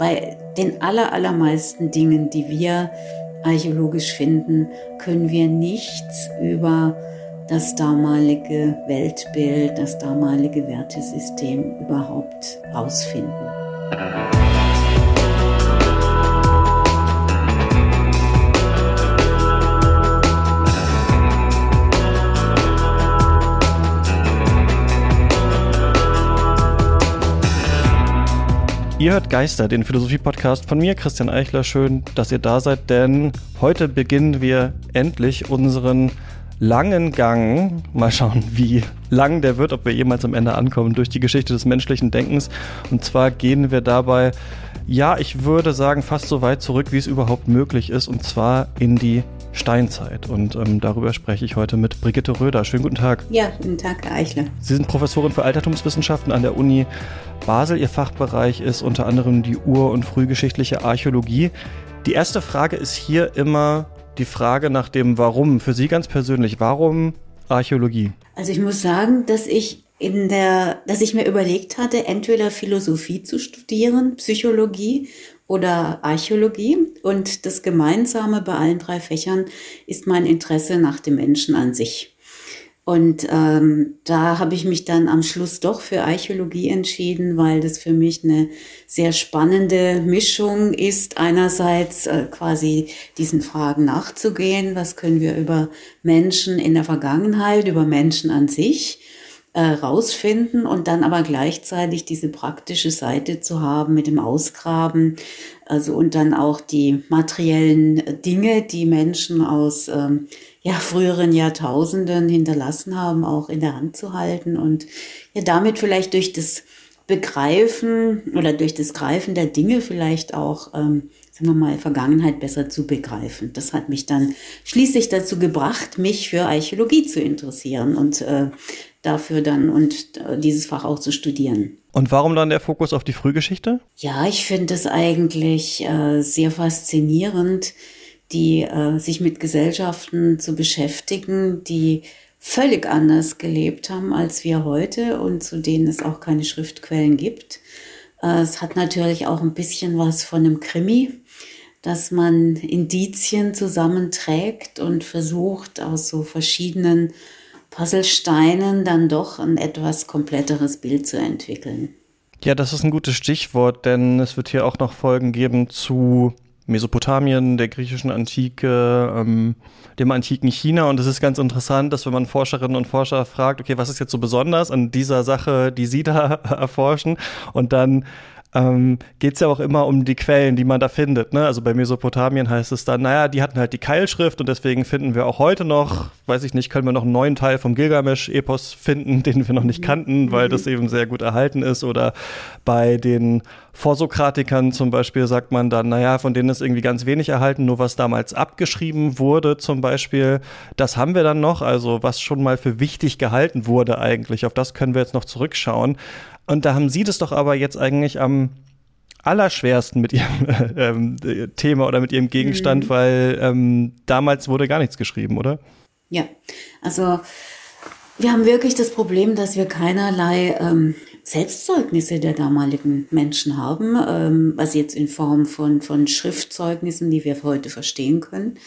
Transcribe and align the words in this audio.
bei 0.00 0.34
den 0.56 0.80
aller, 0.80 1.12
allermeisten 1.12 1.90
Dingen, 1.90 2.30
die 2.30 2.48
wir 2.48 2.90
archäologisch 3.44 4.14
finden, 4.14 4.68
können 4.98 5.28
wir 5.28 5.46
nichts 5.46 6.30
über 6.42 6.96
das 7.48 7.74
damalige 7.74 8.78
Weltbild, 8.86 9.76
das 9.76 9.98
damalige 9.98 10.66
Wertesystem 10.66 11.80
überhaupt 11.80 12.58
rausfinden. 12.74 14.39
Ihr 29.00 29.12
hört 29.12 29.30
Geister, 29.30 29.66
den 29.66 29.82
Philosophie-Podcast 29.82 30.68
von 30.68 30.76
mir, 30.76 30.94
Christian 30.94 31.30
Eichler. 31.30 31.64
Schön, 31.64 32.04
dass 32.16 32.30
ihr 32.32 32.38
da 32.38 32.60
seid, 32.60 32.90
denn 32.90 33.32
heute 33.62 33.88
beginnen 33.88 34.42
wir 34.42 34.74
endlich 34.92 35.48
unseren 35.48 36.10
langen 36.60 37.10
Gang, 37.10 37.82
mal 37.94 38.12
schauen, 38.12 38.44
wie 38.52 38.84
lang 39.08 39.40
der 39.40 39.56
wird, 39.56 39.72
ob 39.72 39.86
wir 39.86 39.94
jemals 39.94 40.24
am 40.26 40.34
Ende 40.34 40.54
ankommen, 40.54 40.92
durch 40.92 41.08
die 41.08 41.18
Geschichte 41.18 41.54
des 41.54 41.64
menschlichen 41.64 42.10
Denkens. 42.10 42.50
Und 42.90 43.02
zwar 43.02 43.30
gehen 43.30 43.70
wir 43.70 43.80
dabei, 43.80 44.32
ja, 44.86 45.16
ich 45.18 45.44
würde 45.44 45.72
sagen, 45.72 46.02
fast 46.02 46.28
so 46.28 46.42
weit 46.42 46.60
zurück, 46.62 46.92
wie 46.92 46.98
es 46.98 47.06
überhaupt 47.06 47.48
möglich 47.48 47.90
ist, 47.90 48.08
und 48.08 48.22
zwar 48.22 48.68
in 48.78 48.96
die 48.96 49.22
Steinzeit. 49.52 50.28
Und 50.28 50.54
ähm, 50.54 50.80
darüber 50.80 51.12
spreche 51.14 51.44
ich 51.44 51.56
heute 51.56 51.76
mit 51.78 52.00
Brigitte 52.02 52.38
Röder. 52.38 52.64
Schönen 52.64 52.82
guten 52.82 52.94
Tag. 52.96 53.24
Ja, 53.30 53.50
guten 53.56 53.78
Tag, 53.78 54.04
Herr 54.04 54.16
Eichler. 54.16 54.44
Sie 54.60 54.74
sind 54.74 54.86
Professorin 54.86 55.32
für 55.32 55.44
Altertumswissenschaften 55.44 56.30
an 56.30 56.42
der 56.42 56.56
Uni 56.56 56.86
Basel. 57.46 57.78
Ihr 57.78 57.88
Fachbereich 57.88 58.60
ist 58.60 58.82
unter 58.82 59.06
anderem 59.06 59.42
die 59.42 59.56
ur- 59.56 59.90
und 59.90 60.04
frühgeschichtliche 60.04 60.84
Archäologie. 60.84 61.50
Die 62.06 62.12
erste 62.12 62.42
Frage 62.42 62.76
ist 62.76 62.94
hier 62.94 63.36
immer 63.36 63.86
die 64.20 64.24
Frage 64.26 64.70
nach 64.70 64.88
dem 64.88 65.18
Warum. 65.18 65.58
Für 65.58 65.72
Sie 65.72 65.88
ganz 65.88 66.06
persönlich, 66.06 66.60
warum 66.60 67.14
Archäologie? 67.48 68.12
Also 68.36 68.52
ich 68.52 68.60
muss 68.60 68.82
sagen, 68.82 69.26
dass 69.26 69.46
ich 69.46 69.84
in 69.98 70.28
der, 70.28 70.82
dass 70.86 71.00
ich 71.00 71.14
mir 71.14 71.26
überlegt 71.26 71.78
hatte, 71.78 72.06
entweder 72.06 72.50
Philosophie 72.50 73.22
zu 73.22 73.38
studieren, 73.38 74.16
Psychologie 74.16 75.08
oder 75.46 76.04
Archäologie. 76.04 76.78
Und 77.02 77.44
das 77.44 77.62
Gemeinsame 77.62 78.42
bei 78.42 78.54
allen 78.54 78.78
drei 78.78 79.00
Fächern 79.00 79.46
ist 79.86 80.06
mein 80.06 80.26
Interesse 80.26 80.78
nach 80.78 81.00
dem 81.00 81.16
Menschen 81.16 81.54
an 81.54 81.74
sich. 81.74 82.09
Und 82.84 83.26
ähm, 83.30 83.98
da 84.04 84.38
habe 84.38 84.54
ich 84.54 84.64
mich 84.64 84.84
dann 84.84 85.08
am 85.08 85.22
Schluss 85.22 85.60
doch 85.60 85.80
für 85.80 86.02
Archäologie 86.02 86.70
entschieden, 86.70 87.36
weil 87.36 87.60
das 87.60 87.78
für 87.78 87.92
mich 87.92 88.24
eine 88.24 88.48
sehr 88.86 89.12
spannende 89.12 90.00
Mischung 90.00 90.72
ist. 90.72 91.18
Einerseits 91.18 92.06
äh, 92.06 92.26
quasi 92.30 92.88
diesen 93.18 93.42
Fragen 93.42 93.84
nachzugehen, 93.84 94.74
was 94.74 94.96
können 94.96 95.20
wir 95.20 95.36
über 95.36 95.68
Menschen 96.02 96.58
in 96.58 96.74
der 96.74 96.84
Vergangenheit, 96.84 97.68
über 97.68 97.84
Menschen 97.84 98.30
an 98.30 98.48
sich 98.48 98.99
äh, 99.52 99.62
rausfinden 99.62 100.64
und 100.64 100.86
dann 100.86 101.02
aber 101.02 101.22
gleichzeitig 101.22 102.04
diese 102.04 102.28
praktische 102.28 102.90
Seite 102.90 103.40
zu 103.40 103.60
haben 103.60 103.94
mit 103.94 104.06
dem 104.06 104.18
Ausgraben, 104.18 105.16
also 105.66 105.94
und 105.94 106.14
dann 106.14 106.34
auch 106.34 106.60
die 106.60 107.02
materiellen 107.08 108.22
Dinge, 108.22 108.62
die 108.62 108.86
Menschen 108.86 109.44
aus 109.44 109.88
ähm, 109.88 110.28
ja, 110.62 110.74
früheren 110.74 111.32
Jahrtausenden 111.32 112.28
hinterlassen 112.28 113.00
haben, 113.00 113.24
auch 113.24 113.48
in 113.48 113.60
der 113.60 113.74
Hand 113.74 113.96
zu 113.96 114.12
halten 114.12 114.56
und 114.56 114.86
ja, 115.34 115.42
damit 115.42 115.78
vielleicht 115.78 116.12
durch 116.14 116.32
das 116.32 116.62
Begreifen 117.10 118.22
oder 118.36 118.52
durch 118.52 118.74
das 118.74 118.94
Greifen 118.94 119.34
der 119.34 119.46
Dinge 119.46 119.80
vielleicht 119.80 120.32
auch, 120.32 120.74
ähm, 120.74 121.10
sagen 121.32 121.46
wir 121.46 121.54
mal, 121.54 121.76
Vergangenheit 121.76 122.38
besser 122.38 122.68
zu 122.68 122.86
begreifen. 122.86 123.52
Das 123.52 123.72
hat 123.72 123.88
mich 123.88 124.06
dann 124.06 124.36
schließlich 124.62 125.08
dazu 125.08 125.40
gebracht, 125.40 125.98
mich 125.98 126.30
für 126.30 126.42
Archäologie 126.42 127.04
zu 127.04 127.20
interessieren 127.20 127.96
und 127.96 128.20
äh, 128.20 128.50
dafür 129.02 129.40
dann 129.40 129.70
und 129.70 130.16
äh, 130.16 130.38
dieses 130.38 130.66
Fach 130.66 130.84
auch 130.84 130.98
zu 130.98 131.12
studieren. 131.12 131.78
Und 131.92 132.10
warum 132.12 132.34
dann 132.36 132.50
der 132.50 132.60
Fokus 132.60 132.92
auf 132.92 133.04
die 133.04 133.12
Frühgeschichte? 133.12 133.80
Ja, 133.96 134.26
ich 134.26 134.44
finde 134.44 134.74
es 134.74 134.86
eigentlich 134.86 135.84
äh, 135.84 136.22
sehr 136.22 136.50
faszinierend, 136.50 137.72
die 138.32 138.62
äh, 138.62 138.98
sich 138.98 139.20
mit 139.20 139.40
Gesellschaften 139.40 140.38
zu 140.38 140.54
beschäftigen, 140.54 141.64
die 141.64 142.02
völlig 142.38 142.86
anders 142.86 143.38
gelebt 143.38 143.90
haben 143.90 144.14
als 144.14 144.44
wir 144.44 144.64
heute 144.64 145.20
und 145.20 145.42
zu 145.42 145.60
denen 145.60 145.86
es 145.88 146.02
auch 146.02 146.20
keine 146.20 146.44
Schriftquellen 146.44 147.16
gibt. 147.16 147.60
Äh, 148.22 148.40
es 148.40 148.62
hat 148.62 148.76
natürlich 148.76 149.26
auch 149.26 149.40
ein 149.40 149.54
bisschen 149.54 149.98
was 149.98 150.22
von 150.22 150.44
einem 150.44 150.60
Krimi, 150.60 151.10
dass 151.82 152.10
man 152.10 152.56
Indizien 152.56 153.54
zusammenträgt 153.54 154.78
und 154.78 155.02
versucht 155.02 155.80
aus 155.80 156.08
so 156.08 156.22
verschiedenen 156.22 157.12
Puzzlesteinen 157.80 158.84
dann 158.84 159.08
doch 159.08 159.38
ein 159.38 159.56
etwas 159.56 160.06
kompletteres 160.06 160.82
Bild 160.82 161.06
zu 161.06 161.16
entwickeln. 161.16 161.94
Ja, 162.44 162.54
das 162.54 162.74
ist 162.74 162.84
ein 162.84 162.90
gutes 162.90 163.14
Stichwort, 163.14 163.86
denn 163.86 164.20
es 164.20 164.36
wird 164.36 164.50
hier 164.50 164.66
auch 164.66 164.78
noch 164.78 164.92
Folgen 164.92 165.32
geben 165.32 165.70
zu 165.70 166.34
Mesopotamien, 166.66 167.56
der 167.56 167.68
griechischen 167.68 168.10
Antike, 168.10 169.14
ähm, 169.16 169.54
dem 169.98 170.10
antiken 170.10 170.50
China. 170.50 170.90
Und 170.90 171.00
es 171.00 171.06
ist 171.06 171.22
ganz 171.22 171.38
interessant, 171.38 171.90
dass 171.90 172.04
wenn 172.04 172.12
man 172.12 172.26
Forscherinnen 172.26 172.76
und 172.76 172.86
Forscher 172.86 173.24
fragt, 173.24 173.62
okay, 173.62 173.78
was 173.78 173.88
ist 173.88 173.98
jetzt 173.98 174.12
so 174.12 174.18
besonders 174.18 174.70
an 174.70 174.90
dieser 174.90 175.24
Sache, 175.24 175.72
die 175.72 175.86
Sie 175.86 176.02
da 176.02 176.34
erforschen? 176.50 177.16
Und 177.54 177.72
dann 177.72 178.04
ähm, 178.54 178.98
geht 179.18 179.34
es 179.34 179.40
ja 179.40 179.46
auch 179.46 179.60
immer 179.60 179.86
um 179.86 180.04
die 180.04 180.16
Quellen, 180.16 180.56
die 180.56 180.64
man 180.64 180.80
da 180.80 180.88
findet. 180.88 181.32
Ne? 181.32 181.44
Also 181.44 181.62
bei 181.62 181.72
Mesopotamien 181.74 182.50
heißt 182.50 182.72
es 182.72 182.84
dann, 182.84 183.02
naja, 183.02 183.28
die 183.28 183.42
hatten 183.42 183.58
halt 183.58 183.72
die 183.72 183.78
Keilschrift 183.78 184.40
und 184.40 184.48
deswegen 184.48 184.84
finden 184.84 185.14
wir 185.14 185.26
auch 185.26 185.38
heute 185.38 185.64
noch, 185.64 186.10
weiß 186.26 186.42
ich 186.44 186.54
nicht, 186.54 186.70
können 186.70 186.86
wir 186.86 186.92
noch 186.92 187.02
einen 187.02 187.12
neuen 187.12 187.36
Teil 187.36 187.58
vom 187.58 187.74
Gilgamesch-Epos 187.74 188.72
finden, 188.72 189.22
den 189.24 189.46
wir 189.46 189.54
noch 189.54 189.64
nicht 189.64 189.82
kannten, 189.82 190.32
weil 190.32 190.48
das 190.48 190.66
eben 190.66 190.88
sehr 190.88 191.06
gut 191.06 191.22
erhalten 191.22 191.62
ist. 191.62 191.84
Oder 191.84 192.12
bei 192.64 192.96
den 192.96 193.42
Vorsokratikern 193.72 194.72
zum 194.72 194.90
Beispiel 194.90 195.26
sagt 195.26 195.52
man 195.52 195.70
dann, 195.70 195.88
naja, 195.88 196.18
von 196.18 196.34
denen 196.34 196.48
ist 196.48 196.60
irgendwie 196.60 196.80
ganz 196.80 197.06
wenig 197.06 197.28
erhalten, 197.28 197.64
nur 197.64 197.78
was 197.78 197.94
damals 197.94 198.34
abgeschrieben 198.34 199.18
wurde 199.18 199.56
zum 199.58 199.80
Beispiel, 199.80 200.40
das 200.76 200.96
haben 200.96 201.14
wir 201.14 201.22
dann 201.22 201.40
noch, 201.40 201.62
also 201.62 202.02
was 202.02 202.20
schon 202.20 202.42
mal 202.42 202.56
für 202.56 202.80
wichtig 202.80 203.18
gehalten 203.18 203.66
wurde 203.66 203.98
eigentlich, 203.98 204.44
auf 204.44 204.54
das 204.54 204.74
können 204.74 204.94
wir 204.94 205.02
jetzt 205.02 205.14
noch 205.14 205.24
zurückschauen. 205.24 205.96
Und 206.50 206.64
da 206.64 206.74
haben 206.74 206.88
Sie 206.88 207.04
das 207.04 207.18
doch 207.18 207.30
aber 207.30 207.54
jetzt 207.54 207.76
eigentlich 207.76 208.20
am 208.20 208.50
allerschwersten 209.22 210.00
mit 210.00 210.12
Ihrem 210.12 211.16
äh, 211.22 211.46
Thema 211.54 211.86
oder 211.86 212.00
mit 212.00 212.10
Ihrem 212.10 212.28
Gegenstand, 212.28 212.84
mhm. 212.84 212.88
weil 212.88 213.38
ähm, 213.40 213.92
damals 214.06 214.48
wurde 214.48 214.66
gar 214.66 214.80
nichts 214.80 214.96
geschrieben, 214.96 215.38
oder? 215.38 215.60
Ja, 216.08 216.24
also 216.82 217.20
wir 218.18 218.32
haben 218.32 218.46
wirklich 218.46 218.74
das 218.74 218.90
Problem, 218.90 219.36
dass 219.36 219.54
wir 219.54 219.66
keinerlei 219.66 220.56
ähm, 220.58 220.96
Selbstzeugnisse 221.22 222.18
der 222.18 222.32
damaligen 222.32 223.06
Menschen 223.12 223.56
haben, 223.56 223.96
ähm, 224.08 224.54
also 224.56 224.76
jetzt 224.76 224.96
in 224.96 225.06
Form 225.06 225.46
von, 225.46 225.80
von 225.80 226.08
Schriftzeugnissen, 226.08 227.12
die 227.12 227.24
wir 227.24 227.40
heute 227.44 227.70
verstehen 227.70 228.18
können. 228.18 228.58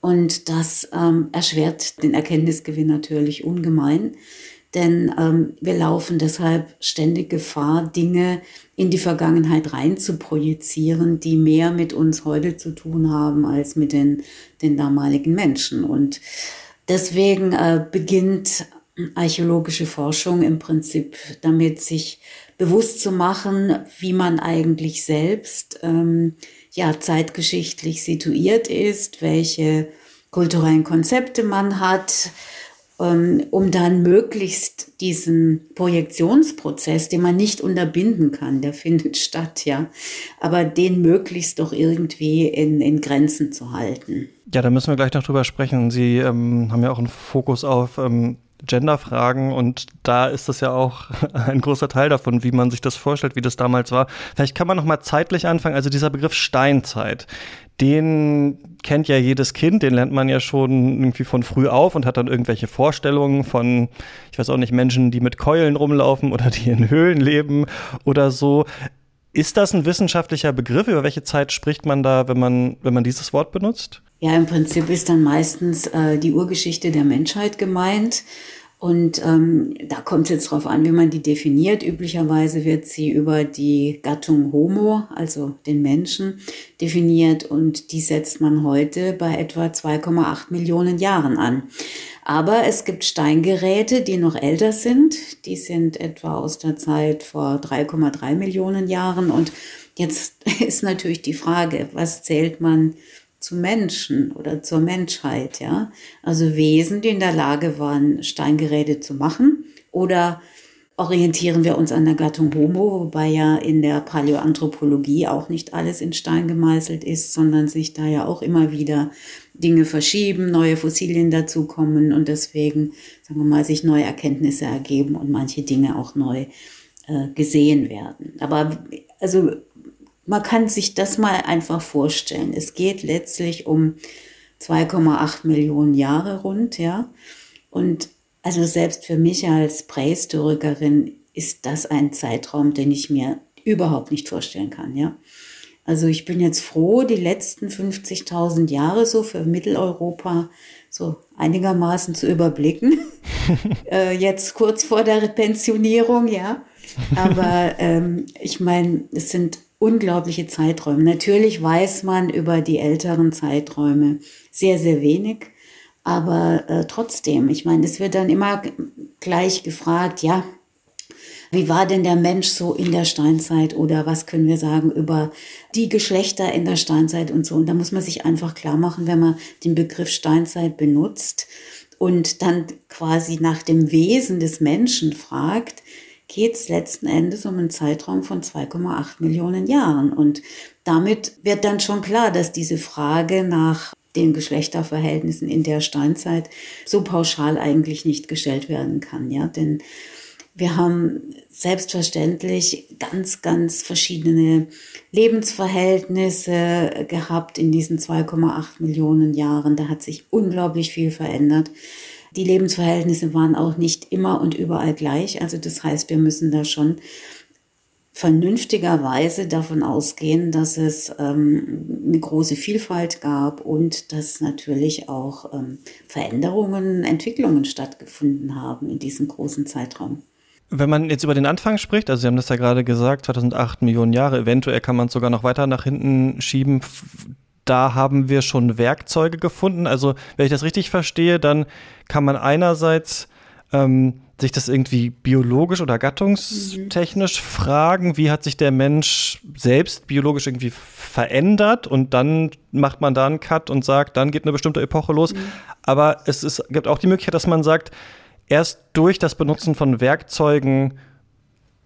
Und 0.00 0.48
das 0.48 0.88
ähm, 0.92 1.28
erschwert 1.30 2.02
den 2.02 2.14
Erkenntnisgewinn 2.14 2.88
natürlich 2.88 3.44
ungemein. 3.44 4.16
Denn 4.74 5.14
ähm, 5.18 5.54
wir 5.60 5.74
laufen 5.74 6.18
deshalb 6.18 6.74
ständig 6.80 7.28
Gefahr, 7.28 7.90
Dinge 7.94 8.40
in 8.74 8.90
die 8.90 8.98
Vergangenheit 8.98 9.72
rein 9.74 9.98
zu 9.98 10.16
projizieren, 10.18 11.20
die 11.20 11.36
mehr 11.36 11.70
mit 11.70 11.92
uns 11.92 12.24
heute 12.24 12.56
zu 12.56 12.74
tun 12.74 13.10
haben 13.10 13.44
als 13.44 13.76
mit 13.76 13.92
den, 13.92 14.22
den 14.62 14.76
damaligen 14.76 15.34
Menschen. 15.34 15.84
Und 15.84 16.20
deswegen 16.88 17.52
äh, 17.52 17.84
beginnt 17.90 18.66
archäologische 19.14 19.86
Forschung 19.86 20.42
im 20.42 20.58
Prinzip 20.58 21.16
damit, 21.40 21.80
sich 21.80 22.20
bewusst 22.58 23.00
zu 23.00 23.10
machen, 23.10 23.78
wie 23.98 24.12
man 24.12 24.38
eigentlich 24.38 25.04
selbst 25.04 25.80
ähm, 25.82 26.36
ja 26.72 26.98
zeitgeschichtlich 27.00 28.02
situiert 28.04 28.68
ist, 28.68 29.22
welche 29.22 29.88
kulturellen 30.30 30.84
Konzepte 30.84 31.42
man 31.42 31.80
hat, 31.80 32.30
um 32.98 33.70
dann 33.70 34.02
möglichst 34.02 35.00
diesen 35.00 35.62
Projektionsprozess, 35.74 37.08
den 37.08 37.20
man 37.20 37.36
nicht 37.36 37.60
unterbinden 37.60 38.30
kann, 38.30 38.60
der 38.60 38.72
findet 38.74 39.16
statt, 39.16 39.64
ja, 39.64 39.86
aber 40.40 40.64
den 40.64 41.02
möglichst 41.02 41.58
doch 41.58 41.72
irgendwie 41.72 42.46
in, 42.46 42.80
in 42.80 43.00
Grenzen 43.00 43.52
zu 43.52 43.72
halten. 43.72 44.28
Ja, 44.54 44.62
da 44.62 44.70
müssen 44.70 44.88
wir 44.88 44.96
gleich 44.96 45.14
noch 45.14 45.22
drüber 45.22 45.44
sprechen. 45.44 45.90
Sie 45.90 46.18
ähm, 46.18 46.70
haben 46.70 46.82
ja 46.82 46.90
auch 46.90 46.98
einen 46.98 47.08
Fokus 47.08 47.64
auf 47.64 47.98
ähm, 47.98 48.36
Genderfragen 48.64 49.52
und 49.52 49.86
da 50.02 50.26
ist 50.26 50.48
das 50.48 50.60
ja 50.60 50.70
auch 50.70 51.10
ein 51.32 51.60
großer 51.60 51.88
Teil 51.88 52.08
davon, 52.08 52.44
wie 52.44 52.52
man 52.52 52.70
sich 52.70 52.80
das 52.80 52.96
vorstellt, 52.96 53.36
wie 53.36 53.40
das 53.40 53.56
damals 53.56 53.90
war. 53.90 54.06
Vielleicht 54.34 54.54
kann 54.54 54.66
man 54.66 54.76
noch 54.76 54.84
mal 54.84 55.00
zeitlich 55.00 55.46
anfangen. 55.46 55.74
Also 55.74 55.90
dieser 55.90 56.10
Begriff 56.10 56.32
Steinzeit, 56.32 57.26
den 57.80 58.58
kennt 58.82 59.08
ja 59.08 59.16
jedes 59.16 59.54
Kind, 59.54 59.82
den 59.82 59.94
lernt 59.94 60.12
man 60.12 60.28
ja 60.28 60.40
schon 60.40 61.00
irgendwie 61.00 61.24
von 61.24 61.42
früh 61.42 61.68
auf 61.68 61.94
und 61.94 62.04
hat 62.04 62.16
dann 62.16 62.26
irgendwelche 62.26 62.66
Vorstellungen 62.66 63.44
von, 63.44 63.88
ich 64.32 64.38
weiß 64.38 64.50
auch 64.50 64.56
nicht, 64.56 64.72
Menschen, 64.72 65.10
die 65.10 65.20
mit 65.20 65.38
Keulen 65.38 65.76
rumlaufen 65.76 66.32
oder 66.32 66.50
die 66.50 66.70
in 66.70 66.90
Höhlen 66.90 67.20
leben 67.20 67.66
oder 68.04 68.30
so. 68.30 68.64
Ist 69.32 69.56
das 69.56 69.72
ein 69.72 69.86
wissenschaftlicher 69.86 70.52
Begriff? 70.52 70.88
Über 70.88 71.02
welche 71.02 71.22
Zeit 71.22 71.52
spricht 71.52 71.86
man 71.86 72.02
da, 72.02 72.28
wenn 72.28 72.38
man, 72.38 72.76
wenn 72.82 72.92
man 72.92 73.04
dieses 73.04 73.32
Wort 73.32 73.50
benutzt? 73.50 74.02
Ja, 74.18 74.36
im 74.36 74.46
Prinzip 74.46 74.90
ist 74.90 75.08
dann 75.08 75.22
meistens 75.22 75.86
äh, 75.86 76.18
die 76.18 76.32
Urgeschichte 76.32 76.90
der 76.90 77.04
Menschheit 77.04 77.58
gemeint. 77.58 78.22
Und 78.82 79.24
ähm, 79.24 79.74
da 79.86 80.00
kommt 80.00 80.24
es 80.24 80.30
jetzt 80.30 80.50
drauf 80.50 80.66
an, 80.66 80.84
wie 80.84 80.90
man 80.90 81.08
die 81.08 81.22
definiert. 81.22 81.84
Üblicherweise 81.84 82.64
wird 82.64 82.84
sie 82.84 83.12
über 83.12 83.44
die 83.44 84.00
Gattung 84.02 84.52
Homo, 84.52 85.04
also 85.14 85.54
den 85.66 85.82
Menschen, 85.82 86.40
definiert 86.80 87.44
und 87.44 87.92
die 87.92 88.00
setzt 88.00 88.40
man 88.40 88.64
heute 88.64 89.12
bei 89.12 89.36
etwa 89.36 89.66
2,8 89.66 90.46
Millionen 90.50 90.98
Jahren 90.98 91.38
an. 91.38 91.62
Aber 92.24 92.64
es 92.66 92.84
gibt 92.84 93.04
Steingeräte, 93.04 94.00
die 94.00 94.16
noch 94.16 94.34
älter 94.34 94.72
sind. 94.72 95.46
Die 95.46 95.56
sind 95.56 96.00
etwa 96.00 96.38
aus 96.38 96.58
der 96.58 96.74
Zeit 96.74 97.22
vor 97.22 97.60
3,3 97.62 98.34
Millionen 98.34 98.88
Jahren. 98.88 99.30
Und 99.30 99.52
jetzt 99.96 100.42
ist 100.60 100.82
natürlich 100.82 101.22
die 101.22 101.34
Frage, 101.34 101.88
was 101.92 102.24
zählt 102.24 102.60
man 102.60 102.94
zu 103.42 103.56
Menschen 103.56 104.32
oder 104.32 104.62
zur 104.62 104.80
Menschheit, 104.80 105.60
ja. 105.60 105.90
Also 106.22 106.56
Wesen, 106.56 107.00
die 107.00 107.08
in 107.08 107.20
der 107.20 107.32
Lage 107.32 107.78
waren, 107.78 108.22
Steingeräte 108.22 109.00
zu 109.00 109.14
machen 109.14 109.64
oder 109.90 110.40
orientieren 110.96 111.64
wir 111.64 111.78
uns 111.78 111.90
an 111.90 112.04
der 112.04 112.14
Gattung 112.14 112.54
Homo, 112.54 113.00
wobei 113.00 113.26
ja 113.26 113.56
in 113.56 113.82
der 113.82 114.00
Paläoanthropologie 114.00 115.26
auch 115.26 115.48
nicht 115.48 115.74
alles 115.74 116.00
in 116.00 116.12
Stein 116.12 116.46
gemeißelt 116.46 117.02
ist, 117.02 117.32
sondern 117.32 117.66
sich 117.66 117.94
da 117.94 118.06
ja 118.06 118.26
auch 118.26 118.42
immer 118.42 118.72
wieder 118.72 119.10
Dinge 119.54 119.84
verschieben, 119.84 120.50
neue 120.50 120.76
Fossilien 120.76 121.30
dazukommen 121.30 122.12
und 122.12 122.28
deswegen, 122.28 122.92
sagen 123.22 123.40
wir 123.40 123.46
mal, 123.46 123.64
sich 123.64 123.84
neue 123.84 124.04
Erkenntnisse 124.04 124.66
ergeben 124.66 125.16
und 125.16 125.30
manche 125.30 125.62
Dinge 125.62 125.98
auch 125.98 126.14
neu 126.14 126.46
äh, 127.08 127.28
gesehen 127.34 127.88
werden. 127.88 128.34
Aber 128.38 128.84
also 129.18 129.50
man 130.32 130.42
kann 130.42 130.66
sich 130.66 130.94
das 130.94 131.18
mal 131.18 131.42
einfach 131.42 131.82
vorstellen. 131.82 132.54
Es 132.56 132.72
geht 132.72 133.02
letztlich 133.02 133.66
um 133.66 133.96
2,8 134.62 135.46
Millionen 135.46 135.92
Jahre 135.92 136.40
rund, 136.40 136.78
ja. 136.78 137.12
Und 137.68 138.08
also 138.42 138.64
selbst 138.64 139.04
für 139.04 139.18
mich 139.18 139.46
als 139.46 139.86
Prähistorikerin 139.86 141.18
ist 141.34 141.66
das 141.66 141.84
ein 141.84 142.14
Zeitraum, 142.14 142.72
den 142.72 142.90
ich 142.90 143.10
mir 143.10 143.40
überhaupt 143.62 144.10
nicht 144.10 144.30
vorstellen 144.30 144.70
kann, 144.70 144.96
ja. 144.96 145.18
Also 145.84 146.06
ich 146.06 146.24
bin 146.24 146.40
jetzt 146.40 146.60
froh, 146.60 147.02
die 147.02 147.16
letzten 147.16 147.68
50.000 147.68 148.70
Jahre 148.70 149.04
so 149.04 149.22
für 149.22 149.44
Mitteleuropa 149.44 150.48
so 150.88 151.16
einigermaßen 151.36 152.14
zu 152.14 152.26
überblicken. 152.26 153.00
äh, 153.90 154.16
jetzt 154.16 154.54
kurz 154.54 154.82
vor 154.82 155.04
der 155.04 155.28
Pensionierung, 155.28 156.26
ja. 156.26 156.64
Aber 157.16 157.74
ähm, 157.78 158.24
ich 158.40 158.60
meine, 158.60 159.04
es 159.12 159.28
sind 159.28 159.58
unglaubliche 159.82 160.46
Zeiträume. 160.46 161.02
Natürlich 161.02 161.60
weiß 161.60 162.04
man 162.04 162.30
über 162.30 162.60
die 162.60 162.78
älteren 162.78 163.32
Zeiträume 163.32 164.20
sehr, 164.52 164.78
sehr 164.78 165.00
wenig. 165.00 165.46
Aber 166.04 166.64
äh, 166.68 166.84
trotzdem, 166.86 167.48
ich 167.48 167.64
meine, 167.64 167.84
es 167.84 167.98
wird 167.98 168.14
dann 168.14 168.30
immer 168.30 168.62
gleich 169.18 169.64
gefragt, 169.64 170.22
ja, 170.22 170.44
wie 171.50 171.68
war 171.68 171.84
denn 171.84 172.04
der 172.04 172.14
Mensch 172.14 172.46
so 172.46 172.74
in 172.74 172.92
der 172.92 173.04
Steinzeit 173.04 173.74
oder 173.76 174.06
was 174.06 174.26
können 174.26 174.46
wir 174.46 174.56
sagen 174.56 174.92
über 174.92 175.32
die 175.74 175.88
Geschlechter 175.88 176.52
in 176.52 176.64
der 176.64 176.76
Steinzeit 176.76 177.32
und 177.32 177.44
so. 177.44 177.56
Und 177.56 177.66
da 177.66 177.74
muss 177.74 177.90
man 177.90 178.02
sich 178.02 178.24
einfach 178.24 178.54
klar 178.54 178.76
machen, 178.76 179.08
wenn 179.08 179.18
man 179.18 179.36
den 179.64 179.74
Begriff 179.74 180.08
Steinzeit 180.08 180.76
benutzt 180.76 181.48
und 181.98 182.40
dann 182.40 182.66
quasi 182.88 183.38
nach 183.40 183.64
dem 183.64 183.90
Wesen 183.90 184.38
des 184.38 184.60
Menschen 184.60 185.12
fragt, 185.12 185.82
geht 186.32 186.54
es 186.54 186.68
letzten 186.68 187.06
Endes 187.06 187.44
um 187.44 187.58
einen 187.58 187.70
Zeitraum 187.70 188.22
von 188.22 188.42
2,8 188.42 189.16
Millionen 189.18 189.66
Jahren. 189.66 190.12
Und 190.12 190.42
damit 190.84 191.32
wird 191.42 191.64
dann 191.64 191.78
schon 191.78 192.00
klar, 192.00 192.30
dass 192.30 192.52
diese 192.52 192.78
Frage 192.78 193.44
nach 193.44 193.92
den 194.16 194.32
Geschlechterverhältnissen 194.32 195.48
in 195.48 195.62
der 195.62 195.80
Steinzeit 195.80 196.48
so 196.86 197.02
pauschal 197.02 197.58
eigentlich 197.58 198.04
nicht 198.04 198.28
gestellt 198.28 198.68
werden 198.68 199.00
kann, 199.00 199.30
ja, 199.30 199.46
denn 199.46 199.82
wir 200.54 200.76
haben 200.76 201.34
selbstverständlich 201.50 202.96
ganz, 202.98 203.40
ganz 203.40 203.82
verschiedene 203.82 204.66
Lebensverhältnisse 205.10 207.06
gehabt 207.08 207.56
in 207.56 207.72
diesen 207.72 207.98
2,8 207.98 208.64
Millionen 208.80 209.32
Jahren. 209.32 209.76
Da 209.76 209.88
hat 209.88 210.02
sich 210.02 210.24
unglaublich 210.28 210.92
viel 210.92 211.10
verändert. 211.10 211.70
Die 212.36 212.44
Lebensverhältnisse 212.44 213.34
waren 213.34 213.54
auch 213.54 213.76
nicht 213.76 214.10
immer 214.10 214.40
und 214.40 214.54
überall 214.54 214.94
gleich. 214.94 215.42
Also 215.42 215.58
das 215.58 215.84
heißt, 215.84 216.08
wir 216.08 216.18
müssen 216.18 216.50
da 216.50 216.64
schon 216.64 216.96
vernünftigerweise 218.12 219.48
davon 219.48 219.82
ausgehen, 219.82 220.52
dass 220.52 220.76
es 220.76 221.12
ähm, 221.18 222.02
eine 222.06 222.20
große 222.20 222.56
Vielfalt 222.56 223.20
gab 223.20 223.62
und 223.62 224.12
dass 224.12 224.40
natürlich 224.40 225.08
auch 225.08 225.52
ähm, 225.52 225.78
Veränderungen, 226.06 227.04
Entwicklungen 227.04 227.64
stattgefunden 227.64 228.54
haben 228.54 228.88
in 228.88 228.98
diesem 228.98 229.28
großen 229.28 229.66
Zeitraum. 229.66 230.22
Wenn 230.68 230.88
man 230.88 231.10
jetzt 231.10 231.24
über 231.24 231.34
den 231.34 231.46
Anfang 231.46 231.76
spricht, 231.76 232.08
also 232.08 232.22
Sie 232.22 232.26
haben 232.26 232.36
das 232.36 232.48
ja 232.48 232.56
gerade 232.56 232.84
gesagt, 232.84 233.26
2008 233.26 233.82
Millionen 233.82 234.12
Jahre, 234.12 234.40
eventuell 234.40 234.80
kann 234.80 234.96
man 234.96 235.08
es 235.08 235.12
sogar 235.12 235.28
noch 235.28 235.42
weiter 235.42 235.66
nach 235.66 235.84
hinten 235.84 236.40
schieben 236.40 236.80
da 237.64 237.94
haben 237.94 238.28
wir 238.28 238.42
schon 238.42 238.78
Werkzeuge 238.78 239.38
gefunden. 239.38 239.86
Also, 239.86 240.14
wenn 240.36 240.46
ich 240.46 240.52
das 240.52 240.62
richtig 240.62 240.90
verstehe, 240.90 241.38
dann 241.38 241.66
kann 242.08 242.24
man 242.24 242.36
einerseits 242.36 243.28
ähm, 243.72 244.20
sich 244.40 244.52
das 244.52 244.68
irgendwie 244.68 245.10
biologisch 245.10 245.80
oder 245.80 245.98
gattungstechnisch 245.98 247.40
mhm. 247.40 247.44
fragen, 247.44 248.16
wie 248.16 248.30
hat 248.30 248.42
sich 248.42 248.56
der 248.56 248.70
Mensch 248.70 249.40
selbst 249.56 250.06
biologisch 250.06 250.46
irgendwie 250.46 250.72
verändert 250.74 251.86
und 251.86 252.12
dann 252.12 252.50
macht 252.72 253.00
man 253.00 253.14
da 253.14 253.26
einen 253.26 253.40
Cut 253.40 253.70
und 253.70 253.84
sagt, 253.84 254.16
dann 254.16 254.30
geht 254.30 254.44
eine 254.44 254.52
bestimmte 254.52 254.82
Epoche 254.82 255.12
los. 255.12 255.32
Mhm. 255.32 255.38
Aber 255.82 256.18
es 256.26 256.44
ist, 256.44 256.62
gibt 256.68 256.88
auch 256.88 256.98
die 256.98 257.06
Möglichkeit, 257.06 257.34
dass 257.34 257.46
man 257.46 257.62
sagt, 257.62 257.92
erst 258.48 258.80
durch 258.92 259.18
das 259.18 259.34
Benutzen 259.34 259.74
von 259.74 260.00
Werkzeugen 260.00 260.98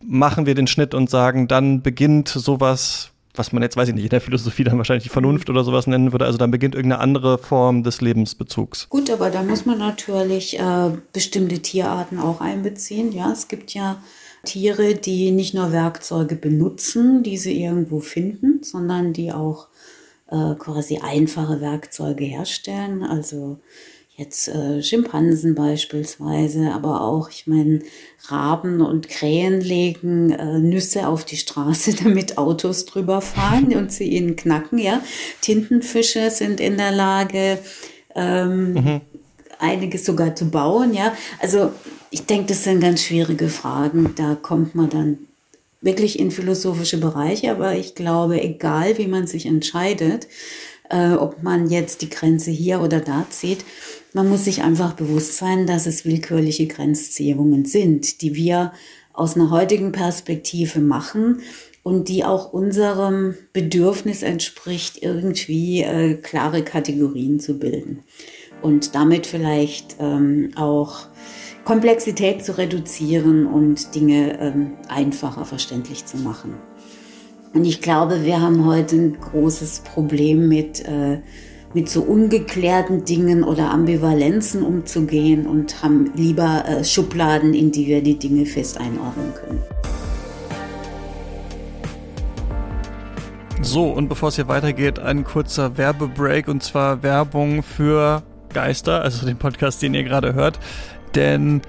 machen 0.03 0.47
wir 0.47 0.55
den 0.55 0.67
Schnitt 0.67 0.95
und 0.95 1.11
sagen, 1.11 1.49
dann 1.49 1.83
beginnt 1.83 2.29
sowas 2.29 3.13
was 3.39 3.53
man 3.53 3.63
jetzt, 3.63 3.77
weiß 3.77 3.89
ich 3.89 3.95
nicht, 3.95 4.05
in 4.05 4.11
der 4.11 4.21
Philosophie 4.21 4.65
dann 4.65 4.79
wahrscheinlich 4.79 5.05
die 5.05 5.11
Vernunft 5.11 5.51
oder 5.51 5.65
sowas 5.65 5.87
nennen 5.87 6.13
würde. 6.13 6.25
Also 6.25 6.39
dann 6.39 6.51
beginnt 6.51 6.75
irgendeine 6.75 7.03
andere 7.03 7.39
Form 7.39 7.83
des 7.83 8.01
Lebensbezugs. 8.01 8.89
Gut, 8.89 9.11
aber 9.11 9.31
da 9.31 9.43
muss 9.43 9.67
man 9.67 9.79
natürlich 9.79 10.59
äh, 10.59 10.91
bestimmte 11.13 11.61
Tierarten 11.61 12.19
auch 12.19 12.41
einbeziehen. 12.41 13.13
Ja, 13.13 13.33
es 13.33 13.49
gibt 13.49 13.75
ja 13.75 14.03
Tiere, 14.45 14.95
die 14.95 15.31
nicht 15.31 15.55
nur 15.55 15.73
Werkzeuge 15.73 16.37
benutzen, 16.37 17.23
die 17.23 17.37
sie 17.37 17.63
irgendwo 17.63 18.01
finden, 18.01 18.63
sondern 18.63 19.13
die 19.13 19.33
auch 19.33 19.69
äh, 20.31 20.55
quasi 20.55 20.99
einfache 20.99 21.61
Werkzeuge 21.61 22.25
herstellen. 22.25 23.03
Also 23.03 23.59
jetzt 24.17 24.49
äh, 24.49 24.83
Schimpansen 24.83 25.55
beispielsweise, 25.55 26.73
aber 26.73 27.03
auch, 27.03 27.29
ich 27.31 27.47
meine, 27.47 27.81
Raben 28.29 28.81
und 28.81 29.09
Krähen 29.09 29.61
legen 29.61 30.31
äh, 30.31 30.59
Nüsse 30.59 31.07
auf 31.07 31.25
die 31.25 31.37
Straße, 31.37 31.95
damit 32.03 32.39
Autos 32.39 32.87
drüber 32.87 33.21
fahren 33.21 33.75
und 33.75 33.93
sie 33.93 34.09
ihnen 34.09 34.37
knacken, 34.37 34.79
ja. 34.79 35.03
Tintenfische 35.43 36.31
sind 36.31 36.61
in 36.61 36.79
der 36.79 36.93
Lage, 36.93 37.59
ähm, 38.15 38.73
mhm. 38.73 39.01
einiges 39.59 40.07
sogar 40.07 40.35
zu 40.35 40.51
bauen, 40.51 40.95
ja. 40.95 41.15
Also 41.41 41.73
ich 42.11 42.25
denke, 42.25 42.47
das 42.47 42.65
sind 42.65 42.81
ganz 42.81 43.03
schwierige 43.03 43.49
Fragen. 43.49 44.15
Da 44.17 44.35
kommt 44.35 44.75
man 44.75 44.89
dann 44.89 45.19
wirklich 45.83 46.19
in 46.19 46.31
philosophische 46.31 46.99
Bereiche, 46.99 47.51
aber 47.51 47.77
ich 47.77 47.95
glaube, 47.95 48.41
egal 48.41 48.97
wie 48.97 49.07
man 49.07 49.27
sich 49.27 49.45
entscheidet, 49.45 50.27
äh, 50.89 51.13
ob 51.13 51.43
man 51.43 51.69
jetzt 51.69 52.03
die 52.03 52.11
Grenze 52.11 52.51
hier 52.51 52.81
oder 52.81 53.01
da 53.01 53.27
zieht, 53.29 53.65
man 54.13 54.29
muss 54.29 54.45
sich 54.45 54.63
einfach 54.63 54.95
bewusst 54.95 55.37
sein, 55.37 55.67
dass 55.67 55.87
es 55.87 56.05
willkürliche 56.05 56.67
Grenzziehungen 56.67 57.65
sind, 57.65 58.23
die 58.23 58.35
wir 58.35 58.73
aus 59.13 59.35
einer 59.35 59.51
heutigen 59.51 59.93
Perspektive 59.93 60.81
machen 60.81 61.41
und 61.83 62.09
die 62.09 62.25
auch 62.25 62.53
unserem 62.53 63.35
Bedürfnis 63.53 64.23
entspricht, 64.23 65.03
irgendwie 65.03 65.83
äh, 65.83 66.15
klare 66.15 66.63
Kategorien 66.63 67.41
zu 67.41 67.59
bilden 67.59 68.01
und 68.63 68.95
damit 68.95 69.27
vielleicht 69.27 69.97
ähm, 70.01 70.51
auch 70.57 71.07
Komplexität 71.65 72.45
zu 72.45 72.59
reduzieren 72.59 73.47
und 73.47 73.95
Dinge 73.95 74.39
ähm, 74.41 74.73
einfacher 74.89 75.45
verständlich 75.45 76.07
zu 76.07 76.17
machen. 76.17 76.55
Und 77.55 77.65
ich 77.65 77.81
glaube, 77.81 78.25
wir 78.25 78.41
haben 78.41 78.67
heute 78.67 78.97
ein 78.97 79.19
großes 79.19 79.81
Problem 79.81 80.49
mit 80.49 80.85
äh, 80.85 81.21
mit 81.77 81.91
so 81.91 82.01
ungeklärten 82.01 83.05
Dingen 83.05 83.45
oder 83.45 83.71
Ambivalenzen 83.71 84.63
umzugehen 84.63 85.47
und 85.47 85.83
haben 85.83 86.11
lieber 86.15 86.65
äh, 86.67 86.83
Schubladen, 86.83 87.53
in 87.53 87.71
die 87.71 87.87
wir 87.87 88.03
die 88.03 88.19
Dinge 88.19 88.47
fest 88.47 88.81
einordnen 88.81 89.35
können. 89.35 89.63
So, 93.61 93.91
und 93.91 94.09
bevor 94.09 94.31
es 94.31 94.37
hier 94.37 94.49
weitergeht, 94.49 94.99
ein 94.99 95.23
kurzer 95.23 95.77
Werbebreak 95.77 96.49
und 96.49 96.63
zwar 96.63 97.03
Werbung 97.03 97.63
für 97.63 98.23
Geister, 98.55 99.03
also 99.03 99.27
den 99.27 99.37
Podcast, 99.37 99.83
den 99.83 99.93
ihr 99.93 100.05
gerade 100.05 100.33
hört. 100.33 100.59
Denn 101.15 101.61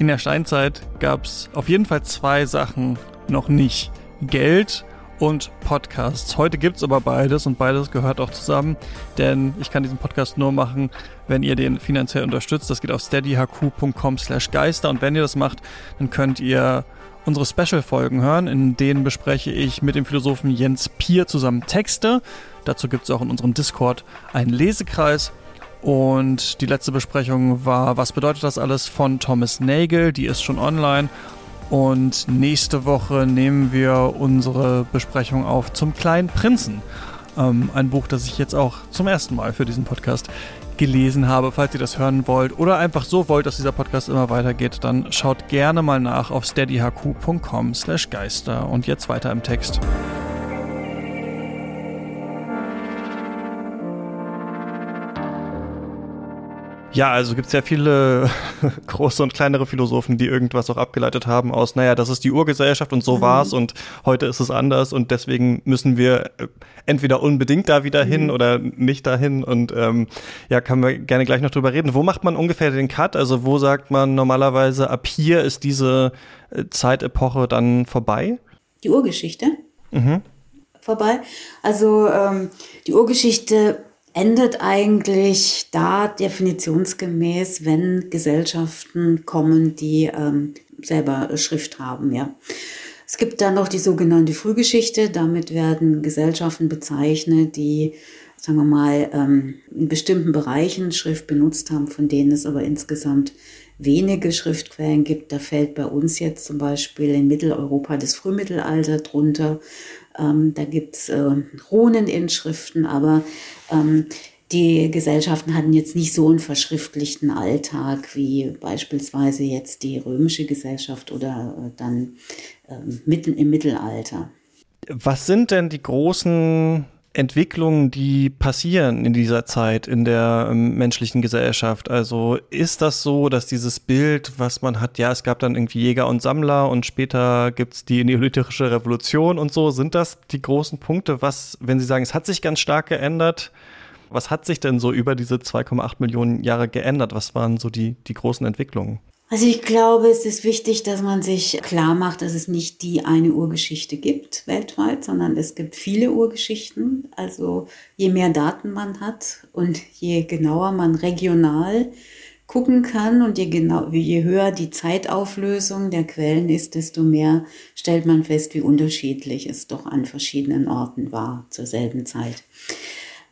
in 0.00 0.08
der 0.08 0.18
Steinzeit 0.18 0.82
gab 0.98 1.26
es 1.26 1.48
auf 1.54 1.68
jeden 1.68 1.86
Fall 1.86 2.02
zwei 2.02 2.44
Sachen 2.44 2.98
noch 3.28 3.48
nicht. 3.48 3.92
Geld 4.20 4.84
und 5.18 5.50
Podcasts. 5.60 6.36
Heute 6.36 6.58
gibt 6.58 6.76
es 6.76 6.82
aber 6.82 7.00
beides 7.00 7.46
und 7.46 7.58
beides 7.58 7.90
gehört 7.90 8.20
auch 8.20 8.30
zusammen, 8.30 8.76
denn 9.18 9.54
ich 9.60 9.70
kann 9.70 9.82
diesen 9.82 9.98
Podcast 9.98 10.38
nur 10.38 10.52
machen, 10.52 10.90
wenn 11.28 11.42
ihr 11.42 11.56
den 11.56 11.78
finanziell 11.78 12.24
unterstützt. 12.24 12.70
Das 12.70 12.80
geht 12.80 12.90
auf 12.90 13.00
steadyhq.com 13.00 14.18
slash 14.18 14.50
geister 14.50 14.90
und 14.90 15.02
wenn 15.02 15.14
ihr 15.14 15.22
das 15.22 15.36
macht, 15.36 15.58
dann 15.98 16.10
könnt 16.10 16.40
ihr 16.40 16.84
unsere 17.24 17.46
Special-Folgen 17.46 18.20
hören, 18.20 18.46
in 18.46 18.76
denen 18.76 19.04
bespreche 19.04 19.50
ich 19.50 19.82
mit 19.82 19.94
dem 19.94 20.04
Philosophen 20.04 20.50
Jens 20.50 20.88
Pier 20.88 21.26
zusammen 21.26 21.62
Texte. 21.66 22.22
Dazu 22.64 22.88
gibt 22.88 23.04
es 23.04 23.10
auch 23.10 23.22
in 23.22 23.30
unserem 23.30 23.54
Discord 23.54 24.04
einen 24.32 24.50
Lesekreis. 24.50 25.32
Und 25.80 26.62
die 26.62 26.66
letzte 26.66 26.92
Besprechung 26.92 27.66
war, 27.66 27.98
was 27.98 28.12
bedeutet 28.12 28.42
das 28.42 28.56
alles 28.56 28.86
von 28.86 29.20
Thomas 29.20 29.60
Nagel, 29.60 30.14
die 30.14 30.24
ist 30.24 30.42
schon 30.42 30.58
online. 30.58 31.10
Und 31.70 32.26
nächste 32.28 32.84
Woche 32.84 33.26
nehmen 33.26 33.72
wir 33.72 34.14
unsere 34.18 34.86
Besprechung 34.92 35.44
auf 35.44 35.72
zum 35.72 35.94
kleinen 35.94 36.28
Prinzen. 36.28 36.82
Ähm, 37.36 37.70
ein 37.74 37.90
Buch, 37.90 38.06
das 38.06 38.26
ich 38.26 38.38
jetzt 38.38 38.54
auch 38.54 38.76
zum 38.90 39.06
ersten 39.06 39.34
Mal 39.34 39.52
für 39.52 39.64
diesen 39.64 39.84
Podcast 39.84 40.28
gelesen 40.76 41.28
habe. 41.28 41.52
Falls 41.52 41.74
ihr 41.74 41.80
das 41.80 41.98
hören 41.98 42.26
wollt 42.26 42.58
oder 42.58 42.78
einfach 42.78 43.04
so 43.04 43.28
wollt, 43.28 43.46
dass 43.46 43.56
dieser 43.56 43.72
Podcast 43.72 44.08
immer 44.08 44.30
weitergeht, 44.30 44.78
dann 44.82 45.12
schaut 45.12 45.48
gerne 45.48 45.82
mal 45.82 46.00
nach 46.00 46.30
auf 46.30 46.44
steadyhq.com 46.44 47.74
slash 47.74 48.10
geister. 48.10 48.68
Und 48.68 48.86
jetzt 48.86 49.08
weiter 49.08 49.30
im 49.30 49.42
Text. 49.42 49.80
Ja, 56.94 57.10
also 57.10 57.34
gibt 57.34 57.48
es 57.48 57.52
ja 57.52 57.60
viele 57.60 58.30
große 58.86 59.20
und 59.22 59.34
kleinere 59.34 59.66
Philosophen, 59.66 60.16
die 60.16 60.26
irgendwas 60.26 60.70
auch 60.70 60.76
abgeleitet 60.76 61.26
haben 61.26 61.52
aus, 61.52 61.74
naja, 61.74 61.96
das 61.96 62.08
ist 62.08 62.22
die 62.22 62.30
Urgesellschaft 62.30 62.92
und 62.92 63.02
so 63.02 63.16
mhm. 63.16 63.20
war's 63.20 63.52
und 63.52 63.74
heute 64.04 64.26
ist 64.26 64.38
es 64.38 64.50
anders 64.52 64.92
und 64.92 65.10
deswegen 65.10 65.60
müssen 65.64 65.96
wir 65.96 66.30
äh, 66.38 66.46
entweder 66.86 67.20
unbedingt 67.20 67.68
da 67.68 67.82
wieder 67.82 68.04
hin 68.04 68.24
mhm. 68.24 68.30
oder 68.30 68.58
nicht 68.58 69.06
dahin 69.06 69.42
und 69.42 69.72
ähm, 69.76 70.06
ja, 70.48 70.60
kann 70.60 70.78
man 70.78 71.04
gerne 71.06 71.24
gleich 71.24 71.40
noch 71.40 71.50
drüber 71.50 71.72
reden. 71.72 71.94
Wo 71.94 72.04
macht 72.04 72.22
man 72.22 72.36
ungefähr 72.36 72.70
den 72.70 72.86
Cut? 72.86 73.16
Also 73.16 73.44
wo 73.44 73.58
sagt 73.58 73.90
man 73.90 74.14
normalerweise, 74.14 74.88
ab 74.88 75.08
hier 75.08 75.42
ist 75.42 75.64
diese 75.64 76.12
äh, 76.50 76.64
Zeitepoche 76.70 77.48
dann 77.48 77.86
vorbei? 77.86 78.38
Die 78.84 78.90
Urgeschichte? 78.90 79.46
Mhm. 79.90 80.22
Vorbei. 80.80 81.20
Also 81.62 82.08
ähm, 82.08 82.50
die 82.86 82.92
Urgeschichte 82.92 83.83
endet 84.14 84.60
eigentlich 84.60 85.68
da 85.72 86.08
definitionsgemäß, 86.08 87.64
wenn 87.64 88.08
Gesellschaften 88.10 89.26
kommen, 89.26 89.76
die 89.76 90.10
ähm, 90.16 90.54
selber 90.80 91.36
Schrift 91.36 91.78
haben, 91.78 92.12
ja. 92.12 92.34
Es 93.06 93.18
gibt 93.18 93.40
dann 93.40 93.54
noch 93.54 93.68
die 93.68 93.78
sogenannte 93.78 94.32
Frühgeschichte. 94.32 95.10
Damit 95.10 95.52
werden 95.52 96.02
Gesellschaften 96.02 96.68
bezeichnet, 96.68 97.54
die, 97.56 97.92
sagen 98.36 98.56
wir 98.56 98.64
mal, 98.64 99.10
ähm, 99.12 99.56
in 99.74 99.88
bestimmten 99.88 100.32
Bereichen 100.32 100.90
Schrift 100.90 101.26
benutzt 101.26 101.70
haben, 101.70 101.86
von 101.86 102.08
denen 102.08 102.32
es 102.32 102.46
aber 102.46 102.62
insgesamt 102.62 103.32
wenige 103.78 104.32
Schriftquellen 104.32 105.04
gibt. 105.04 105.32
Da 105.32 105.38
fällt 105.38 105.74
bei 105.74 105.84
uns 105.84 106.18
jetzt 106.18 106.46
zum 106.46 106.58
Beispiel 106.58 107.10
in 107.10 107.28
Mitteleuropa 107.28 107.96
das 107.96 108.14
Frühmittelalter 108.14 108.98
drunter. 108.98 109.60
Ähm, 110.18 110.54
da 110.54 110.64
gibt's 110.64 111.08
äh, 111.08 111.24
Runeninschriften, 111.70 112.86
aber 112.86 113.22
ähm, 113.70 114.06
die 114.52 114.90
Gesellschaften 114.90 115.54
hatten 115.54 115.72
jetzt 115.72 115.96
nicht 115.96 116.12
so 116.12 116.28
einen 116.28 116.38
verschriftlichten 116.38 117.30
Alltag 117.30 118.14
wie 118.14 118.56
beispielsweise 118.60 119.42
jetzt 119.42 119.82
die 119.82 119.98
römische 119.98 120.46
Gesellschaft 120.46 121.10
oder 121.10 121.56
äh, 121.58 121.70
dann 121.76 122.16
äh, 122.68 122.76
mitten 123.06 123.34
im 123.36 123.50
Mittelalter. 123.50 124.30
Was 124.88 125.26
sind 125.26 125.50
denn 125.50 125.70
die 125.70 125.82
großen 125.82 126.84
Entwicklungen, 127.14 127.90
die 127.90 128.28
passieren 128.28 129.04
in 129.04 129.12
dieser 129.12 129.46
Zeit 129.46 129.86
in 129.86 130.04
der 130.04 130.48
ähm, 130.50 130.74
menschlichen 130.74 131.22
Gesellschaft? 131.22 131.90
Also 131.90 132.38
ist 132.50 132.82
das 132.82 133.02
so, 133.02 133.28
dass 133.28 133.46
dieses 133.46 133.78
Bild, 133.80 134.32
was 134.38 134.62
man 134.62 134.80
hat, 134.80 134.98
ja, 134.98 135.12
es 135.12 135.22
gab 135.22 135.38
dann 135.38 135.54
irgendwie 135.54 135.80
Jäger 135.80 136.08
und 136.08 136.20
Sammler 136.20 136.68
und 136.68 136.84
später 136.84 137.52
gibt's 137.52 137.84
die 137.84 138.04
neolithische 138.04 138.70
Revolution 138.70 139.38
und 139.38 139.52
so, 139.52 139.70
sind 139.70 139.94
das 139.94 140.18
die 140.32 140.42
großen 140.42 140.78
Punkte? 140.78 141.22
Was, 141.22 141.56
wenn 141.60 141.78
Sie 141.78 141.86
sagen, 141.86 142.02
es 142.02 142.14
hat 142.14 142.26
sich 142.26 142.42
ganz 142.42 142.58
stark 142.58 142.88
geändert, 142.88 143.52
was 144.10 144.30
hat 144.30 144.44
sich 144.44 144.60
denn 144.60 144.80
so 144.80 144.92
über 144.92 145.14
diese 145.14 145.36
2,8 145.36 145.94
Millionen 145.98 146.42
Jahre 146.42 146.68
geändert? 146.68 147.14
Was 147.14 147.34
waren 147.34 147.58
so 147.58 147.70
die, 147.70 147.96
die 148.06 148.14
großen 148.14 148.46
Entwicklungen? 148.46 148.98
Also 149.34 149.46
ich 149.46 149.62
glaube, 149.62 150.06
es 150.10 150.24
ist 150.26 150.44
wichtig, 150.44 150.84
dass 150.84 151.02
man 151.02 151.20
sich 151.20 151.60
klar 151.60 151.96
macht, 151.96 152.22
dass 152.22 152.34
es 152.34 152.46
nicht 152.46 152.82
die 152.82 153.04
eine 153.04 153.32
Urgeschichte 153.32 153.96
gibt 153.96 154.46
weltweit, 154.46 155.02
sondern 155.02 155.36
es 155.36 155.56
gibt 155.56 155.74
viele 155.74 156.12
Urgeschichten. 156.12 157.08
Also 157.16 157.66
je 157.96 158.10
mehr 158.10 158.28
Daten 158.28 158.70
man 158.70 159.00
hat 159.00 159.48
und 159.52 159.80
je 159.98 160.22
genauer 160.22 160.70
man 160.70 160.94
regional 160.94 161.90
gucken 162.46 162.82
kann 162.82 163.22
und 163.22 163.36
je, 163.36 163.46
genau, 163.46 163.88
je 163.90 164.22
höher 164.22 164.52
die 164.52 164.70
Zeitauflösung 164.70 165.90
der 165.90 166.04
Quellen 166.04 166.48
ist, 166.48 166.76
desto 166.76 167.02
mehr 167.02 167.44
stellt 167.74 168.06
man 168.06 168.22
fest, 168.22 168.54
wie 168.54 168.60
unterschiedlich 168.60 169.50
es 169.50 169.66
doch 169.66 169.84
an 169.84 170.04
verschiedenen 170.04 170.68
Orten 170.68 171.10
war 171.10 171.48
zur 171.50 171.66
selben 171.66 172.06
Zeit. 172.06 172.44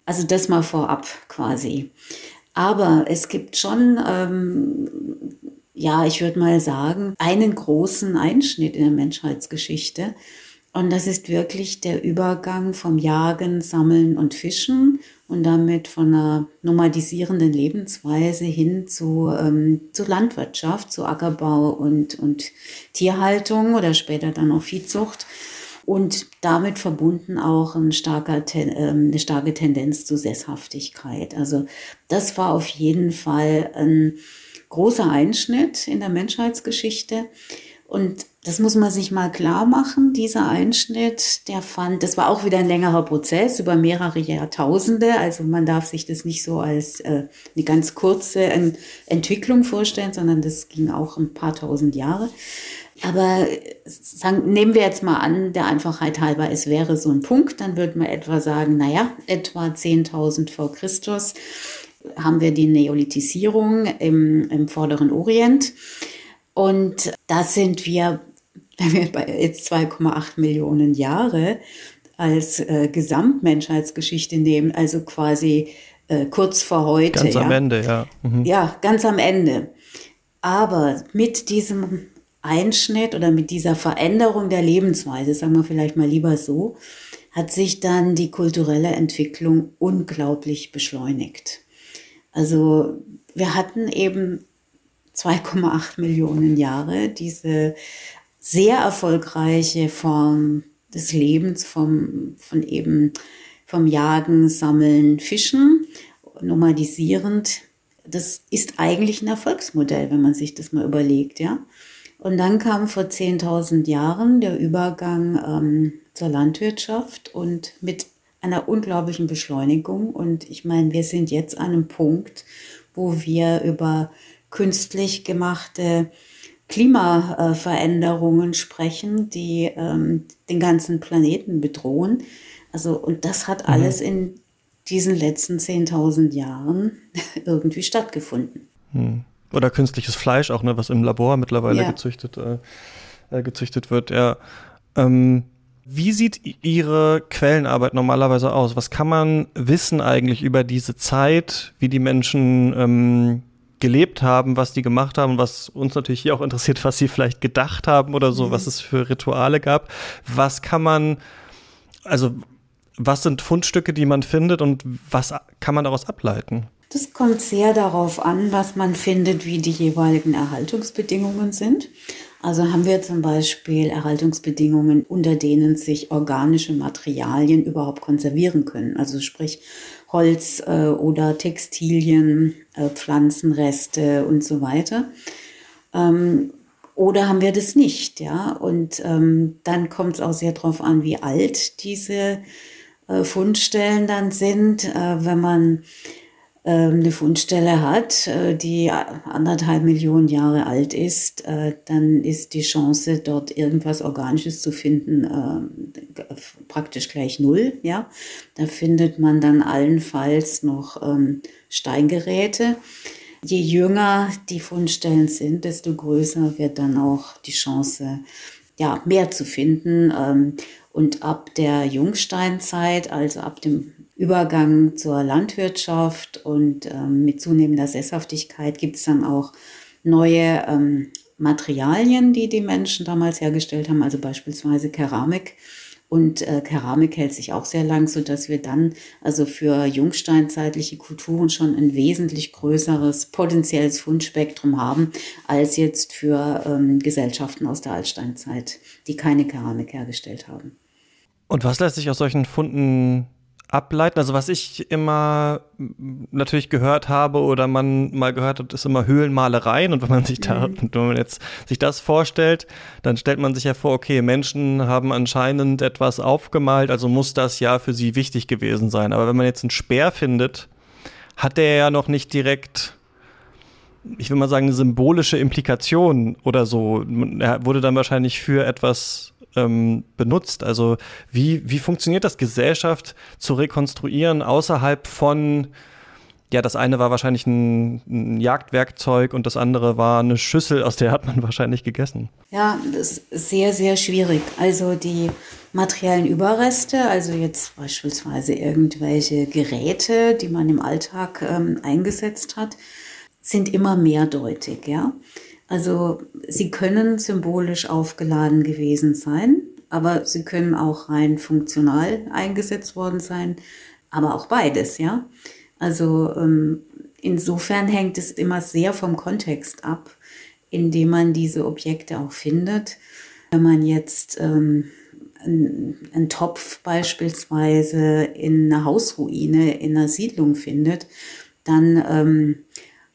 Also 0.04 0.26
das 0.26 0.49
mal 0.49 0.64
vorab 0.64 1.06
quasi. 1.28 1.92
Aber 2.54 3.04
es 3.06 3.28
gibt 3.28 3.56
schon 3.56 4.00
ähm, 4.04 4.90
ja, 5.82 6.06
ich 6.06 6.20
würde 6.20 6.38
mal 6.38 6.60
sagen, 6.60 7.14
einen 7.18 7.56
großen 7.56 8.16
Einschnitt 8.16 8.76
in 8.76 8.84
der 8.84 8.92
Menschheitsgeschichte. 8.92 10.14
Und 10.72 10.90
das 10.90 11.08
ist 11.08 11.28
wirklich 11.28 11.80
der 11.80 12.04
Übergang 12.04 12.72
vom 12.72 12.98
Jagen, 12.98 13.60
Sammeln 13.60 14.16
und 14.16 14.32
Fischen 14.32 15.00
und 15.26 15.42
damit 15.42 15.88
von 15.88 16.14
einer 16.14 16.46
nomadisierenden 16.62 17.52
Lebensweise 17.52 18.44
hin 18.44 18.86
zu, 18.86 19.28
ähm, 19.36 19.80
zu 19.92 20.04
Landwirtschaft, 20.04 20.92
zu 20.92 21.04
Ackerbau 21.04 21.70
und, 21.70 22.16
und 22.20 22.52
Tierhaltung 22.92 23.74
oder 23.74 23.92
später 23.92 24.30
dann 24.30 24.52
auch 24.52 24.62
Viehzucht. 24.62 25.26
Und 25.84 26.26
damit 26.42 26.78
verbunden 26.78 27.38
auch 27.38 27.74
ein 27.74 27.90
starker, 27.90 28.44
ähm, 28.54 29.08
eine 29.08 29.18
starke 29.18 29.52
Tendenz 29.52 30.06
zu 30.06 30.16
Sesshaftigkeit. 30.16 31.36
Also 31.36 31.66
das 32.06 32.38
war 32.38 32.54
auf 32.54 32.68
jeden 32.68 33.10
Fall 33.10 33.72
ein 33.74 34.14
großer 34.72 35.08
Einschnitt 35.08 35.86
in 35.86 36.00
der 36.00 36.08
Menschheitsgeschichte. 36.08 37.26
Und 37.86 38.24
das 38.44 38.58
muss 38.58 38.74
man 38.74 38.90
sich 38.90 39.12
mal 39.12 39.30
klar 39.30 39.66
machen. 39.66 40.14
Dieser 40.14 40.48
Einschnitt, 40.48 41.46
der 41.46 41.60
fand, 41.60 42.02
das 42.02 42.16
war 42.16 42.30
auch 42.30 42.42
wieder 42.44 42.56
ein 42.56 42.66
längerer 42.66 43.04
Prozess 43.04 43.60
über 43.60 43.76
mehrere 43.76 44.18
Jahrtausende. 44.18 45.18
Also 45.18 45.44
man 45.44 45.66
darf 45.66 45.84
sich 45.84 46.06
das 46.06 46.24
nicht 46.24 46.42
so 46.42 46.60
als 46.60 47.00
äh, 47.00 47.24
eine 47.54 47.64
ganz 47.64 47.94
kurze 47.94 48.44
Entwicklung 49.06 49.62
vorstellen, 49.62 50.14
sondern 50.14 50.40
das 50.40 50.68
ging 50.68 50.90
auch 50.90 51.18
ein 51.18 51.34
paar 51.34 51.54
tausend 51.54 51.94
Jahre. 51.94 52.30
Aber 53.02 53.46
sagen, 53.84 54.52
nehmen 54.52 54.74
wir 54.74 54.82
jetzt 54.82 55.02
mal 55.02 55.18
an, 55.18 55.52
der 55.52 55.66
Einfachheit 55.66 56.18
halber, 56.18 56.50
es 56.50 56.66
wäre 56.66 56.96
so 56.96 57.10
ein 57.10 57.20
Punkt, 57.20 57.60
dann 57.60 57.76
würde 57.76 57.98
man 57.98 58.06
etwa 58.06 58.40
sagen, 58.40 58.78
naja, 58.78 59.10
etwa 59.26 59.66
10.000 59.66 60.50
vor 60.50 60.72
Christus 60.72 61.34
haben 62.16 62.40
wir 62.40 62.52
die 62.52 62.66
Neolithisierung 62.66 63.87
im, 63.99 64.49
im 64.50 64.68
Vorderen 64.68 65.11
Orient. 65.11 65.73
Und 66.54 67.12
da 67.26 67.44
sind 67.44 67.87
wir, 67.87 68.21
wenn 68.78 68.92
wir 68.92 69.12
bei 69.12 69.26
jetzt 69.40 69.73
2,8 69.73 70.40
Millionen 70.40 70.94
Jahre 70.94 71.59
als 72.16 72.61
äh, 72.61 72.88
Gesamtmenschheitsgeschichte 72.92 74.37
nehmen, 74.37 74.73
also 74.73 75.00
quasi 75.00 75.68
äh, 76.09 76.26
kurz 76.26 76.62
vor 76.62 76.85
heute. 76.85 77.23
Ganz 77.23 77.35
ja. 77.35 77.40
am 77.40 77.50
Ende, 77.50 77.82
ja. 77.82 78.06
Mhm. 78.23 78.44
Ja, 78.44 78.76
ganz 78.82 79.04
am 79.04 79.18
Ende. 79.18 79.71
Aber 80.40 81.02
mit 81.12 81.49
diesem 81.49 82.06
Einschnitt 82.42 83.14
oder 83.14 83.30
mit 83.30 83.50
dieser 83.50 83.76
Veränderung 83.76 84.49
der 84.49 84.62
Lebensweise, 84.62 85.35
sagen 85.35 85.54
wir 85.54 85.64
vielleicht 85.64 85.97
mal 85.97 86.09
lieber 86.09 86.37
so, 86.37 86.76
hat 87.30 87.50
sich 87.50 87.80
dann 87.80 88.14
die 88.14 88.30
kulturelle 88.30 88.88
Entwicklung 88.88 89.71
unglaublich 89.78 90.73
beschleunigt. 90.73 91.62
Also 92.32 93.02
wir 93.34 93.54
hatten 93.54 93.88
eben 93.88 94.44
2,8 95.14 96.00
Millionen 96.00 96.56
Jahre 96.56 97.08
diese 97.08 97.74
sehr 98.38 98.78
erfolgreiche 98.78 99.88
Form 99.88 100.64
des 100.92 101.12
Lebens 101.12 101.64
vom, 101.64 102.34
von 102.38 102.62
eben 102.62 103.12
vom 103.66 103.86
Jagen, 103.86 104.48
Sammeln, 104.48 105.20
Fischen, 105.20 105.86
nomadisierend. 106.40 107.60
Das 108.04 108.42
ist 108.50 108.74
eigentlich 108.78 109.22
ein 109.22 109.28
Erfolgsmodell, 109.28 110.10
wenn 110.10 110.20
man 110.20 110.34
sich 110.34 110.54
das 110.54 110.72
mal 110.72 110.84
überlegt, 110.84 111.40
ja. 111.40 111.64
Und 112.18 112.36
dann 112.38 112.58
kam 112.58 112.86
vor 112.86 113.04
10.000 113.04 113.88
Jahren 113.88 114.40
der 114.40 114.58
Übergang 114.58 115.40
ähm, 115.44 115.92
zur 116.14 116.28
Landwirtschaft 116.28 117.34
und 117.34 117.72
mit 117.80 118.06
einer 118.42 118.68
unglaublichen 118.68 119.26
Beschleunigung. 119.26 120.11
Und 120.11 120.49
ich 120.50 120.64
meine, 120.64 120.92
wir 120.92 121.04
sind 121.04 121.30
jetzt 121.30 121.56
an 121.56 121.72
einem 121.72 121.88
Punkt, 121.88 122.44
wo 122.94 123.22
wir 123.22 123.62
über 123.62 124.11
künstlich 124.50 125.25
gemachte 125.25 126.11
Klimaveränderungen 126.68 128.54
sprechen, 128.54 129.30
die 129.30 129.70
ähm, 129.76 130.26
den 130.49 130.61
ganzen 130.61 131.00
Planeten 131.00 131.61
bedrohen. 131.61 132.22
Also, 132.72 132.99
und 132.99 133.25
das 133.25 133.49
hat 133.49 133.66
mhm. 133.66 133.75
alles 133.75 134.00
in 134.00 134.34
diesen 134.88 135.14
letzten 135.14 135.58
10.000 135.58 136.32
Jahren 136.34 136.92
irgendwie 137.44 137.82
stattgefunden. 137.82 138.68
Hm. 138.92 139.25
Oder 139.52 139.70
künstliches 139.70 140.14
Fleisch 140.14 140.50
auch, 140.50 140.62
ne, 140.62 140.76
was 140.76 140.90
im 140.90 141.04
Labor 141.04 141.37
mittlerweile 141.37 141.82
ja. 141.82 141.90
gezüchtet, 141.90 142.37
äh, 142.38 142.58
äh, 143.30 143.42
gezüchtet 143.42 143.90
wird. 143.90 144.11
Ja. 144.11 144.38
Ähm, 144.96 145.44
wie 145.84 146.12
sieht 146.12 146.40
Ihre 146.62 147.22
Quellenarbeit 147.28 147.94
normalerweise 147.94 148.52
aus? 148.52 148.76
Was 148.76 148.90
kann 148.90 149.08
man 149.08 149.48
wissen 149.54 150.00
eigentlich 150.00 150.42
über 150.42 150.62
diese 150.64 150.94
Zeit, 150.94 151.74
wie 151.78 151.88
die 151.88 151.98
Menschen 151.98 152.72
ähm, 152.76 153.42
gelebt 153.80 154.22
haben, 154.22 154.56
was 154.56 154.72
die 154.72 154.82
gemacht 154.82 155.18
haben, 155.18 155.38
was 155.38 155.68
uns 155.68 155.96
natürlich 155.96 156.22
hier 156.22 156.34
auch 156.34 156.40
interessiert, 156.40 156.84
was 156.84 156.98
sie 156.98 157.08
vielleicht 157.08 157.40
gedacht 157.40 157.88
haben 157.88 158.14
oder 158.14 158.30
so, 158.30 158.46
mhm. 158.46 158.50
was 158.52 158.68
es 158.68 158.80
für 158.80 159.08
Rituale 159.08 159.58
gab. 159.58 159.92
Was 160.32 160.62
kann 160.62 160.82
man, 160.82 161.16
also 162.04 162.32
was 162.96 163.24
sind 163.24 163.42
Fundstücke, 163.42 163.92
die 163.92 164.06
man 164.06 164.22
findet 164.22 164.62
und 164.62 164.84
was 165.10 165.34
kann 165.58 165.74
man 165.74 165.82
daraus 165.82 166.08
ableiten? 166.08 166.68
Das 166.92 167.14
kommt 167.14 167.40
sehr 167.40 167.72
darauf 167.72 168.22
an, 168.22 168.52
was 168.52 168.76
man 168.76 168.94
findet, 168.94 169.46
wie 169.46 169.58
die 169.58 169.70
jeweiligen 169.70 170.34
Erhaltungsbedingungen 170.34 171.52
sind. 171.52 171.88
Also 172.42 172.70
haben 172.70 172.84
wir 172.84 173.00
zum 173.00 173.22
Beispiel 173.22 173.87
Erhaltungsbedingungen, 173.87 175.06
unter 175.08 175.37
denen 175.37 175.76
sich 175.76 176.11
organische 176.11 176.75
Materialien 176.75 177.64
überhaupt 177.64 178.02
konservieren 178.02 178.66
können. 178.66 178.96
Also 178.99 179.20
sprich 179.20 179.61
Holz 180.12 180.62
äh, 180.66 180.88
oder 180.88 181.38
Textilien, 181.38 182.56
äh, 182.75 182.88
Pflanzenreste 182.88 184.26
und 184.26 184.44
so 184.44 184.61
weiter. 184.61 185.11
Ähm, 185.94 186.52
oder 186.94 187.26
haben 187.26 187.40
wir 187.40 187.52
das 187.52 187.75
nicht, 187.75 188.20
ja? 188.20 188.52
Und 188.52 189.00
ähm, 189.02 189.61
dann 189.64 189.88
kommt 189.88 190.16
es 190.16 190.20
auch 190.20 190.34
sehr 190.34 190.52
darauf 190.52 190.82
an, 190.82 191.04
wie 191.04 191.16
alt 191.16 191.82
diese 191.84 192.40
äh, 193.08 193.25
Fundstellen 193.25 194.06
dann 194.06 194.30
sind. 194.30 194.84
Äh, 194.84 195.25
wenn 195.25 195.40
man 195.40 195.84
eine 196.64 197.11
Fundstelle 197.11 197.83
hat, 197.83 198.28
äh, 198.28 198.54
die 198.57 198.90
anderthalb 198.90 199.83
Millionen 199.83 200.28
Jahre 200.28 200.66
alt 200.66 200.95
ist, 200.95 201.45
äh, 201.45 201.75
dann 201.87 202.23
ist 202.23 202.54
die 202.54 202.62
Chance, 202.62 203.19
dort 203.19 203.57
irgendwas 203.57 204.00
Organisches 204.00 204.62
zu 204.62 204.71
finden, 204.71 205.25
äh, 205.25 206.23
praktisch 206.69 207.09
gleich 207.09 207.40
null. 207.40 207.73
Ja, 207.83 208.09
da 208.54 208.66
findet 208.66 209.19
man 209.19 209.40
dann 209.40 209.61
allenfalls 209.61 210.62
noch 210.62 211.02
ähm, 211.02 211.42
Steingeräte. 211.69 212.76
Je 213.45 213.61
jünger 213.61 214.31
die 214.49 214.61
Fundstellen 214.61 215.26
sind, 215.26 215.64
desto 215.64 215.92
größer 215.92 216.59
wird 216.59 216.78
dann 216.78 216.97
auch 216.97 217.38
die 217.38 217.50
Chance, 217.50 218.21
ja, 218.78 219.02
mehr 219.04 219.33
zu 219.33 219.45
finden. 219.45 220.12
Ähm, 220.16 220.54
und 220.92 221.25
ab 221.25 221.54
der 221.57 221.87
Jungsteinzeit, 221.87 223.11
also 223.11 223.40
ab 223.40 223.61
dem 223.61 223.95
Übergang 224.14 224.97
zur 224.97 225.23
Landwirtschaft 225.23 226.45
und 226.45 226.87
ähm, 226.87 227.25
mit 227.25 227.40
zunehmender 227.40 227.87
Sesshaftigkeit 227.87 228.78
gibt 228.78 228.97
es 228.97 229.04
dann 229.04 229.25
auch 229.25 229.52
neue 230.02 230.64
ähm, 230.69 231.12
Materialien, 231.38 232.33
die 232.33 232.49
die 232.49 232.61
Menschen 232.61 233.07
damals 233.07 233.40
hergestellt 233.40 233.88
haben, 233.88 234.02
also 234.02 234.19
beispielsweise 234.19 234.90
Keramik. 234.90 235.57
Und 236.09 236.42
äh, 236.42 236.61
Keramik 236.61 237.16
hält 237.16 237.33
sich 237.33 237.54
auch 237.54 237.64
sehr 237.64 237.85
lang, 237.85 238.07
sodass 238.07 238.50
wir 238.50 238.61
dann 238.61 238.92
also 239.23 239.47
für 239.47 239.87
jungsteinzeitliche 239.87 240.99
Kulturen 240.99 241.49
schon 241.49 241.75
ein 241.75 241.95
wesentlich 241.95 242.52
größeres 242.52 243.26
potenzielles 243.26 243.99
Fundspektrum 243.99 244.78
haben, 244.78 245.11
als 245.47 245.78
jetzt 245.78 246.12
für 246.12 246.64
ähm, 246.66 246.99
Gesellschaften 246.99 247.66
aus 247.66 247.81
der 247.81 247.92
Altsteinzeit, 247.92 248.78
die 249.07 249.16
keine 249.16 249.47
Keramik 249.47 249.95
hergestellt 249.95 250.49
haben. 250.49 250.76
Und 251.49 251.64
was 251.64 251.81
lässt 251.81 251.97
sich 251.97 252.11
aus 252.11 252.19
solchen 252.19 252.45
Funden 252.45 253.26
ableiten? 253.72 254.18
Also 254.18 254.34
was 254.34 254.48
ich 254.48 254.90
immer 254.90 255.62
natürlich 256.30 256.68
gehört 256.68 257.08
habe 257.08 257.40
oder 257.40 257.66
man 257.66 258.14
mal 258.14 258.32
gehört 258.32 258.61
hat, 258.61 258.72
ist 258.72 258.85
immer 258.85 259.06
Höhlenmalereien. 259.06 259.92
Und 259.92 260.02
wenn 260.02 260.11
man 260.11 260.24
sich 260.24 260.40
da, 260.40 260.68
mhm. 260.68 260.90
wenn 260.92 261.06
man 261.08 261.16
jetzt 261.16 261.40
sich 261.66 261.78
das 261.78 261.98
vorstellt, 261.98 262.66
dann 263.02 263.16
stellt 263.16 263.38
man 263.38 263.54
sich 263.54 263.64
ja 263.64 263.74
vor, 263.74 263.92
okay, 263.92 264.22
Menschen 264.22 264.87
haben 264.87 265.12
anscheinend 265.12 265.82
etwas 265.82 266.20
aufgemalt, 266.20 266.90
also 266.90 267.08
muss 267.08 267.35
das 267.35 267.61
ja 267.61 267.78
für 267.78 267.94
sie 267.94 268.14
wichtig 268.14 268.46
gewesen 268.46 268.90
sein. 268.90 269.12
Aber 269.12 269.26
wenn 269.26 269.37
man 269.37 269.46
jetzt 269.46 269.64
einen 269.64 269.70
Speer 269.70 270.12
findet, 270.12 270.68
hat 271.37 271.56
der 271.56 271.76
ja 271.76 271.90
noch 271.90 272.08
nicht 272.08 272.32
direkt 272.32 272.94
ich 274.18 274.30
will 274.30 274.37
mal 274.37 274.48
sagen, 274.48 274.66
eine 274.66 274.74
symbolische 274.74 275.38
Implikation 275.38 276.37
oder 276.42 276.66
so. 276.66 277.04
Er 277.38 277.64
wurde 277.64 277.80
dann 277.80 277.94
wahrscheinlich 277.94 278.40
für 278.40 278.66
etwas 278.66 279.32
ähm, 279.56 280.04
benutzt. 280.16 280.64
Also 280.64 280.96
wie, 281.30 281.62
wie 281.68 281.78
funktioniert 281.78 282.24
das, 282.24 282.36
Gesellschaft 282.36 283.14
zu 283.38 283.54
rekonstruieren 283.54 284.42
außerhalb 284.42 285.06
von 285.06 285.68
ja, 286.52 286.60
das 286.60 286.76
eine 286.76 286.98
war 286.98 287.10
wahrscheinlich 287.10 287.46
ein, 287.46 288.02
ein, 288.06 288.40
Jagdwerkzeug 288.40 289.32
und 289.32 289.46
das 289.46 289.56
andere 289.56 289.96
war 289.96 290.20
eine 290.20 290.36
Schüssel, 290.36 290.82
aus 290.82 290.96
der 290.96 291.10
hat 291.10 291.26
man 291.26 291.42
wahrscheinlich 291.42 291.82
gegessen. 291.82 292.28
Ja, 292.50 292.78
das 292.92 293.18
ist 293.18 293.48
sehr, 293.48 293.72
sehr 293.72 293.96
schwierig. 293.96 294.42
Also 294.58 294.94
die 294.94 295.30
materiellen 295.72 296.26
Überreste, 296.26 297.08
also 297.08 297.32
jetzt 297.32 297.74
beispielsweise 297.76 298.52
irgendwelche 298.52 299.46
Geräte, 299.46 300.34
die 300.34 300.48
man 300.48 300.68
im 300.68 300.80
Alltag 300.80 301.42
ähm, 301.42 301.80
eingesetzt 301.82 302.56
hat, 302.56 302.76
sind 303.40 303.72
immer 303.72 303.96
mehrdeutig, 303.96 304.86
ja. 304.86 305.12
Also 305.72 306.20
sie 306.46 306.70
können 306.70 307.18
symbolisch 307.18 307.88
aufgeladen 307.88 308.62
gewesen 308.62 309.14
sein, 309.14 309.62
aber 309.88 310.26
sie 310.26 310.44
können 310.44 310.74
auch 310.74 311.08
rein 311.08 311.38
funktional 311.38 312.26
eingesetzt 312.30 312.94
worden 312.94 313.20
sein, 313.20 313.56
aber 314.11 314.35
auch 314.35 314.48
beides, 314.48 314.98
ja. 314.98 315.26
Also 315.78 316.30
ähm, 316.37 316.82
insofern 317.22 317.88
hängt 317.88 318.18
es 318.18 318.32
immer 318.32 318.61
sehr 318.61 318.92
vom 318.92 319.16
Kontext 319.16 319.82
ab, 319.82 320.14
in 320.68 320.90
dem 320.90 321.08
man 321.08 321.32
diese 321.32 321.64
Objekte 321.64 322.18
auch 322.18 322.32
findet. 322.32 322.98
Wenn 323.50 323.62
man 323.62 323.80
jetzt 323.80 324.38
ähm, 324.38 324.90
einen 325.42 326.28
Topf 326.28 326.80
beispielsweise 326.80 328.24
in 328.24 328.70
einer 328.70 328.85
Hausruine, 328.85 329.80
in 329.80 329.96
einer 329.96 330.08
Siedlung 330.08 330.54
findet, 330.54 331.06
dann 331.64 332.04
ähm, 332.06 332.58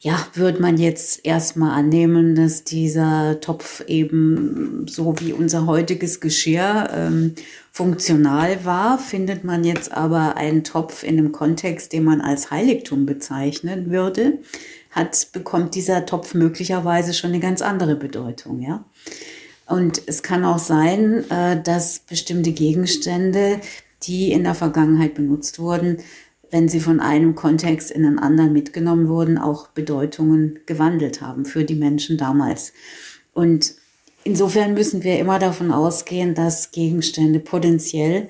ja, 0.00 0.28
würde 0.34 0.62
man 0.62 0.76
jetzt 0.76 1.24
erstmal 1.24 1.76
annehmen, 1.76 2.36
dass 2.36 2.62
dieser 2.62 3.40
Topf 3.40 3.82
eben 3.88 4.86
so 4.88 5.14
wie 5.18 5.32
unser 5.32 5.66
heutiges 5.66 6.20
Geschirr 6.20 6.88
ähm, 6.92 7.34
funktional 7.72 8.64
war, 8.64 8.98
findet 8.98 9.42
man 9.42 9.64
jetzt 9.64 9.90
aber 9.90 10.36
einen 10.36 10.62
Topf 10.62 11.02
in 11.02 11.18
einem 11.18 11.32
Kontext, 11.32 11.92
den 11.92 12.04
man 12.04 12.20
als 12.20 12.52
Heiligtum 12.52 13.06
bezeichnen 13.06 13.90
würde, 13.90 14.38
hat, 14.92 15.32
bekommt 15.32 15.74
dieser 15.74 16.06
Topf 16.06 16.32
möglicherweise 16.32 17.12
schon 17.12 17.30
eine 17.30 17.40
ganz 17.40 17.60
andere 17.60 17.96
Bedeutung, 17.96 18.60
ja. 18.62 18.84
Und 19.66 20.00
es 20.06 20.22
kann 20.22 20.44
auch 20.44 20.58
sein, 20.58 21.28
äh, 21.28 21.60
dass 21.60 21.98
bestimmte 21.98 22.52
Gegenstände, 22.52 23.60
die 24.04 24.30
in 24.30 24.44
der 24.44 24.54
Vergangenheit 24.54 25.14
benutzt 25.14 25.58
wurden, 25.58 25.98
wenn 26.50 26.68
sie 26.68 26.80
von 26.80 27.00
einem 27.00 27.34
Kontext 27.34 27.90
in 27.90 28.04
einen 28.04 28.18
anderen 28.18 28.52
mitgenommen 28.52 29.08
wurden, 29.08 29.38
auch 29.38 29.68
Bedeutungen 29.68 30.60
gewandelt 30.66 31.20
haben 31.20 31.44
für 31.44 31.64
die 31.64 31.74
Menschen 31.74 32.16
damals. 32.16 32.72
Und 33.32 33.74
insofern 34.24 34.74
müssen 34.74 35.04
wir 35.04 35.18
immer 35.18 35.38
davon 35.38 35.70
ausgehen, 35.70 36.34
dass 36.34 36.70
Gegenstände 36.70 37.40
potenziell 37.40 38.28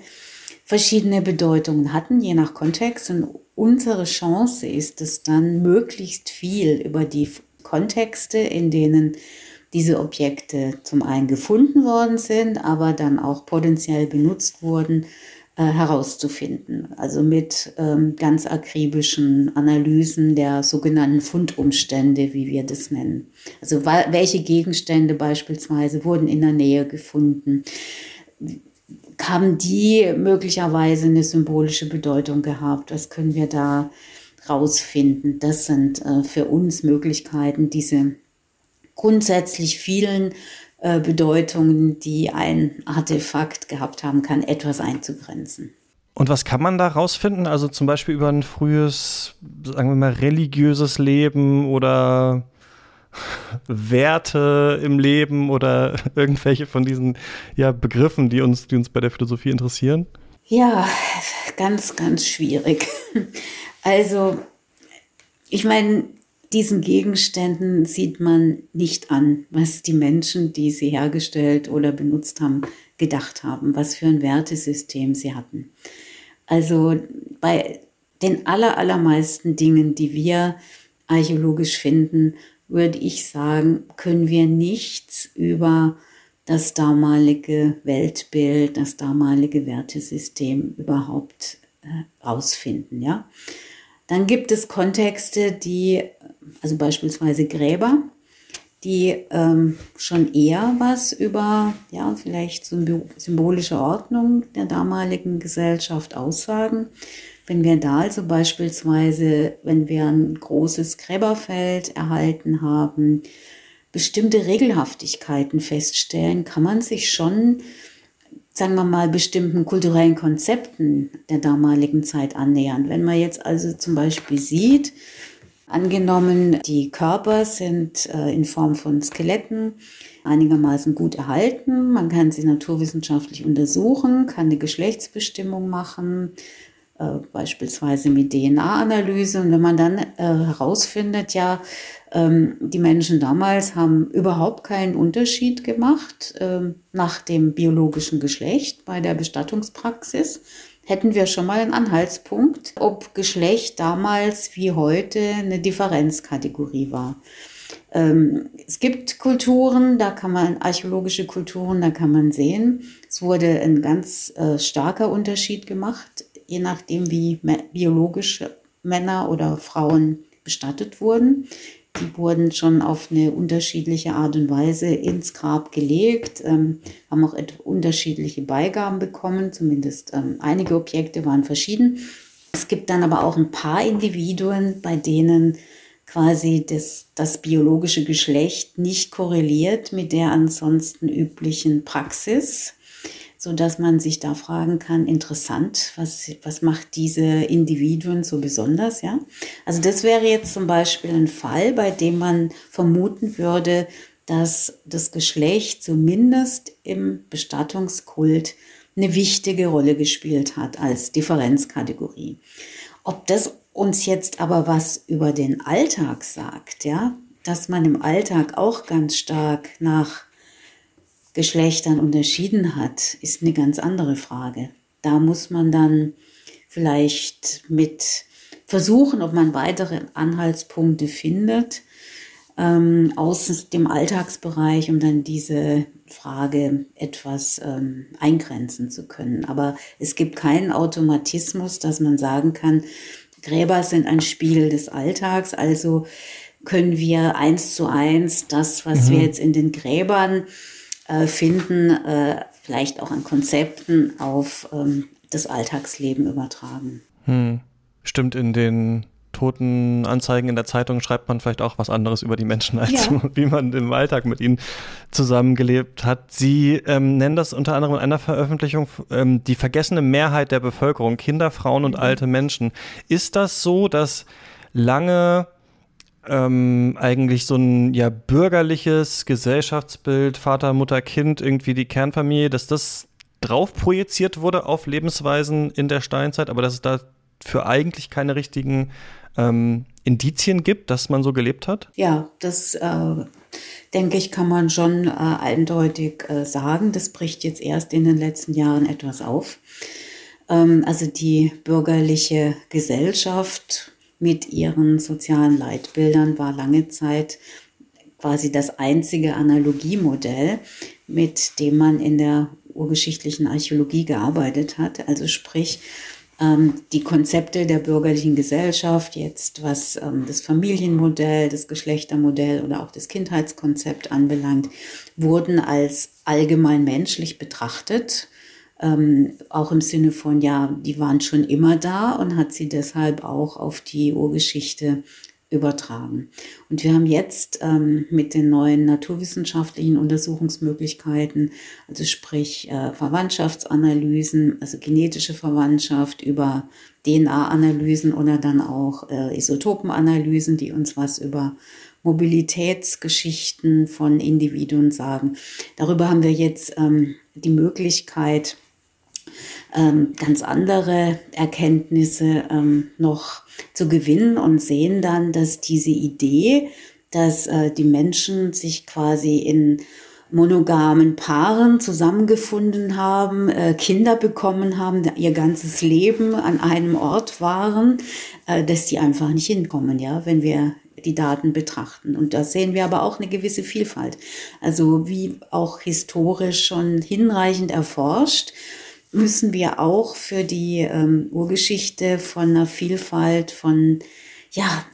verschiedene 0.65 1.23
Bedeutungen 1.23 1.93
hatten, 1.93 2.21
je 2.21 2.35
nach 2.35 2.55
Kontext. 2.55 3.09
Und 3.11 3.29
unsere 3.55 4.05
Chance 4.05 4.67
ist 4.67 5.01
es 5.01 5.23
dann, 5.23 5.63
möglichst 5.63 6.29
viel 6.29 6.81
über 6.83 7.05
die 7.05 7.31
Kontexte, 7.63 8.39
in 8.39 8.71
denen 8.71 9.17
diese 9.73 10.01
Objekte 10.01 10.79
zum 10.83 11.03
einen 11.03 11.27
gefunden 11.27 11.85
worden 11.85 12.19
sind, 12.19 12.65
aber 12.65 12.93
dann 12.93 13.19
auch 13.19 13.47
potenziell 13.47 14.07
benutzt 14.07 14.63
wurden, 14.63 15.07
äh, 15.59 15.65
herauszufinden. 15.65 16.95
Also 16.97 17.21
mit 17.21 17.73
ähm, 17.79 18.15
ganz 18.15 18.47
akribischen 18.47 19.57
Analysen 19.57 20.37
der 20.37 20.63
sogenannten 20.63 21.21
Fundumstände, 21.21 22.33
wie 22.33 22.47
wir 22.47 22.63
das 22.63 22.93
nennen. 22.93 23.33
Also 23.61 23.85
welche 23.85 24.41
Gegenstände 24.45 25.15
beispielsweise 25.15 26.05
wurden 26.05 26.29
in 26.29 26.43
der 26.43 26.53
Nähe 26.53 26.87
gefunden. 26.87 27.65
Haben 29.21 29.59
die 29.59 30.15
möglicherweise 30.17 31.07
eine 31.07 31.25
symbolische 31.25 31.89
Bedeutung 31.89 32.43
gehabt? 32.43 32.93
Was 32.93 33.11
können 33.11 33.35
wir 33.35 33.49
da 33.49 33.91
rausfinden? 34.49 35.41
Das 35.41 35.67
sind 35.67 36.01
äh, 36.07 36.23
für 36.23 36.45
uns 36.45 36.85
Möglichkeiten, 36.85 37.69
diese 37.69 38.15
grundsätzlich 38.95 39.81
vielen 39.81 40.35
äh, 40.81 41.01
Bedeutungen, 41.01 41.99
die 41.99 42.31
ein 42.31 42.83
Artefakt 42.87 43.69
gehabt 43.69 44.05
haben 44.05 44.23
kann, 44.23 44.43
etwas 44.43 44.81
einzugrenzen. 44.81 45.75
Und 46.15 46.29
was 46.29 46.45
kann 46.45 46.63
man 46.63 46.79
da 46.79 46.89
rausfinden? 46.89 47.47
Also 47.47 47.69
zum 47.69 47.87
Beispiel 47.87 48.15
über 48.15 48.29
ein 48.29 48.43
frühes, 48.43 49.35
sagen 49.65 49.89
wir 49.89 49.97
mal, 49.97 50.13
religiöses 50.13 50.99
Leben 50.99 51.69
oder 51.69 52.43
Werte 53.67 54.81
im 54.83 54.99
Leben 54.99 55.51
oder 55.51 55.97
irgendwelche 56.15 56.67
von 56.67 56.85
diesen 56.85 57.17
ja, 57.57 57.73
Begriffen, 57.73 58.31
die 58.31 58.41
uns, 58.41 58.67
die 58.67 58.77
uns 58.77 58.89
bei 58.89 59.01
der 59.01 59.11
Philosophie 59.11 59.51
interessieren? 59.51 60.07
Ja, 60.45 60.89
ganz, 61.57 61.97
ganz 61.97 62.27
schwierig. 62.27 62.87
Also, 63.85 64.37
ich 65.49 65.65
meine, 65.65 66.05
diesen 66.53 66.81
Gegenständen 66.81 67.85
sieht 67.85 68.21
man 68.21 68.63
nicht 68.73 69.11
an, 69.11 69.47
was 69.51 69.83
die 69.83 69.93
Menschen, 69.93 70.53
die 70.53 70.71
sie 70.71 70.91
hergestellt 70.91 71.71
oder 71.71 71.93
benutzt 71.93 72.41
haben, 72.41 72.63
gedacht 72.97 73.45
haben, 73.45 73.77
was 73.77 73.95
für 73.95 74.07
ein 74.07 74.23
Wertesystem 74.23 75.15
sie 75.15 75.35
hatten. 75.35 75.71
Also 76.47 76.97
bei 77.41 77.81
den 78.23 78.47
aller, 78.47 78.79
allermeisten 78.79 79.57
Dingen, 79.57 79.95
die 79.95 80.13
wir 80.13 80.57
archäologisch 81.07 81.79
finden, 81.79 82.35
würde 82.67 82.99
ich 82.99 83.29
sagen, 83.29 83.85
können 83.97 84.29
wir 84.29 84.47
nichts 84.47 85.29
über 85.35 85.97
das 86.45 86.75
damalige 86.75 87.77
Weltbild, 87.85 88.77
das 88.77 88.97
damalige 88.97 89.67
Wertesystem 89.67 90.75
überhaupt 90.79 91.59
äh, 91.83 92.27
rausfinden, 92.27 93.03
ja. 93.03 93.29
Dann 94.09 94.27
gibt 94.27 94.51
es 94.51 94.69
Kontexte, 94.69 95.53
die, 95.53 96.03
also 96.63 96.77
beispielsweise 96.77 97.47
Gräber, 97.47 98.03
die 98.85 99.27
ähm, 99.31 99.79
schon 99.97 100.35
eher 100.35 100.75
was 100.79 101.13
über, 101.13 101.75
ja, 101.91 102.15
vielleicht 102.15 102.65
symbolische 102.65 103.79
Ordnung 103.79 104.45
der 104.55 104.67
damaligen 104.67 105.39
Gesellschaft 105.39 106.17
aussagen. 106.17 106.89
Wenn 107.47 107.65
wir 107.65 107.79
da 107.79 108.01
also 108.01 108.25
beispielsweise, 108.25 109.57
wenn 109.63 109.89
wir 109.89 110.07
ein 110.07 110.35
großes 110.39 110.99
Gräberfeld 110.99 111.97
erhalten 111.97 112.63
haben, 112.63 113.23
bestimmte 113.91 114.47
Regelhaftigkeiten 114.47 115.61
feststellen, 115.61 116.45
kann 116.45 116.63
man 116.63 116.83
sich 116.83 117.11
schon, 117.11 117.63
sagen 118.59 118.75
wir 118.75 118.85
mal, 118.85 119.09
bestimmten 119.09 119.65
kulturellen 119.65 120.15
Konzepten 120.15 121.11
der 121.31 121.39
damaligen 121.39 122.03
Zeit 122.03 122.37
annähern. 122.37 122.89
Wenn 122.89 123.05
man 123.05 123.19
jetzt 123.19 123.47
also 123.47 123.73
zum 123.73 123.95
Beispiel 123.95 124.39
sieht, 124.39 124.93
Angenommen, 125.71 126.61
die 126.65 126.91
Körper 126.91 127.45
sind 127.45 128.07
äh, 128.07 128.33
in 128.35 128.47
Form 128.47 128.75
von 128.75 129.03
Skeletten 129.03 129.75
einigermaßen 130.25 130.95
gut 130.95 131.17
erhalten. 131.17 131.93
Man 131.93 132.09
kann 132.09 132.33
sie 132.33 132.45
naturwissenschaftlich 132.45 133.45
untersuchen, 133.45 134.27
kann 134.27 134.47
eine 134.47 134.57
Geschlechtsbestimmung 134.57 135.69
machen, 135.69 136.33
äh, 136.99 137.19
beispielsweise 137.33 138.11
mit 138.11 138.33
DNA-Analyse. 138.33 139.41
Und 139.41 139.53
wenn 139.53 139.61
man 139.61 139.77
dann 139.77 139.99
äh, 139.99 140.05
herausfindet, 140.17 141.35
ja, 141.35 141.61
ähm, 142.13 142.57
die 142.61 142.79
Menschen 142.79 143.21
damals 143.21 143.75
haben 143.75 144.11
überhaupt 144.11 144.65
keinen 144.65 144.97
Unterschied 144.97 145.63
gemacht 145.65 146.35
ähm, 146.41 146.77
nach 146.93 147.21
dem 147.21 147.55
biologischen 147.55 148.19
Geschlecht 148.19 148.85
bei 148.85 149.01
der 149.01 149.15
Bestattungspraxis, 149.15 150.43
hätten 150.87 151.15
wir 151.15 151.27
schon 151.27 151.47
mal 151.47 151.61
einen 151.61 151.75
Anhaltspunkt, 151.75 152.75
ob 152.81 153.15
Geschlecht 153.15 153.79
damals 153.79 154.57
wie 154.57 154.73
heute 154.73 155.21
eine 155.21 155.59
Differenzkategorie 155.59 156.91
war. 156.91 157.17
Ähm, 157.93 158.51
es 158.67 158.81
gibt 158.81 159.19
Kulturen, 159.19 159.99
da 159.99 160.11
kann 160.11 160.33
man, 160.33 160.59
archäologische 160.59 161.27
Kulturen, 161.27 161.81
da 161.81 161.91
kann 161.91 162.11
man 162.11 162.33
sehen, 162.33 162.85
es 163.09 163.23
wurde 163.23 163.61
ein 163.61 163.81
ganz 163.81 164.33
äh, 164.37 164.59
starker 164.59 165.11
Unterschied 165.11 165.67
gemacht, 165.67 166.25
je 166.49 166.59
nachdem, 166.59 167.11
wie 167.11 167.39
biologisch 167.73 168.43
Männer 168.83 169.31
oder 169.31 169.57
Frauen 169.59 170.25
bestattet 170.43 171.01
wurden. 171.01 171.47
Die 172.01 172.17
wurden 172.17 172.53
schon 172.53 172.81
auf 172.81 173.09
eine 173.11 173.33
unterschiedliche 173.33 174.15
Art 174.15 174.35
und 174.37 174.49
Weise 174.49 174.87
ins 174.87 175.35
Grab 175.35 175.73
gelegt, 175.73 176.43
ähm, 176.45 176.81
haben 177.11 177.25
auch 177.25 177.35
unterschiedliche 177.65 178.43
Beigaben 178.43 178.99
bekommen, 178.99 179.53
zumindest 179.53 180.13
ähm, 180.15 180.37
einige 180.41 180.77
Objekte 180.77 181.25
waren 181.25 181.45
verschieden. 181.45 181.99
Es 182.53 182.69
gibt 182.69 182.89
dann 182.89 183.03
aber 183.03 183.25
auch 183.25 183.37
ein 183.37 183.51
paar 183.51 183.85
Individuen, 183.85 184.81
bei 184.81 184.97
denen 184.97 185.59
quasi 186.07 186.65
das, 186.67 187.09
das 187.15 187.43
biologische 187.43 188.05
Geschlecht 188.05 188.79
nicht 188.79 189.11
korreliert 189.11 189.93
mit 189.93 190.13
der 190.13 190.31
ansonsten 190.31 191.09
üblichen 191.09 191.85
Praxis 191.85 192.75
so 193.41 193.53
dass 193.53 193.79
man 193.79 194.01
sich 194.01 194.19
da 194.19 194.35
fragen 194.35 194.81
kann, 194.81 195.07
interessant, 195.07 195.93
was, 195.95 196.29
was 196.43 196.61
macht 196.61 196.97
diese 196.97 197.23
Individuen 197.23 198.25
so 198.25 198.41
besonders, 198.41 199.01
ja? 199.01 199.21
Also 199.65 199.81
das 199.81 200.03
wäre 200.03 200.27
jetzt 200.27 200.53
zum 200.53 200.67
Beispiel 200.67 201.11
ein 201.11 201.29
Fall, 201.29 201.73
bei 201.73 201.93
dem 201.93 202.19
man 202.19 202.51
vermuten 202.69 203.39
würde, 203.39 203.87
dass 204.27 204.81
das 204.85 205.13
Geschlecht 205.13 205.85
zumindest 205.85 206.73
im 206.83 207.25
Bestattungskult 207.31 208.57
eine 208.97 209.15
wichtige 209.15 209.69
Rolle 209.69 209.95
gespielt 209.95 210.57
hat 210.57 210.81
als 210.81 211.13
Differenzkategorie. 211.13 212.39
Ob 213.05 213.29
das 213.29 213.55
uns 213.73 214.05
jetzt 214.05 214.41
aber 214.41 214.67
was 214.67 215.05
über 215.07 215.33
den 215.33 215.61
Alltag 215.61 216.25
sagt, 216.25 216.85
ja, 216.85 217.17
dass 217.45 217.69
man 217.69 217.85
im 217.85 218.03
Alltag 218.03 218.59
auch 218.59 218.85
ganz 218.85 219.17
stark 219.17 219.69
nach 219.79 220.25
Geschlechtern 221.39 222.01
unterschieden 222.01 222.75
hat, 222.75 223.15
ist 223.21 223.43
eine 223.43 223.53
ganz 223.53 223.79
andere 223.79 224.17
Frage. 224.17 224.71
Da 225.03 225.21
muss 225.21 225.51
man 225.51 225.71
dann 225.71 226.15
vielleicht 226.67 227.63
mit 227.69 228.25
versuchen, 228.67 229.23
ob 229.23 229.33
man 229.33 229.55
weitere 229.55 230.01
Anhaltspunkte 230.15 231.07
findet 231.07 231.83
ähm, 232.57 233.13
aus 233.15 233.71
dem 233.71 233.87
Alltagsbereich, 233.87 234.91
um 234.91 234.99
dann 234.99 235.23
diese 235.23 235.87
Frage 236.09 236.87
etwas 236.97 237.61
ähm, 237.65 238.07
eingrenzen 238.19 238.91
zu 238.91 239.07
können. 239.07 239.45
Aber 239.45 239.77
es 240.01 240.17
gibt 240.17 240.35
keinen 240.35 240.73
Automatismus, 240.73 241.79
dass 241.79 242.01
man 242.01 242.19
sagen 242.19 242.53
kann, 242.53 242.83
Gräber 243.43 243.85
sind 243.85 244.09
ein 244.09 244.23
Spiel 244.23 244.71
des 244.71 244.89
Alltags, 244.89 245.55
also 245.55 246.05
können 246.65 246.99
wir 246.99 247.37
eins 247.37 247.77
zu 247.77 247.87
eins 247.87 248.49
das, 248.49 248.85
was 248.85 249.09
mhm. 249.09 249.13
wir 249.13 249.21
jetzt 249.21 249.39
in 249.39 249.53
den 249.53 249.71
Gräbern 249.71 250.43
äh, 251.09 251.27
finden, 251.27 251.91
äh, 251.91 252.45
vielleicht 252.63 253.03
auch 253.03 253.11
an 253.11 253.25
Konzepten 253.25 254.19
auf 254.21 254.69
ähm, 254.73 255.09
das 255.31 255.47
Alltagsleben 255.47 256.27
übertragen. 256.27 257.03
Hm. 257.25 257.61
Stimmt, 258.05 258.35
in 258.35 258.53
den 258.53 259.07
toten 259.33 260.07
Anzeigen 260.07 260.49
in 260.49 260.57
der 260.57 260.65
Zeitung 260.65 261.01
schreibt 261.01 261.29
man 261.29 261.41
vielleicht 261.41 261.63
auch 261.63 261.79
was 261.79 261.91
anderes 261.91 262.23
über 262.23 262.37
die 262.37 262.45
Menschen, 262.45 262.79
als 262.79 263.07
ja. 263.07 263.23
wie 263.35 263.47
man 263.47 263.73
im 263.73 263.93
Alltag 263.93 264.25
mit 264.25 264.41
ihnen 264.41 264.59
zusammengelebt 265.11 266.05
hat. 266.05 266.33
Sie 266.33 266.77
ähm, 266.87 267.19
nennen 267.19 267.37
das 267.37 267.53
unter 267.53 267.75
anderem 267.75 267.95
in 267.95 268.01
einer 268.01 268.19
Veröffentlichung 268.19 268.89
ähm, 269.11 269.45
die 269.45 269.55
vergessene 269.55 270.03
Mehrheit 270.03 270.51
der 270.51 270.61
Bevölkerung, 270.61 271.17
Kinder, 271.17 271.51
Frauen 271.51 271.85
und 271.85 271.93
mhm. 271.93 272.03
alte 272.03 272.27
Menschen. 272.27 272.73
Ist 273.09 273.37
das 273.37 273.63
so, 273.63 273.89
dass 273.89 274.27
lange 274.73 275.47
ähm, 276.29 276.97
eigentlich 277.01 277.47
so 277.47 277.57
ein 277.57 277.95
ja 277.95 278.11
bürgerliches 278.11 279.25
Gesellschaftsbild, 279.25 280.37
Vater, 280.37 280.73
Mutter, 280.73 281.03
Kind, 281.03 281.41
irgendwie 281.41 281.75
die 281.75 281.87
Kernfamilie, 281.87 282.51
dass 282.51 282.67
das 282.67 283.09
drauf 283.41 283.73
projiziert 283.73 284.41
wurde 284.41 284.67
auf 284.67 284.87
Lebensweisen 284.87 285.71
in 285.71 285.89
der 285.89 286.01
Steinzeit, 286.01 286.51
aber 286.51 286.63
dass 286.63 286.75
es 286.75 286.83
dafür 286.83 287.67
eigentlich 287.67 288.11
keine 288.11 288.35
richtigen 288.35 288.91
ähm, 289.37 289.87
Indizien 290.05 290.65
gibt, 290.65 290.91
dass 290.91 291.09
man 291.09 291.23
so 291.23 291.33
gelebt 291.33 291.69
hat? 291.69 291.89
Ja, 291.95 292.31
das 292.41 292.75
äh, 292.75 293.25
denke 293.95 294.17
ich, 294.17 294.33
kann 294.33 294.49
man 294.49 294.71
schon 294.71 295.07
äh, 295.07 295.11
eindeutig 295.11 296.25
äh, 296.29 296.45
sagen. 296.45 296.93
Das 296.93 297.11
bricht 297.11 297.45
jetzt 297.45 297.61
erst 297.61 297.93
in 297.93 298.05
den 298.05 298.17
letzten 298.17 298.55
Jahren 298.55 298.89
etwas 298.89 299.23
auf. 299.23 299.59
Ähm, 300.49 300.85
also 300.87 301.07
die 301.07 301.53
bürgerliche 301.65 302.57
Gesellschaft 302.71 303.93
mit 304.19 304.49
ihren 304.53 304.99
sozialen 304.99 305.59
Leitbildern 305.59 306.39
war 306.39 306.53
lange 306.53 306.89
Zeit 306.89 307.39
quasi 308.19 308.51
das 308.51 308.79
einzige 308.79 309.35
Analogiemodell, 309.35 310.59
mit 311.07 311.59
dem 311.61 311.77
man 311.77 312.01
in 312.01 312.19
der 312.19 312.51
urgeschichtlichen 312.75 313.47
Archäologie 313.47 314.05
gearbeitet 314.05 314.79
hat. 314.79 315.09
Also 315.09 315.27
sprich, 315.27 315.81
ähm, 316.41 316.75
die 316.93 317.03
Konzepte 317.03 317.67
der 317.67 317.79
bürgerlichen 317.79 318.37
Gesellschaft, 318.37 319.17
jetzt 319.17 319.63
was 319.63 319.97
ähm, 319.97 320.25
das 320.27 320.41
Familienmodell, 320.41 321.49
das 321.49 321.67
Geschlechtermodell 321.67 322.63
oder 322.63 322.83
auch 322.83 322.91
das 322.91 323.09
Kindheitskonzept 323.09 324.13
anbelangt, 324.13 324.69
wurden 325.17 325.59
als 325.59 326.11
allgemein 326.25 326.85
menschlich 326.85 327.39
betrachtet 327.39 328.29
ähm, 328.81 329.35
auch 329.49 329.73
im 329.73 329.81
Sinne 329.81 330.13
von, 330.13 330.41
ja, 330.41 330.77
die 330.83 330.99
waren 330.99 331.21
schon 331.21 331.45
immer 331.45 331.77
da 331.77 332.13
und 332.13 332.37
hat 332.37 332.53
sie 332.53 332.69
deshalb 332.69 333.25
auch 333.25 333.57
auf 333.57 333.81
die 333.81 334.13
Urgeschichte 334.13 335.03
übertragen. 335.51 336.29
Und 336.69 336.85
wir 336.85 336.93
haben 336.93 337.07
jetzt 337.07 337.61
ähm, 337.63 338.05
mit 338.11 338.35
den 338.35 338.51
neuen 338.51 338.85
naturwissenschaftlichen 338.85 339.97
Untersuchungsmöglichkeiten, 339.97 341.53
also 341.89 342.05
sprich 342.05 342.71
äh, 342.71 342.93
Verwandtschaftsanalysen, 342.93 344.59
also 344.61 344.77
genetische 344.79 345.33
Verwandtschaft 345.33 346.21
über 346.21 346.69
DNA-Analysen 347.07 348.13
oder 348.13 348.37
dann 348.37 348.61
auch 348.61 349.09
äh, 349.09 349.37
Isotopenanalysen, 349.37 350.59
die 350.59 350.73
uns 350.73 350.99
was 350.99 351.19
über 351.19 351.57
Mobilitätsgeschichten 352.03 353.87
von 353.87 354.21
Individuen 354.21 354.91
sagen. 354.91 355.37
Darüber 355.77 356.11
haben 356.11 356.23
wir 356.23 356.33
jetzt 356.33 356.75
ähm, 356.77 357.15
die 357.35 357.51
Möglichkeit, 357.51 358.59
ähm, 359.77 360.13
ganz 360.17 360.43
andere 360.43 361.19
Erkenntnisse 361.33 362.45
ähm, 362.51 362.91
noch 362.99 363.43
zu 363.75 363.89
gewinnen 363.89 364.39
und 364.39 364.61
sehen 364.61 365.03
dann, 365.03 365.33
dass 365.33 365.61
diese 365.61 365.91
Idee, 365.91 366.69
dass 367.11 367.47
äh, 367.47 367.71
die 367.71 367.85
Menschen 367.85 368.53
sich 368.53 368.87
quasi 368.87 369.39
in 369.39 369.83
monogamen 370.31 371.17
Paaren 371.17 371.81
zusammengefunden 371.81 372.97
haben, 372.97 373.49
äh, 373.49 373.75
Kinder 373.75 374.17
bekommen 374.17 374.79
haben, 374.79 375.03
ihr 375.17 375.33
ganzes 375.33 375.81
Leben 375.81 376.35
an 376.35 376.61
einem 376.61 376.97
Ort 376.97 377.41
waren, 377.41 377.99
äh, 378.47 378.63
dass 378.65 378.87
die 378.87 378.99
einfach 378.99 379.31
nicht 379.31 379.47
hinkommen, 379.47 379.99
ja, 379.99 380.27
wenn 380.27 380.43
wir 380.43 380.75
die 381.05 381.15
Daten 381.15 381.53
betrachten. 381.53 382.17
Und 382.17 382.35
da 382.35 382.45
sehen 382.45 382.75
wir 382.75 382.85
aber 382.85 383.03
auch 383.03 383.19
eine 383.19 383.29
gewisse 383.29 383.63
Vielfalt. 383.63 384.19
Also 384.61 385.09
wie 385.09 385.39
auch 385.51 385.81
historisch 385.81 386.67
schon 386.67 387.01
hinreichend 387.01 387.71
erforscht, 387.71 388.53
müssen 389.13 389.53
wir 389.53 389.81
auch 389.81 390.17
für 390.17 390.45
die 390.45 390.81
ähm, 390.81 391.29
Urgeschichte 391.31 392.19
von 392.19 392.51
einer 392.51 392.67
Vielfalt 392.67 393.51
von 393.51 394.01
ja, 394.53 394.85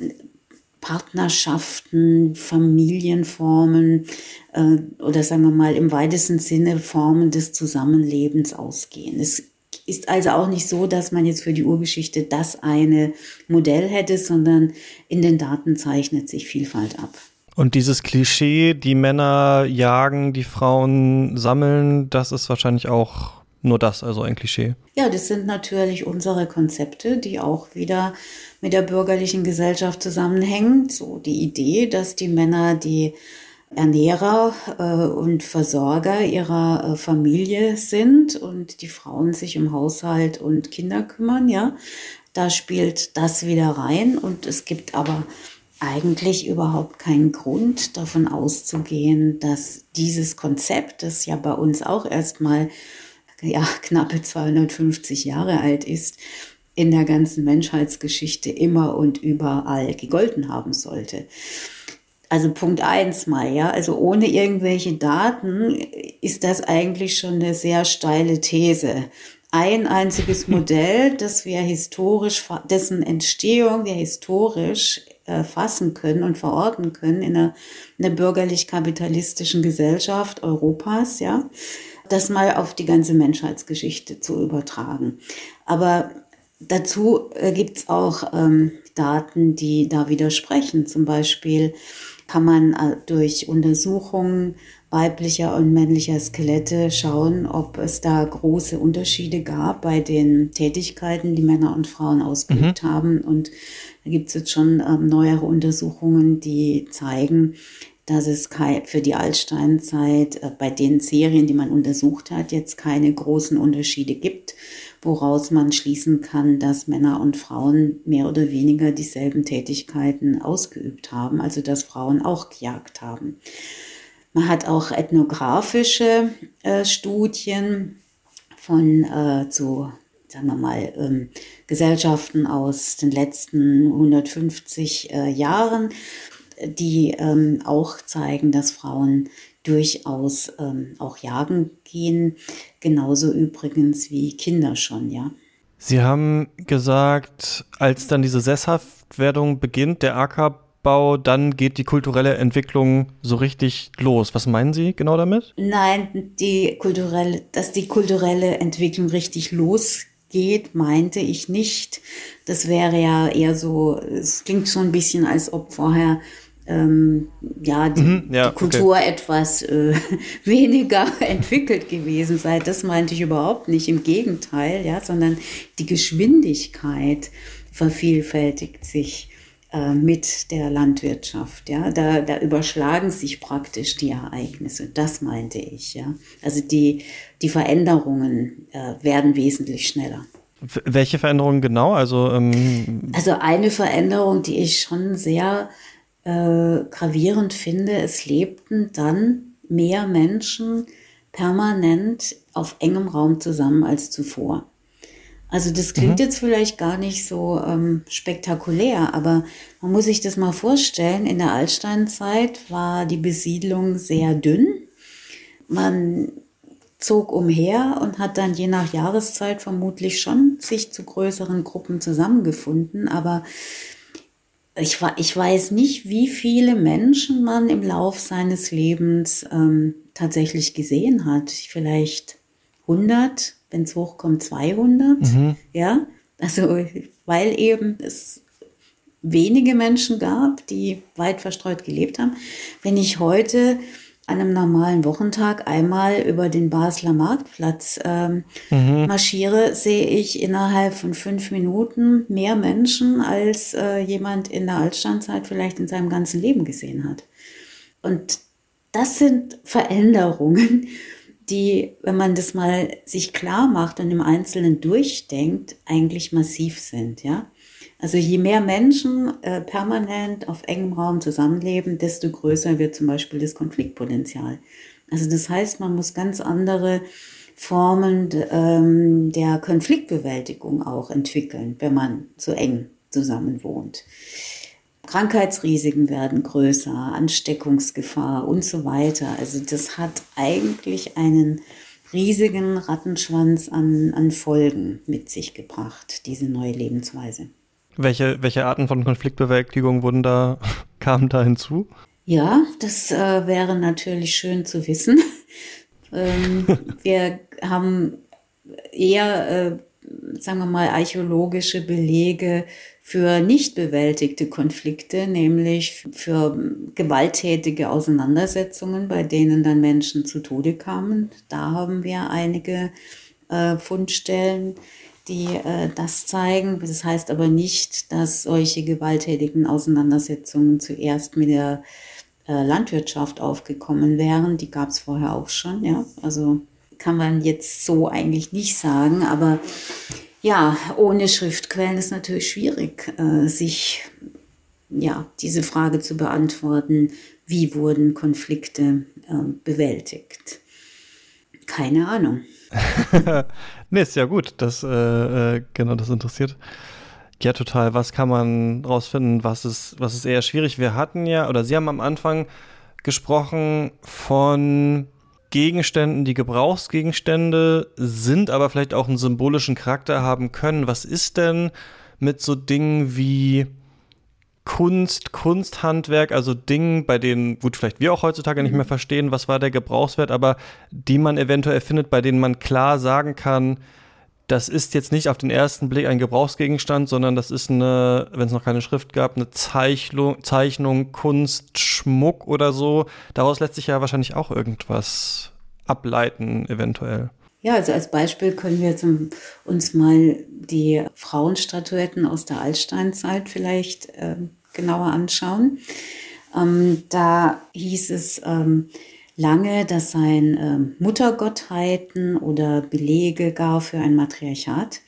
Partnerschaften, 0.81 2.35
Familienformen 2.35 4.07
äh, 4.53 4.77
oder 5.03 5.23
sagen 5.23 5.43
wir 5.43 5.51
mal 5.51 5.75
im 5.75 5.91
weitesten 5.91 6.39
Sinne 6.39 6.79
Formen 6.79 7.31
des 7.31 7.53
Zusammenlebens 7.53 8.53
ausgehen. 8.53 9.19
Es 9.19 9.43
ist 9.87 10.09
also 10.09 10.31
auch 10.31 10.49
nicht 10.49 10.69
so, 10.69 10.87
dass 10.87 11.13
man 11.13 11.27
jetzt 11.27 11.43
für 11.43 11.53
die 11.53 11.65
Urgeschichte 11.65 12.23
das 12.23 12.63
eine 12.63 13.13
Modell 13.49 13.89
hätte, 13.89 14.19
sondern 14.19 14.73
in 15.09 15.23
den 15.23 15.39
Daten 15.39 15.77
zeichnet 15.77 16.29
sich 16.29 16.47
Vielfalt 16.47 16.99
ab. 16.99 17.15
Und 17.57 17.75
dieses 17.75 18.03
Klischee, 18.03 18.75
die 18.75 18.95
Männer 18.95 19.65
jagen, 19.65 20.33
die 20.33 20.45
Frauen 20.45 21.37
sammeln, 21.37 22.11
das 22.11 22.33
ist 22.33 22.49
wahrscheinlich 22.49 22.89
auch 22.89 23.44
nur 23.65 23.79
das, 23.79 24.03
also 24.03 24.23
ein 24.23 24.35
Klischee. 24.35 24.75
Ja, 24.95 25.09
das 25.09 25.29
sind 25.29 25.47
natürlich 25.47 26.07
unsere 26.07 26.47
Konzepte, 26.47 27.17
die 27.17 27.41
auch 27.41 27.75
wieder 27.75 28.15
mit 28.61 28.73
der 28.73 28.83
bürgerlichen 28.83 29.43
Gesellschaft 29.43 30.03
zusammenhängen. 30.03 30.89
So 30.89 31.19
die 31.19 31.43
Idee, 31.43 31.87
dass 31.87 32.15
die 32.15 32.29
Männer 32.29 32.75
die 32.75 33.15
Ernährer 33.75 34.55
äh, 34.79 35.07
und 35.13 35.43
Versorger 35.43 36.21
ihrer 36.21 36.93
äh, 36.93 36.97
Familie 36.97 37.77
sind 37.77 38.37
und 38.37 38.83
die 38.83 38.89
Frauen 38.89 39.33
sich 39.33 39.59
um 39.59 39.73
Haushalt 39.73 40.41
und 40.41 40.71
Kinder 40.71 41.03
kümmern, 41.03 41.49
ja. 41.49 41.77
Da 42.35 42.51
spielt 42.51 43.17
das 43.17 43.47
wieder 43.47 43.71
rein 43.71 44.19
und 44.19 44.47
es 44.47 44.65
gibt 44.65 44.95
aber 44.95 45.25
eigentlich 45.81 46.47
überhaupt 46.47 46.99
keinen 46.99 47.33
Grund 47.33 47.97
davon 47.97 48.27
auszugehen, 48.29 49.39
dass 49.39 49.85
dieses 49.97 50.37
Konzept, 50.37 51.03
das 51.03 51.27
ja 51.27 51.37
bei 51.37 51.53
uns 51.53 51.83
auch 51.83 52.07
erstmal 52.07 52.71
ja, 53.45 53.67
knappe 53.83 54.23
250 54.23 55.25
Jahre 55.25 55.61
alt 55.61 55.85
ist, 55.85 56.19
in 56.75 56.91
der 56.91 57.05
ganzen 57.05 57.45
Menschheitsgeschichte 57.45 58.51
immer 58.51 58.97
und 58.97 59.19
überall 59.19 59.95
gegolten 59.95 60.49
haben 60.49 60.73
sollte. 60.73 61.27
Also 62.29 62.53
Punkt 62.53 62.81
eins 62.81 63.27
mal, 63.27 63.53
ja, 63.53 63.71
also 63.71 63.97
ohne 63.97 64.27
irgendwelche 64.27 64.95
Daten 64.95 65.79
ist 66.21 66.43
das 66.43 66.63
eigentlich 66.63 67.19
schon 67.19 67.35
eine 67.35 67.55
sehr 67.55 67.85
steile 67.85 68.41
These. 68.41 69.05
Ein 69.53 69.87
einziges 69.87 70.49
Modell, 70.49 71.17
das 71.17 71.45
wir 71.45 71.61
historisch, 71.61 72.43
dessen 72.69 73.05
Entstehung 73.05 73.85
wir 73.85 73.95
historisch 73.95 75.03
äh, 75.27 75.45
fassen 75.45 75.95
können 75.95 76.25
und 76.25 76.37
verorten 76.37 76.93
können 76.93 77.23
in 77.23 77.37
einer, 77.37 77.55
in 77.99 78.07
einer 78.07 78.15
bürgerlich-kapitalistischen 78.15 79.63
Gesellschaft 79.63 80.43
Europas, 80.43 81.21
ja, 81.21 81.49
das 82.09 82.29
mal 82.29 82.55
auf 82.55 82.75
die 82.75 82.85
ganze 82.85 83.15
Menschheitsgeschichte 83.15 84.21
zu 84.21 84.43
übertragen. 84.43 85.19
Aber 85.67 86.11
dazu 86.61 87.31
äh, 87.35 87.53
gibt 87.53 87.79
es 87.79 87.89
auch 87.89 88.33
ähm, 88.33 88.73
Daten, 88.95 89.57
die 89.57 89.89
da 89.89 90.09
widersprechen. 90.09 90.87
Zum 90.87 91.05
Beispiel 91.05 91.75
kann 92.27 92.45
man 92.45 92.73
äh, 92.73 92.97
durch 93.07 93.49
Untersuchungen 93.49 94.57
weiblicher 94.91 95.57
und 95.57 95.73
männlicher 95.73 96.21
Skelette 96.21 96.93
schauen, 96.93 97.47
ob 97.47 97.79
es 97.79 98.01
da 98.01 98.23
große 98.23 98.79
Unterschiede 98.79 99.43
gab 99.43 99.83
bei 99.83 99.99
den 99.99 100.53
Tätigkeiten, 100.53 101.35
die 101.35 101.43
Männer 101.43 101.75
und 101.75 101.89
Frauen 101.89 102.23
ausgeübt 102.23 102.85
mhm. 102.85 102.89
haben. 102.89 103.21
Und 103.21 103.51
da 104.05 104.11
gibt 104.11 104.29
es 104.29 104.35
jetzt 104.35 104.53
schon 104.53 104.81
ähm, 104.87 105.09
neuere 105.09 105.45
Untersuchungen, 105.45 106.39
die 106.39 106.87
zeigen, 106.91 107.55
dass 108.07 108.27
es 108.27 108.51
für 108.85 109.01
die 109.01 109.15
Altsteinzeit 109.15 110.43
äh, 110.43 110.51
bei 110.59 110.71
den 110.71 111.01
Serien, 111.01 111.47
die 111.47 111.55
man 111.55 111.71
untersucht 111.71 112.31
hat, 112.31 112.53
jetzt 112.53 112.77
keine 112.77 113.13
großen 113.13 113.57
Unterschiede 113.57 114.15
gibt, 114.15 114.55
woraus 115.01 115.51
man 115.51 115.73
schließen 115.73 116.21
kann, 116.21 116.59
dass 116.59 116.87
Männer 116.87 117.21
und 117.21 117.37
Frauen 117.37 118.01
mehr 118.05 118.29
oder 118.29 118.51
weniger 118.51 118.93
dieselben 118.93 119.45
Tätigkeiten 119.45 120.43
ausgeübt 120.43 121.13
haben, 121.13 121.41
also 121.41 121.61
dass 121.63 121.83
Frauen 121.83 122.23
auch 122.23 122.51
gejagt 122.51 123.01
haben. 123.01 123.39
Man 124.33 124.49
hat 124.49 124.67
auch 124.67 124.91
ethnografische 124.91 126.31
äh, 126.63 126.85
Studien 126.85 128.01
von 128.57 129.05
äh, 129.05 129.49
zu 129.49 129.93
sagen 130.35 130.47
wir 130.49 130.57
mal, 130.57 130.93
ähm, 130.97 131.31
Gesellschaften 131.69 132.47
aus 132.47 132.97
den 132.97 133.13
letzten 133.13 133.87
150 133.87 135.13
äh, 135.13 135.29
Jahren, 135.31 135.91
die 136.63 137.15
ähm, 137.19 137.63
auch 137.65 137.97
zeigen, 137.99 138.53
dass 138.53 138.71
Frauen 138.71 139.29
durchaus 139.65 140.53
ähm, 140.59 140.95
auch 140.99 141.19
jagen 141.19 141.71
gehen. 141.85 142.37
Genauso 142.81 143.33
übrigens 143.33 144.11
wie 144.11 144.37
Kinder 144.37 144.77
schon, 144.77 145.11
ja. 145.11 145.31
Sie 145.79 146.01
haben 146.01 146.49
gesagt, 146.57 147.65
als 147.79 148.07
dann 148.07 148.23
diese 148.23 148.41
Sesshaftwerdung 148.41 149.59
beginnt, 149.59 150.03
der 150.03 150.17
Ackerbau, 150.17 151.17
dann 151.17 151.57
geht 151.57 151.77
die 151.77 151.85
kulturelle 151.85 152.37
Entwicklung 152.37 153.09
so 153.23 153.37
richtig 153.37 153.91
los. 153.99 154.35
Was 154.35 154.47
meinen 154.47 154.73
Sie 154.73 154.95
genau 154.95 155.17
damit? 155.17 155.53
Nein, 155.57 156.33
die 156.39 156.77
kulturelle, 156.79 157.43
dass 157.53 157.73
die 157.73 157.87
kulturelle 157.89 158.59
Entwicklung 158.59 159.11
richtig 159.11 159.53
losgeht, 159.53 160.75
meinte 160.75 161.21
ich 161.21 161.49
nicht. 161.49 162.01
Das 162.47 162.69
wäre 162.69 162.99
ja 162.99 163.29
eher 163.29 163.55
so, 163.55 163.99
es 163.99 164.45
klingt 164.45 164.69
so 164.69 164.81
ein 164.81 164.93
bisschen, 164.93 165.27
als 165.27 165.53
ob 165.53 165.73
vorher 165.73 166.21
ähm, 166.67 167.29
ja, 167.63 167.89
die, 167.91 168.03
mhm, 168.03 168.29
ja, 168.33 168.49
die 168.49 168.55
Kultur 168.55 168.97
okay. 168.97 169.09
etwas 169.09 169.63
äh, 169.63 169.95
weniger 170.45 171.07
entwickelt 171.21 171.89
gewesen 171.89 172.39
sei. 172.39 172.59
Das 172.59 172.83
meinte 172.83 173.15
ich 173.15 173.21
überhaupt 173.21 173.69
nicht. 173.69 173.89
Im 173.89 174.03
Gegenteil, 174.03 174.85
ja, 174.85 175.01
sondern 175.01 175.39
die 175.79 175.87
Geschwindigkeit 175.87 177.31
vervielfältigt 177.71 178.85
sich 178.85 179.29
äh, 179.73 179.93
mit 179.93 180.51
der 180.53 180.71
Landwirtschaft. 180.71 181.69
Ja, 181.69 181.91
da, 181.91 182.21
da 182.21 182.39
überschlagen 182.39 183.11
sich 183.11 183.41
praktisch 183.41 183.97
die 183.97 184.11
Ereignisse. 184.11 184.89
Das 184.89 185.21
meinte 185.21 185.59
ich. 185.59 185.95
Ja, 185.95 186.15
also 186.43 186.63
die, 186.63 187.03
die 187.43 187.49
Veränderungen 187.49 188.69
äh, 188.73 188.95
werden 189.03 189.37
wesentlich 189.37 189.89
schneller. 189.89 190.25
Welche 190.85 191.19
Veränderungen 191.19 191.61
genau? 191.61 191.93
Also, 191.93 192.31
ähm 192.31 193.11
also 193.13 193.33
eine 193.33 193.71
Veränderung, 193.71 194.43
die 194.43 194.61
ich 194.61 194.81
schon 194.81 195.15
sehr 195.15 195.69
äh, 196.25 196.85
gravierend 196.91 197.53
finde, 197.53 197.93
es 197.93 198.27
lebten 198.27 198.91
dann 198.93 199.55
mehr 199.69 200.07
Menschen 200.07 200.87
permanent 201.33 202.37
auf 202.53 202.77
engem 202.79 203.09
Raum 203.09 203.41
zusammen 203.41 203.85
als 203.85 204.11
zuvor. 204.11 204.67
Also 205.49 205.71
das 205.71 205.95
klingt 205.95 206.19
mhm. 206.19 206.25
jetzt 206.25 206.39
vielleicht 206.39 206.79
gar 206.79 206.99
nicht 206.99 207.27
so 207.29 207.63
ähm, 207.65 208.03
spektakulär, 208.09 209.15
aber 209.15 209.45
man 209.81 209.93
muss 209.93 210.07
sich 210.07 210.21
das 210.21 210.37
mal 210.37 210.53
vorstellen. 210.53 211.27
In 211.27 211.39
der 211.39 211.53
Altsteinzeit 211.53 212.71
war 212.71 213.07
die 213.07 213.19
Besiedlung 213.19 213.99
sehr 213.99 214.35
dünn. 214.35 214.67
Man 215.69 216.33
zog 216.99 217.31
umher 217.31 217.99
und 218.01 218.19
hat 218.19 218.39
dann 218.39 218.55
je 218.55 218.67
nach 218.67 218.93
Jahreszeit 218.93 219.63
vermutlich 219.63 220.21
schon 220.21 220.57
sich 220.59 220.93
zu 220.93 221.05
größeren 221.05 221.63
Gruppen 221.63 222.01
zusammengefunden, 222.01 223.09
aber 223.09 223.45
ich, 224.77 224.99
ich 225.17 225.37
weiß 225.37 225.71
nicht, 225.71 226.09
wie 226.09 226.27
viele 226.27 226.75
Menschen 226.75 227.45
man 227.45 227.69
im 227.69 227.83
Lauf 227.83 228.19
seines 228.19 228.71
Lebens 228.71 229.47
ähm, 229.53 229.95
tatsächlich 230.15 230.75
gesehen 230.75 231.25
hat. 231.25 231.51
Vielleicht 231.51 232.39
100, 232.83 233.55
wenn 233.71 233.83
es 233.83 233.95
hochkommt 233.95 234.43
200. 234.43 235.21
Mhm. 235.21 235.57
Ja, 235.73 236.07
also 236.41 236.85
weil 237.25 237.59
eben 237.59 237.99
es 238.01 238.43
wenige 239.23 239.75
Menschen 239.75 240.19
gab, 240.19 240.67
die 240.67 241.03
weit 241.17 241.41
verstreut 241.41 241.85
gelebt 241.85 242.19
haben. 242.19 242.37
Wenn 242.83 242.97
ich 242.97 243.21
heute 243.21 243.79
an 244.27 244.41
einem 244.41 244.53
normalen 244.53 245.05
Wochentag 245.05 245.69
einmal 245.69 246.21
über 246.23 246.49
den 246.49 246.71
Basler 246.71 247.13
Marktplatz 247.13 248.01
ähm, 248.05 248.45
mhm. 248.71 249.07
marschiere, 249.07 249.75
sehe 249.75 250.07
ich 250.07 250.43
innerhalb 250.43 250.95
von 250.95 251.15
fünf 251.15 251.51
Minuten 251.51 252.25
mehr 252.29 252.57
Menschen, 252.57 253.21
als 253.21 253.75
äh, 253.75 253.99
jemand 253.99 254.49
in 254.49 254.67
der 254.67 254.77
Altsteinzeit 254.77 255.47
vielleicht 255.47 255.79
in 255.79 255.89
seinem 255.89 256.09
ganzen 256.09 256.41
Leben 256.41 256.65
gesehen 256.65 257.09
hat. 257.09 257.25
Und 258.03 258.39
das 258.93 259.19
sind 259.19 259.59
Veränderungen, 259.65 260.89
die, 261.51 261.97
wenn 262.03 262.17
man 262.17 262.35
das 262.35 262.55
mal 262.55 262.97
sich 263.05 263.35
klar 263.35 263.69
macht 263.69 264.01
und 264.01 264.11
im 264.11 264.23
Einzelnen 264.23 264.81
durchdenkt, 264.81 265.77
eigentlich 265.85 266.33
massiv 266.33 266.81
sind, 266.81 267.23
ja. 267.23 267.51
Also 268.05 268.19
je 268.19 268.37
mehr 268.37 268.61
Menschen 268.61 269.33
äh, 269.43 269.63
permanent 269.63 270.47
auf 270.47 270.61
engem 270.67 270.93
Raum 270.93 271.23
zusammenleben, 271.23 271.97
desto 271.97 272.29
größer 272.29 272.79
wird 272.79 272.95
zum 272.95 273.07
Beispiel 273.07 273.41
das 273.41 273.55
Konfliktpotenzial. 273.55 274.59
Also 275.11 275.31
das 275.31 275.49
heißt, 275.49 275.81
man 275.81 275.95
muss 275.95 276.13
ganz 276.13 276.43
andere 276.43 277.01
Formen 277.55 278.29
ähm, 278.51 279.33
der 279.33 279.57
Konfliktbewältigung 279.57 280.83
auch 280.83 281.09
entwickeln, 281.09 281.77
wenn 281.79 281.95
man 281.95 282.27
so 282.37 282.53
eng 282.53 282.91
zusammen 283.09 283.65
wohnt. 283.65 284.05
Krankheitsrisiken 285.07 286.11
werden 286.11 286.43
größer, 286.43 286.93
Ansteckungsgefahr 286.93 288.47
und 288.47 288.67
so 288.67 288.85
weiter. 288.85 289.29
Also 289.39 289.61
das 289.61 289.97
hat 289.97 290.21
eigentlich 290.37 291.17
einen 291.17 291.63
riesigen 292.13 292.77
Rattenschwanz 292.77 293.71
an, 293.71 294.13
an 294.13 294.31
Folgen 294.31 295.01
mit 295.07 295.31
sich 295.31 295.55
gebracht, 295.55 296.27
diese 296.27 296.45
neue 296.51 296.73
Lebensweise. 296.73 297.49
Welche, 297.97 298.43
welche 298.43 298.67
Arten 298.67 298.89
von 298.89 299.05
Konfliktbewältigung 299.05 300.03
wurden 300.03 300.23
da, 300.23 300.59
kamen 301.01 301.29
da 301.29 301.43
hinzu? 301.45 301.89
Ja, 302.25 302.65
das 302.81 303.11
äh, 303.11 303.47
wäre 303.47 303.79
natürlich 303.79 304.35
schön 304.35 304.65
zu 304.65 304.87
wissen. 304.87 305.21
ähm, 306.13 306.67
wir 307.03 307.41
haben 307.63 308.19
eher, 308.93 309.51
äh, 309.51 309.79
sagen 310.41 310.59
wir 310.59 310.67
mal, 310.67 310.89
archäologische 310.89 311.83
Belege 311.83 312.65
für 313.03 313.41
nicht 313.41 313.75
bewältigte 313.75 314.49
Konflikte, 314.49 315.27
nämlich 315.27 316.07
für 316.13 316.59
gewalttätige 316.95 317.91
Auseinandersetzungen, 317.91 319.09
bei 319.09 319.23
denen 319.23 319.63
dann 319.63 319.83
Menschen 319.83 320.25
zu 320.25 320.41
Tode 320.41 320.75
kamen. 320.75 321.31
Da 321.51 321.73
haben 321.73 322.03
wir 322.03 322.31
einige 322.31 322.91
äh, 323.51 323.77
Fundstellen 323.77 324.77
die 325.29 325.47
äh, 325.47 325.89
das 325.95 326.27
zeigen. 326.27 326.81
Das 326.81 327.05
heißt 327.05 327.31
aber 327.31 327.49
nicht, 327.49 328.13
dass 328.13 328.43
solche 328.43 328.85
gewalttätigen 328.85 329.67
Auseinandersetzungen 329.67 330.81
zuerst 330.81 331.37
mit 331.37 331.49
der 331.49 331.83
äh, 332.47 332.63
Landwirtschaft 332.63 333.41
aufgekommen 333.41 334.19
wären. 334.19 334.57
Die 334.57 334.71
gab 334.71 334.91
es 334.91 334.99
vorher 334.99 335.35
auch 335.35 335.49
schon, 335.49 335.85
ja. 335.85 336.05
Also 336.23 336.61
kann 336.99 337.17
man 337.17 337.43
jetzt 337.43 337.85
so 337.85 338.09
eigentlich 338.09 338.53
nicht 338.53 338.77
sagen, 338.77 339.23
aber 339.23 339.59
ja, 340.43 340.77
ohne 340.97 341.29
Schriftquellen 341.29 341.97
ist 341.97 342.11
natürlich 342.11 342.51
schwierig, 342.51 343.13
äh, 343.19 343.49
sich 343.49 344.03
ja, 344.91 345.27
diese 345.41 345.63
Frage 345.63 346.01
zu 346.01 346.17
beantworten, 346.17 347.11
wie 347.47 347.75
wurden 347.75 348.15
Konflikte 348.15 349.07
äh, 349.29 349.53
bewältigt. 349.65 350.61
Keine 351.67 352.09
Ahnung. 352.09 352.43
nee, 353.91 354.03
ist 354.03 354.17
ja 354.17 354.25
gut, 354.25 354.55
dass 354.59 354.83
äh, 354.83 355.57
äh, 355.57 355.63
genau 355.75 355.95
das 355.95 356.09
interessiert. 356.09 356.57
Ja, 357.43 357.53
total. 357.53 357.95
Was 357.95 358.13
kann 358.13 358.29
man 358.29 358.85
rausfinden? 358.85 359.45
Was 359.45 359.65
ist, 359.65 359.97
was 359.99 360.15
ist 360.15 360.25
eher 360.25 360.43
schwierig? 360.43 360.79
Wir 360.79 360.95
hatten 360.95 361.27
ja, 361.27 361.49
oder 361.49 361.65
Sie 361.65 361.77
haben 361.77 361.89
am 361.89 362.01
Anfang 362.01 362.47
gesprochen 363.03 363.91
von 364.01 365.09
Gegenständen, 365.51 366.25
die 366.25 366.35
Gebrauchsgegenstände 366.35 367.89
sind, 367.97 368.51
aber 368.51 368.71
vielleicht 368.71 368.95
auch 368.95 369.09
einen 369.09 369.19
symbolischen 369.19 369.75
Charakter 369.75 370.23
haben 370.23 370.53
können. 370.53 370.87
Was 370.87 371.05
ist 371.05 371.37
denn 371.37 371.71
mit 372.19 372.41
so 372.41 372.55
Dingen 372.55 373.17
wie 373.17 373.67
Kunst, 374.65 375.33
Kunsthandwerk, 375.33 376.33
also 376.33 376.55
Dingen, 376.55 377.05
bei 377.05 377.19
denen, 377.19 377.59
gut, 377.59 377.77
vielleicht 377.77 378.01
wir 378.01 378.13
auch 378.13 378.23
heutzutage 378.23 378.63
nicht 378.63 378.73
mehr 378.73 378.85
mhm. 378.85 378.89
verstehen, 378.89 379.31
was 379.31 379.47
war 379.47 379.59
der 379.59 379.71
Gebrauchswert, 379.71 380.31
aber 380.31 380.57
die 380.91 381.19
man 381.19 381.37
eventuell 381.37 381.81
findet, 381.81 382.11
bei 382.11 382.21
denen 382.21 382.41
man 382.41 382.59
klar 382.59 382.99
sagen 382.99 383.37
kann, 383.37 383.79
das 384.47 384.69
ist 384.69 384.93
jetzt 384.95 385.13
nicht 385.13 385.29
auf 385.29 385.39
den 385.39 385.51
ersten 385.51 385.89
Blick 385.89 386.07
ein 386.07 386.19
Gebrauchsgegenstand, 386.19 387.09
sondern 387.09 387.35
das 387.35 387.51
ist 387.51 387.71
eine, 387.71 388.29
wenn 388.33 388.47
es 388.47 388.53
noch 388.53 388.65
keine 388.65 388.83
Schrift 388.83 389.13
gab, 389.13 389.37
eine 389.37 389.51
Zeichnung, 389.51 390.43
Zeichnung, 390.43 391.13
Kunst, 391.13 391.79
Schmuck 391.79 392.47
oder 392.47 392.73
so. 392.73 393.07
Daraus 393.33 393.61
lässt 393.61 393.75
sich 393.75 393.87
ja 393.87 394.01
wahrscheinlich 394.01 394.35
auch 394.35 394.51
irgendwas 394.51 395.53
ableiten, 395.87 396.69
eventuell. 396.69 397.31
Ja, 397.65 397.77
also 397.77 397.93
als 397.93 398.11
Beispiel 398.11 398.53
können 398.53 398.83
wir 398.83 398.95
zum, 398.95 399.31
uns 399.65 399.95
mal 399.95 400.45
die 400.51 401.03
Frauenstatuetten 401.15 402.27
aus 402.27 402.45
der 402.45 402.61
Altsteinzeit 402.61 403.49
vielleicht 403.49 404.11
äh, 404.17 404.37
genauer 404.75 405.07
anschauen. 405.07 405.79
Ähm, 406.55 407.05
da 407.09 407.63
hieß 407.73 408.11
es 408.11 408.43
ähm, 408.45 408.91
lange, 409.37 409.87
das 409.87 410.11
seien 410.11 410.59
äh, 410.59 411.03
Muttergottheiten 411.03 412.37
oder 412.37 412.83
Belege 412.83 413.53
gar 413.53 413.81
für 413.81 413.97
ein 413.97 414.15
Matriarchat. 414.15 415.01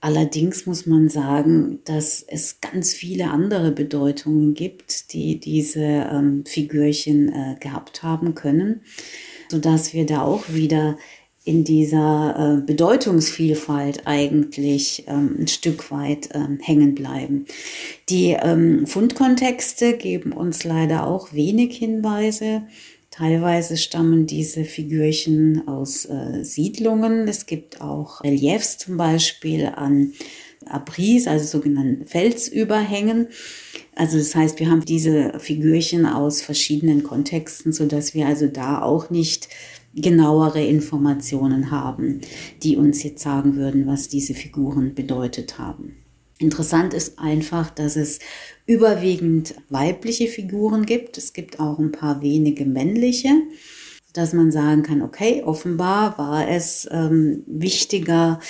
Allerdings 0.00 0.66
muss 0.66 0.86
man 0.86 1.08
sagen, 1.08 1.80
dass 1.86 2.22
es 2.22 2.60
ganz 2.60 2.92
viele 2.92 3.30
andere 3.30 3.72
Bedeutungen 3.72 4.54
gibt, 4.54 5.12
die 5.12 5.40
diese 5.40 5.80
ähm, 5.80 6.44
Figürchen 6.46 7.30
äh, 7.30 7.56
gehabt 7.58 8.04
haben 8.04 8.36
können, 8.36 8.82
sodass 9.48 9.92
wir 9.92 10.06
da 10.06 10.22
auch 10.22 10.44
wieder 10.50 10.98
in 11.44 11.62
dieser 11.62 12.58
äh, 12.58 12.66
Bedeutungsvielfalt 12.66 14.06
eigentlich 14.06 15.04
ähm, 15.06 15.36
ein 15.40 15.48
Stück 15.48 15.90
weit 15.90 16.30
ähm, 16.32 16.58
hängen 16.60 16.94
bleiben. 16.94 17.44
Die 18.08 18.30
ähm, 18.30 18.86
Fundkontexte 18.86 19.96
geben 19.96 20.32
uns 20.32 20.64
leider 20.64 21.06
auch 21.06 21.34
wenig 21.34 21.76
Hinweise. 21.76 22.62
Teilweise 23.10 23.76
stammen 23.76 24.26
diese 24.26 24.64
Figürchen 24.64 25.68
aus 25.68 26.06
äh, 26.06 26.42
Siedlungen. 26.42 27.28
Es 27.28 27.46
gibt 27.46 27.80
auch 27.80 28.24
Reliefs 28.24 28.78
zum 28.78 28.96
Beispiel 28.96 29.66
an 29.66 30.14
Abris, 30.66 31.26
also 31.26 31.44
sogenannten 31.44 32.06
Felsüberhängen. 32.06 33.28
Also 33.94 34.18
das 34.18 34.34
heißt, 34.34 34.58
wir 34.58 34.70
haben 34.70 34.84
diese 34.84 35.38
Figürchen 35.38 36.06
aus 36.06 36.42
verschiedenen 36.42 37.02
Kontexten, 37.02 37.72
so 37.72 37.86
dass 37.86 38.14
wir 38.14 38.26
also 38.26 38.48
da 38.48 38.82
auch 38.82 39.10
nicht 39.10 39.48
genauere 39.94 40.64
Informationen 40.64 41.70
haben, 41.70 42.20
die 42.62 42.76
uns 42.76 43.02
jetzt 43.02 43.22
sagen 43.22 43.56
würden, 43.56 43.86
was 43.86 44.08
diese 44.08 44.34
Figuren 44.34 44.94
bedeutet 44.94 45.58
haben. 45.58 45.96
Interessant 46.38 46.94
ist 46.94 47.18
einfach, 47.18 47.70
dass 47.70 47.96
es 47.96 48.18
überwiegend 48.66 49.54
weibliche 49.68 50.26
Figuren 50.26 50.84
gibt. 50.84 51.16
Es 51.16 51.32
gibt 51.32 51.60
auch 51.60 51.78
ein 51.78 51.92
paar 51.92 52.22
wenige 52.22 52.64
männliche, 52.64 53.30
dass 54.12 54.32
man 54.32 54.50
sagen 54.50 54.82
kann, 54.82 55.02
okay, 55.02 55.42
offenbar 55.44 56.18
war 56.18 56.48
es 56.48 56.88
ähm, 56.90 57.44
wichtiger 57.46 58.40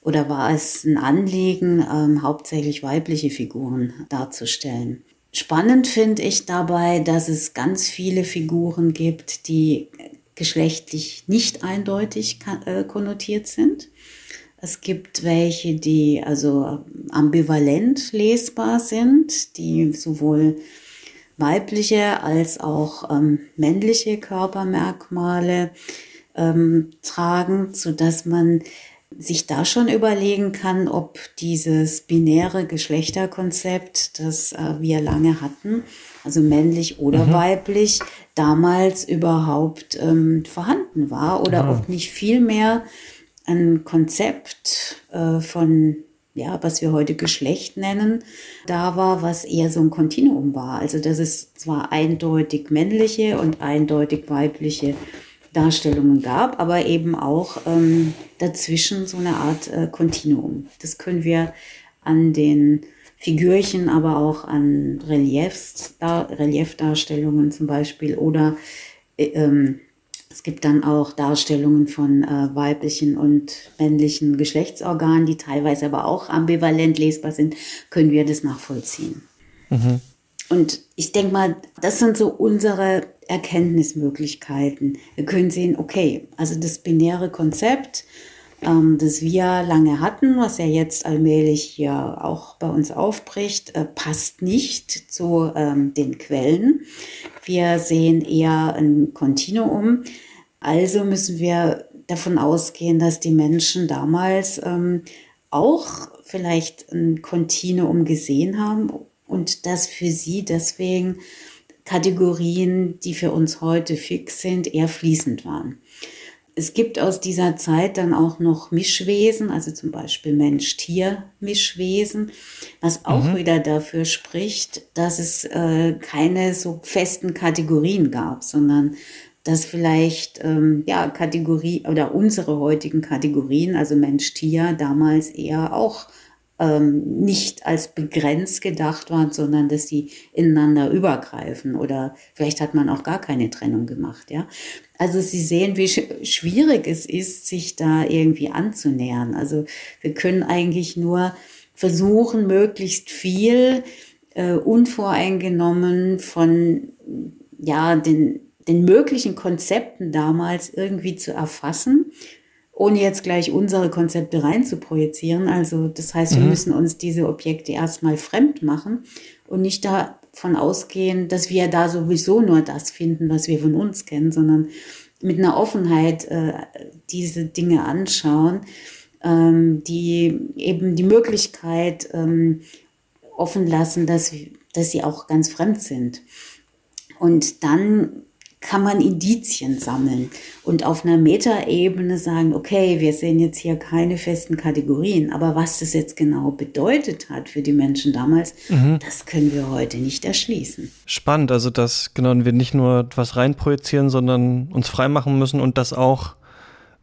oder 0.00 0.28
war 0.28 0.54
es 0.54 0.84
ein 0.84 0.96
Anliegen, 0.96 1.80
ähm, 1.80 2.22
hauptsächlich 2.22 2.82
weibliche 2.82 3.30
Figuren 3.30 3.92
darzustellen. 4.08 5.04
Spannend 5.32 5.86
finde 5.86 6.22
ich 6.22 6.46
dabei, 6.46 7.00
dass 7.00 7.28
es 7.28 7.54
ganz 7.54 7.88
viele 7.88 8.24
Figuren 8.24 8.92
gibt, 8.92 9.48
die 9.48 9.88
geschlechtlich 10.34 11.24
nicht 11.26 11.64
eindeutig 11.64 12.38
äh, 12.66 12.84
konnotiert 12.84 13.46
sind. 13.46 13.88
Es 14.56 14.80
gibt 14.80 15.24
welche, 15.24 15.74
die 15.74 16.22
also 16.24 16.84
ambivalent 17.10 18.12
lesbar 18.12 18.80
sind, 18.80 19.58
die 19.58 19.92
sowohl 19.92 20.56
weibliche 21.36 22.22
als 22.22 22.60
auch 22.60 23.10
ähm, 23.10 23.40
männliche 23.56 24.18
Körpermerkmale 24.18 25.70
ähm, 26.34 26.92
tragen, 27.02 27.74
so 27.74 27.92
dass 27.92 28.24
man 28.24 28.62
sich 29.16 29.46
da 29.46 29.64
schon 29.64 29.88
überlegen 29.88 30.52
kann, 30.52 30.88
ob 30.88 31.18
dieses 31.38 32.00
binäre 32.00 32.66
Geschlechterkonzept, 32.66 34.18
das 34.18 34.52
äh, 34.52 34.80
wir 34.80 35.00
lange 35.00 35.40
hatten, 35.40 35.84
also 36.24 36.40
männlich 36.40 36.98
oder 36.98 37.26
mhm. 37.26 37.32
weiblich, 37.32 38.00
damals 38.34 39.04
überhaupt 39.04 39.98
ähm, 40.00 40.44
vorhanden 40.44 41.10
war 41.10 41.42
oder 41.42 41.64
mhm. 41.64 41.70
ob 41.70 41.88
nicht 41.88 42.10
vielmehr 42.10 42.82
ein 43.46 43.84
Konzept 43.84 45.02
äh, 45.12 45.40
von 45.40 45.96
ja, 46.36 46.58
was 46.62 46.82
wir 46.82 46.90
heute 46.90 47.14
Geschlecht 47.14 47.76
nennen, 47.76 48.24
da 48.66 48.96
war, 48.96 49.22
was 49.22 49.44
eher 49.44 49.70
so 49.70 49.78
ein 49.78 49.90
Kontinuum 49.90 50.52
war. 50.52 50.80
Also 50.80 50.98
dass 50.98 51.20
es 51.20 51.54
zwar 51.54 51.92
eindeutig 51.92 52.70
männliche 52.70 53.38
und 53.38 53.62
eindeutig 53.62 54.28
weibliche 54.28 54.96
Darstellungen 55.52 56.22
gab, 56.22 56.60
aber 56.60 56.86
eben 56.86 57.14
auch 57.14 57.58
ähm, 57.66 58.14
dazwischen 58.38 59.06
so 59.06 59.16
eine 59.18 59.36
Art 59.36 59.68
äh, 59.68 59.86
Kontinuum. 59.86 60.66
Das 60.82 60.98
können 60.98 61.22
wir 61.22 61.54
an 62.02 62.32
den 62.32 62.84
Figürchen, 63.24 63.88
aber 63.88 64.18
auch 64.18 64.44
an 64.44 65.00
Reliefs, 65.08 65.94
da, 65.98 66.20
Reliefdarstellungen 66.22 67.50
zum 67.52 67.66
Beispiel 67.66 68.18
oder 68.18 68.58
äh, 69.16 69.28
ähm, 69.28 69.80
es 70.30 70.42
gibt 70.42 70.66
dann 70.66 70.84
auch 70.84 71.12
Darstellungen 71.12 71.88
von 71.88 72.22
äh, 72.22 72.54
weiblichen 72.54 73.16
und 73.16 73.70
männlichen 73.78 74.36
Geschlechtsorganen, 74.36 75.24
die 75.24 75.38
teilweise 75.38 75.86
aber 75.86 76.04
auch 76.04 76.28
ambivalent 76.28 76.98
lesbar 76.98 77.32
sind, 77.32 77.54
können 77.88 78.10
wir 78.10 78.26
das 78.26 78.42
nachvollziehen. 78.42 79.22
Mhm. 79.70 80.00
Und 80.50 80.80
ich 80.94 81.12
denke 81.12 81.32
mal, 81.32 81.56
das 81.80 82.00
sind 82.00 82.18
so 82.18 82.28
unsere 82.28 83.06
Erkenntnismöglichkeiten. 83.26 84.98
Wir 85.14 85.24
können 85.24 85.50
sehen, 85.50 85.78
okay, 85.78 86.28
also 86.36 86.60
das 86.60 86.76
binäre 86.78 87.30
Konzept, 87.30 88.04
ähm, 88.62 88.98
das 88.98 89.20
wir 89.20 89.62
lange 89.62 90.00
hatten, 90.00 90.36
was 90.36 90.58
ja 90.58 90.66
jetzt 90.66 91.06
allmählich 91.06 91.62
hier 91.62 92.18
auch 92.20 92.56
bei 92.56 92.68
uns 92.68 92.90
aufbricht, 92.90 93.74
äh, 93.74 93.84
passt 93.84 94.42
nicht 94.42 94.90
zu 95.12 95.52
ähm, 95.54 95.94
den 95.94 96.18
Quellen. 96.18 96.80
Wir 97.44 97.78
sehen 97.78 98.22
eher 98.22 98.74
ein 98.74 99.12
Kontinuum. 99.14 100.04
Also 100.60 101.04
müssen 101.04 101.38
wir 101.38 101.88
davon 102.06 102.38
ausgehen, 102.38 102.98
dass 102.98 103.20
die 103.20 103.32
Menschen 103.32 103.88
damals 103.88 104.60
ähm, 104.64 105.02
auch 105.50 106.08
vielleicht 106.24 106.92
ein 106.92 107.22
Kontinuum 107.22 108.04
gesehen 108.04 108.58
haben 108.58 108.90
und 109.26 109.66
dass 109.66 109.86
für 109.86 110.10
sie 110.10 110.44
deswegen 110.44 111.18
Kategorien, 111.84 112.98
die 113.00 113.14
für 113.14 113.30
uns 113.30 113.60
heute 113.60 113.96
fix 113.96 114.40
sind, 114.40 114.72
eher 114.72 114.88
fließend 114.88 115.44
waren. 115.44 115.78
Es 116.56 116.72
gibt 116.72 117.00
aus 117.00 117.20
dieser 117.20 117.56
Zeit 117.56 117.96
dann 117.96 118.14
auch 118.14 118.38
noch 118.38 118.70
Mischwesen, 118.70 119.50
also 119.50 119.72
zum 119.72 119.90
Beispiel 119.90 120.34
Mensch-Tier-Mischwesen, 120.34 122.30
was 122.80 123.04
auch 123.04 123.24
mhm. 123.24 123.36
wieder 123.36 123.58
dafür 123.58 124.04
spricht, 124.04 124.82
dass 124.96 125.18
es 125.18 125.44
äh, 125.44 125.94
keine 126.00 126.54
so 126.54 126.78
festen 126.84 127.34
Kategorien 127.34 128.12
gab, 128.12 128.44
sondern 128.44 128.94
dass 129.42 129.64
vielleicht 129.64 130.40
ähm, 130.42 130.84
ja 130.86 131.08
Kategorie 131.08 131.84
oder 131.86 132.14
unsere 132.14 132.58
heutigen 132.58 133.02
Kategorien, 133.02 133.76
also 133.76 133.96
Mensch-Tier, 133.96 134.72
damals 134.72 135.30
eher 135.30 135.74
auch 135.74 136.06
ähm, 136.58 137.20
nicht 137.20 137.66
als 137.66 137.88
begrenzt 137.88 138.60
gedacht 138.60 139.10
waren, 139.10 139.32
sondern 139.32 139.68
dass 139.68 139.86
die 139.86 140.10
ineinander 140.32 140.90
übergreifen 140.90 141.74
oder 141.74 142.14
vielleicht 142.34 142.60
hat 142.60 142.74
man 142.74 142.88
auch 142.88 143.02
gar 143.02 143.20
keine 143.20 143.50
Trennung 143.50 143.86
gemacht, 143.86 144.30
ja. 144.30 144.46
Also 144.96 145.20
Sie 145.20 145.40
sehen, 145.40 145.76
wie 145.76 145.88
schwierig 145.88 146.86
es 146.86 147.04
ist, 147.06 147.48
sich 147.48 147.74
da 147.74 148.04
irgendwie 148.04 148.50
anzunähern. 148.50 149.34
Also 149.34 149.64
wir 150.00 150.14
können 150.14 150.44
eigentlich 150.44 150.96
nur 150.96 151.34
versuchen, 151.74 152.46
möglichst 152.46 153.10
viel 153.10 153.82
äh, 154.34 154.52
unvoreingenommen 154.52 156.20
von 156.20 156.92
ja 157.58 157.96
den 157.96 158.40
den 158.68 158.84
möglichen 158.84 159.34
Konzepten 159.34 160.10
damals 160.12 160.70
irgendwie 160.70 161.16
zu 161.16 161.32
erfassen 161.32 162.12
ohne 162.74 163.00
jetzt 163.00 163.22
gleich 163.22 163.52
unsere 163.52 163.88
Konzepte 163.88 164.42
rein 164.42 164.64
zu 164.64 164.76
projizieren. 164.76 165.48
Also 165.48 165.88
das 165.88 166.14
heißt, 166.14 166.34
wir 166.34 166.42
mhm. 166.42 166.48
müssen 166.48 166.72
uns 166.72 166.98
diese 166.98 167.28
Objekte 167.28 167.72
erstmal 167.72 168.16
fremd 168.16 168.62
machen 168.62 169.04
und 169.46 169.62
nicht 169.62 169.84
davon 169.84 170.56
ausgehen, 170.56 171.28
dass 171.28 171.50
wir 171.50 171.68
da 171.68 171.88
sowieso 171.88 172.40
nur 172.40 172.62
das 172.62 172.90
finden, 172.90 173.28
was 173.28 173.46
wir 173.46 173.60
von 173.60 173.74
uns 173.74 174.06
kennen, 174.06 174.32
sondern 174.32 174.68
mit 175.22 175.38
einer 175.38 175.56
Offenheit 175.56 176.24
äh, 176.26 176.52
diese 177.10 177.44
Dinge 177.46 177.84
anschauen, 177.84 178.62
ähm, 179.22 179.84
die 179.84 180.38
eben 180.56 180.96
die 180.96 181.04
Möglichkeit 181.04 182.08
ähm, 182.12 182.62
offen 183.36 183.66
lassen, 183.66 184.06
dass, 184.06 184.34
dass 184.72 184.90
sie 184.90 185.04
auch 185.04 185.28
ganz 185.28 185.48
fremd 185.48 185.80
sind. 185.80 186.22
Und 187.20 187.62
dann 187.62 188.24
kann 188.64 188.82
man 188.82 189.00
Indizien 189.00 189.78
sammeln 189.78 190.30
und 190.62 190.84
auf 190.84 191.04
einer 191.04 191.18
Metaebene 191.18 192.16
sagen, 192.16 192.54
okay, 192.54 192.98
wir 192.98 193.12
sehen 193.12 193.38
jetzt 193.38 193.58
hier 193.58 193.76
keine 193.76 194.16
festen 194.16 194.56
Kategorien, 194.56 195.32
aber 195.32 195.54
was 195.54 195.80
das 195.80 195.92
jetzt 195.92 196.16
genau 196.16 196.50
bedeutet 196.50 197.28
hat 197.28 197.50
für 197.50 197.60
die 197.60 197.74
Menschen 197.74 198.14
damals, 198.14 198.54
mhm. 198.70 198.98
das 199.04 199.26
können 199.26 199.52
wir 199.52 199.68
heute 199.68 199.98
nicht 199.98 200.24
erschließen. 200.24 200.90
Spannend, 201.04 201.52
also 201.52 201.68
dass 201.68 202.14
genau 202.14 202.34
wir 202.34 202.52
nicht 202.52 202.72
nur 202.72 203.06
was 203.14 203.36
reinprojizieren, 203.36 204.08
sondern 204.08 204.68
uns 204.72 204.88
freimachen 204.88 205.38
müssen 205.38 205.60
und 205.60 205.76
das 205.76 205.92
auch, 205.92 206.34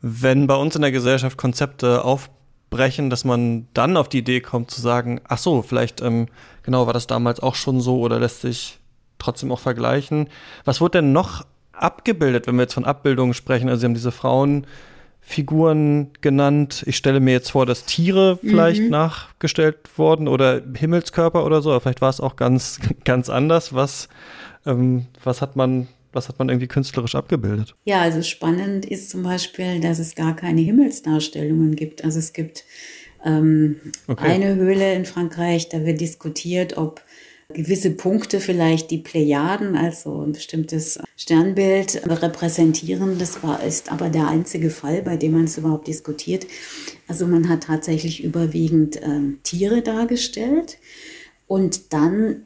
wenn 0.02 0.48
bei 0.48 0.56
uns 0.56 0.76
in 0.76 0.82
der 0.82 0.92
Gesellschaft 0.92 1.38
Konzepte 1.38 2.04
aufbrechen, 2.04 3.12
dass 3.12 3.24
man 3.24 3.68
dann 3.76 3.98
auf 3.98 4.10
die 4.10 4.18
Idee 4.18 4.42
kommt 4.42 4.72
zu 4.72 4.82
sagen, 4.82 5.22
ach 5.28 5.38
so, 5.38 5.62
vielleicht 5.62 6.02
ähm, 6.02 6.26
genau 6.64 6.88
war 6.88 6.94
das 6.94 7.06
damals 7.06 7.40
auch 7.40 7.54
schon 7.54 7.82
so 7.82 8.00
oder 8.00 8.20
lässt 8.20 8.42
sich 8.42 8.80
trotzdem 9.20 9.52
auch 9.52 9.60
vergleichen. 9.60 10.28
Was 10.66 10.82
wurde 10.82 10.98
denn 10.98 11.14
noch 11.14 11.46
abgebildet, 11.82 12.48
wenn 12.48 12.56
wir 12.56 12.64
jetzt 12.64 12.74
von 12.74 12.86
Abbildungen 12.86 13.34
sprechen? 13.34 13.70
Also 13.70 13.82
Sie 13.82 13.86
haben 13.86 13.94
diese 13.94 14.12
Frauenfiguren 14.12 16.12
genannt. 16.22 16.84
Ich 16.86 16.98
stelle 16.98 17.20
mir 17.20 17.32
jetzt 17.32 17.52
vor, 17.52 17.66
dass 17.66 17.86
Tiere 17.86 18.40
vielleicht 18.42 18.84
mhm. 18.84 18.90
nachgestellt 18.90 19.78
wurden 19.98 20.28
oder 20.28 20.62
Himmelskörper 20.76 21.46
oder 21.46 21.62
so, 21.62 21.72
aber 21.72 21.82
vielleicht 21.82 22.02
war 22.02 22.10
es 22.10 22.22
auch 22.22 22.36
ganz, 22.36 22.80
ganz 23.06 23.30
anders. 23.30 23.74
Was, 23.74 24.10
ähm, 24.66 25.08
was 25.24 25.42
hat 25.42 25.56
man 25.56 25.88
was 26.14 26.28
hat 26.28 26.40
man 26.40 26.50
irgendwie 26.50 26.68
künstlerisch 26.68 27.16
abgebildet? 27.16 27.76
Ja, 27.86 28.02
also 28.02 28.22
spannend 28.22 28.86
ist 28.86 29.10
zum 29.10 29.24
Beispiel, 29.24 29.80
dass 29.80 29.98
es 29.98 30.16
gar 30.16 30.36
keine 30.36 30.62
Himmelsdarstellungen 30.62 31.76
gibt. 31.76 32.04
Also 32.04 32.20
es 32.20 32.34
gibt 32.34 32.66
ähm, 33.26 33.78
okay. 34.08 34.28
eine 34.28 34.56
Höhle 34.56 34.94
in 34.94 35.06
Frankreich, 35.06 35.70
da 35.70 35.86
wird 35.86 36.02
diskutiert, 36.02 36.78
ob 36.78 37.02
gewisse 37.54 37.92
Punkte 37.92 38.40
vielleicht 38.40 38.92
die 38.92 38.98
Plejaden, 38.98 39.76
also 39.76 40.22
ein 40.22 40.32
bestimmtes 40.32 41.00
Sternbild 41.16 42.02
repräsentieren. 42.08 43.18
Das 43.18 43.44
war, 43.44 43.64
ist 43.64 43.92
aber 43.92 44.10
der 44.10 44.28
einzige 44.28 44.70
Fall, 44.70 45.02
bei 45.02 45.18
dem 45.18 45.34
man 45.34 45.46
es 45.46 45.58
überhaupt 45.58 45.88
diskutiert. 45.88 46.48
Also 47.08 47.28
man 47.28 47.50
hat 47.50 47.64
tatsächlich 47.64 48.24
überwiegend 48.24 48.98
äh, 48.98 49.38
Tiere 49.44 49.82
dargestellt 49.82 50.78
und 51.48 51.94
dann 51.94 52.46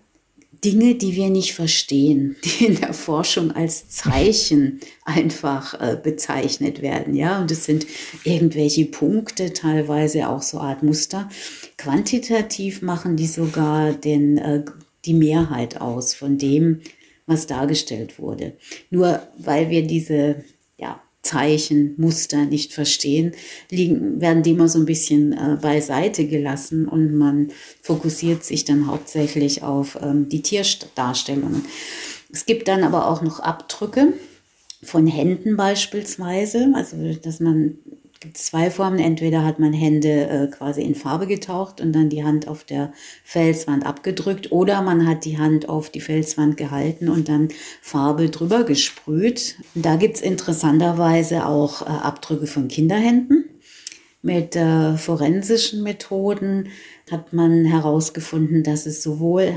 Dinge, 0.66 0.96
die 0.96 1.16
wir 1.16 1.30
nicht 1.30 1.54
verstehen, 1.54 2.36
die 2.44 2.66
in 2.66 2.80
der 2.80 2.94
Forschung 2.94 3.52
als 3.52 3.90
Zeichen 3.90 4.80
einfach 5.06 5.80
äh, 5.80 5.98
bezeichnet 6.02 6.82
werden. 6.82 7.14
Ja, 7.14 7.40
und 7.40 7.52
es 7.52 7.66
sind 7.66 7.86
irgendwelche 8.24 8.86
Punkte, 8.86 9.54
teilweise 9.54 10.28
auch 10.28 10.42
so 10.42 10.60
Art 10.60 10.82
Muster. 10.82 11.30
Quantitativ 11.78 12.82
machen 12.82 13.16
die 13.16 13.28
sogar 13.28 13.94
den 13.94 14.38
äh, 14.38 14.64
die 15.06 15.14
Mehrheit 15.14 15.82
aus 15.82 16.14
von 16.14 16.38
dem, 16.38 16.82
was 17.26 17.48
dargestellt 17.48 18.20
wurde. 18.20 18.54
Nur 18.90 19.22
weil 19.38 19.70
wir 19.70 19.86
diese 19.86 20.44
ja, 20.78 21.02
Zeichen, 21.22 21.96
Muster 21.98 22.46
nicht 22.46 22.74
verstehen, 22.74 23.34
liegen, 23.72 24.22
werden 24.22 24.44
die 24.44 24.52
immer 24.52 24.68
so 24.68 24.80
ein 24.80 24.86
bisschen 24.86 25.34
äh, 25.34 25.58
beiseite 25.60 26.28
gelassen 26.28 26.88
und 26.88 27.18
man 27.18 27.50
fokussiert 27.82 28.44
sich 28.44 28.66
dann 28.66 28.88
hauptsächlich 28.88 29.64
auf 29.64 29.98
ähm, 30.02 30.30
die 30.30 30.42
Tierdarstellungen. 30.42 31.66
Es 32.32 32.46
gibt 32.46 32.68
dann 32.68 32.84
aber 32.84 33.10
auch 33.10 33.22
noch 33.22 33.40
Abdrücke 33.40 34.14
von 34.84 35.08
Händen 35.08 35.58
beispielsweise, 35.58 36.72
also 36.76 36.98
dass 37.14 37.40
man 37.40 37.80
gibt 38.26 38.38
zwei 38.38 38.72
Formen. 38.72 38.98
Entweder 38.98 39.46
hat 39.46 39.60
man 39.60 39.72
Hände 39.72 40.28
äh, 40.28 40.48
quasi 40.48 40.82
in 40.82 40.96
Farbe 40.96 41.28
getaucht 41.28 41.80
und 41.80 41.94
dann 41.94 42.10
die 42.10 42.24
Hand 42.24 42.48
auf 42.48 42.64
der 42.64 42.92
Felswand 43.24 43.86
abgedrückt 43.86 44.52
oder 44.52 44.82
man 44.82 45.08
hat 45.08 45.26
die 45.26 45.38
Hand 45.38 45.70
auf 45.70 45.92
die 45.92 46.02
Felswand 46.02 46.58
gehalten 46.58 47.08
und 47.08 47.30
dann 47.30 47.50
Farbe 47.82 48.32
drüber 48.32 48.64
gesprüht. 48.64 49.58
Da 49.76 49.96
gibt 49.96 50.16
es 50.16 50.22
interessanterweise 50.22 51.46
auch 51.46 51.84
äh, 51.84 51.86
Abdrücke 51.86 52.48
von 52.48 52.68
Kinderhänden. 52.68 53.46
Mit 54.24 54.56
äh, 54.56 54.98
forensischen 54.98 55.84
Methoden 55.84 56.70
hat 57.12 57.32
man 57.32 57.64
herausgefunden, 57.64 58.64
dass 58.64 58.88
es 58.88 59.04
sowohl 59.04 59.54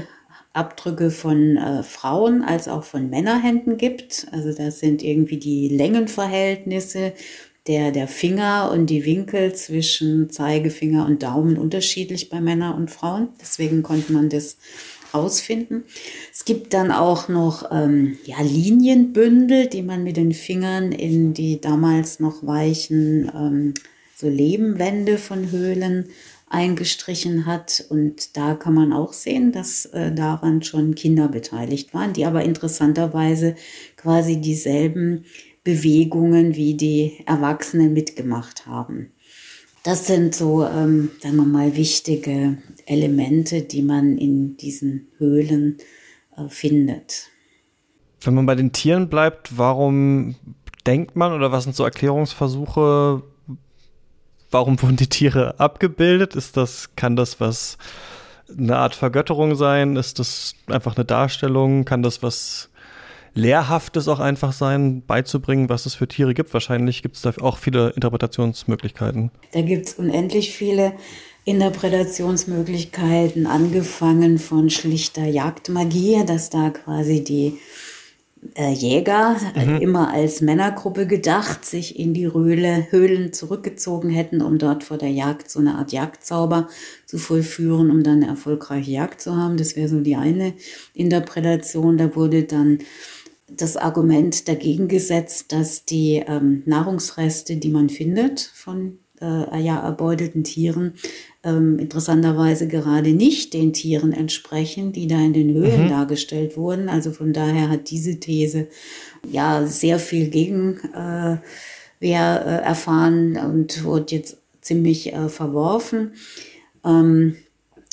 Abdrücke 0.52 1.10
von 1.10 1.56
äh, 1.56 1.82
Frauen 1.82 2.42
als 2.42 2.68
auch 2.68 2.84
von 2.84 3.08
Männerhänden 3.08 3.78
gibt. 3.78 4.26
Also 4.32 4.52
das 4.52 4.80
sind 4.80 5.02
irgendwie 5.02 5.38
die 5.38 5.68
Längenverhältnisse 5.68 7.12
der, 7.68 7.92
der 7.92 8.08
Finger 8.08 8.70
und 8.72 8.86
die 8.86 9.04
Winkel 9.04 9.54
zwischen 9.54 10.30
Zeigefinger 10.30 11.06
und 11.06 11.22
Daumen 11.22 11.58
unterschiedlich 11.58 12.30
bei 12.30 12.40
Männern 12.40 12.74
und 12.74 12.90
Frauen. 12.90 13.28
Deswegen 13.40 13.82
konnte 13.82 14.12
man 14.12 14.30
das 14.30 14.56
ausfinden. 15.12 15.84
Es 16.32 16.44
gibt 16.44 16.74
dann 16.74 16.90
auch 16.90 17.28
noch 17.28 17.70
ähm, 17.70 18.18
ja, 18.24 18.40
Linienbündel, 18.40 19.66
die 19.68 19.82
man 19.82 20.02
mit 20.02 20.16
den 20.16 20.32
Fingern 20.32 20.92
in 20.92 21.34
die 21.34 21.60
damals 21.60 22.20
noch 22.20 22.46
weichen 22.46 23.30
ähm, 23.34 23.74
so 24.16 24.28
Lebenwände 24.28 25.18
von 25.18 25.50
Höhlen 25.50 26.08
eingestrichen 26.50 27.46
hat. 27.46 27.84
Und 27.88 28.36
da 28.36 28.54
kann 28.54 28.74
man 28.74 28.92
auch 28.92 29.12
sehen, 29.12 29.52
dass 29.52 29.86
äh, 29.86 30.12
daran 30.12 30.62
schon 30.62 30.94
Kinder 30.94 31.28
beteiligt 31.28 31.94
waren, 31.94 32.12
die 32.12 32.24
aber 32.24 32.42
interessanterweise 32.42 33.54
quasi 33.96 34.40
dieselben 34.40 35.24
Bewegungen 35.68 36.56
wie 36.56 36.78
die 36.78 37.18
Erwachsenen 37.26 37.92
mitgemacht 37.92 38.66
haben. 38.66 39.12
Das 39.82 40.06
sind 40.06 40.34
so, 40.34 40.64
ähm, 40.64 41.10
sagen 41.20 41.36
wir 41.36 41.44
mal, 41.44 41.76
wichtige 41.76 42.56
Elemente, 42.86 43.60
die 43.60 43.82
man 43.82 44.16
in 44.16 44.56
diesen 44.56 45.08
Höhlen 45.18 45.76
äh, 46.38 46.48
findet. 46.48 47.28
Wenn 48.22 48.32
man 48.32 48.46
bei 48.46 48.54
den 48.54 48.72
Tieren 48.72 49.10
bleibt, 49.10 49.58
warum 49.58 50.36
denkt 50.86 51.16
man 51.16 51.34
oder 51.34 51.52
was 51.52 51.64
sind 51.64 51.76
so 51.76 51.84
Erklärungsversuche? 51.84 53.22
Warum 54.50 54.80
wurden 54.80 54.96
die 54.96 55.08
Tiere 55.08 55.60
abgebildet? 55.60 56.34
Ist 56.34 56.56
das, 56.56 56.96
kann 56.96 57.14
das 57.14 57.40
was, 57.40 57.76
eine 58.56 58.78
Art 58.78 58.94
Vergötterung 58.94 59.54
sein? 59.54 59.96
Ist 59.96 60.18
das 60.18 60.54
einfach 60.66 60.96
eine 60.96 61.04
Darstellung? 61.04 61.84
Kann 61.84 62.02
das 62.02 62.22
was 62.22 62.70
Lehrhaftes 63.34 64.08
auch 64.08 64.20
einfach 64.20 64.52
sein, 64.52 65.02
beizubringen, 65.06 65.68
was 65.68 65.86
es 65.86 65.94
für 65.94 66.08
Tiere 66.08 66.34
gibt? 66.34 66.52
Wahrscheinlich 66.52 67.02
gibt 67.02 67.16
es 67.16 67.22
da 67.22 67.32
auch 67.40 67.58
viele 67.58 67.90
Interpretationsmöglichkeiten. 67.90 69.30
Da 69.52 69.62
gibt 69.62 69.86
es 69.86 69.94
unendlich 69.94 70.52
viele 70.52 70.92
Interpretationsmöglichkeiten, 71.44 73.46
angefangen 73.46 74.38
von 74.38 74.70
schlichter 74.70 75.24
Jagdmagie, 75.24 76.24
dass 76.26 76.50
da 76.50 76.70
quasi 76.70 77.24
die 77.24 77.58
äh, 78.54 78.72
Jäger 78.72 79.36
mhm. 79.54 79.80
immer 79.80 80.12
als 80.12 80.40
Männergruppe 80.40 81.06
gedacht, 81.06 81.64
sich 81.64 81.98
in 81.98 82.14
die 82.14 82.32
Höhle, 82.32 82.86
Höhlen 82.90 83.32
zurückgezogen 83.32 84.10
hätten, 84.10 84.42
um 84.42 84.58
dort 84.58 84.84
vor 84.84 84.98
der 84.98 85.10
Jagd 85.10 85.50
so 85.50 85.58
eine 85.58 85.76
Art 85.76 85.92
Jagdzauber 85.92 86.68
zu 87.06 87.18
vollführen, 87.18 87.90
um 87.90 88.02
dann 88.02 88.22
eine 88.22 88.28
erfolgreiche 88.28 88.90
Jagd 88.90 89.20
zu 89.20 89.36
haben. 89.36 89.56
Das 89.56 89.74
wäre 89.74 89.88
so 89.88 90.00
die 90.00 90.16
eine 90.16 90.54
Interpretation. 90.94 91.98
Da 91.98 92.14
wurde 92.14 92.44
dann 92.44 92.78
das 93.48 93.76
Argument 93.76 94.48
dagegen 94.48 94.88
gesetzt, 94.88 95.52
dass 95.52 95.84
die 95.84 96.22
ähm, 96.26 96.62
Nahrungsreste, 96.66 97.56
die 97.56 97.70
man 97.70 97.88
findet 97.88 98.40
von 98.40 98.98
äh, 99.20 99.60
ja, 99.60 99.80
erbeuteten 99.80 100.44
Tieren, 100.44 100.94
ähm, 101.42 101.78
interessanterweise 101.78 102.68
gerade 102.68 103.10
nicht 103.10 103.54
den 103.54 103.72
Tieren 103.72 104.12
entsprechen, 104.12 104.92
die 104.92 105.06
da 105.06 105.16
in 105.16 105.32
den 105.32 105.52
Höhlen 105.54 105.84
mhm. 105.84 105.88
dargestellt 105.88 106.56
wurden. 106.56 106.88
Also 106.88 107.10
von 107.10 107.32
daher 107.32 107.68
hat 107.68 107.90
diese 107.90 108.20
These 108.20 108.68
ja 109.30 109.66
sehr 109.66 109.98
viel 109.98 110.28
Gegenwehr 110.28 111.40
äh, 112.00 112.06
äh, 112.06 112.62
erfahren 112.62 113.36
und 113.36 113.84
wurde 113.84 114.16
jetzt 114.16 114.38
ziemlich 114.60 115.12
äh, 115.12 115.28
verworfen. 115.28 116.12
Ähm, 116.84 117.36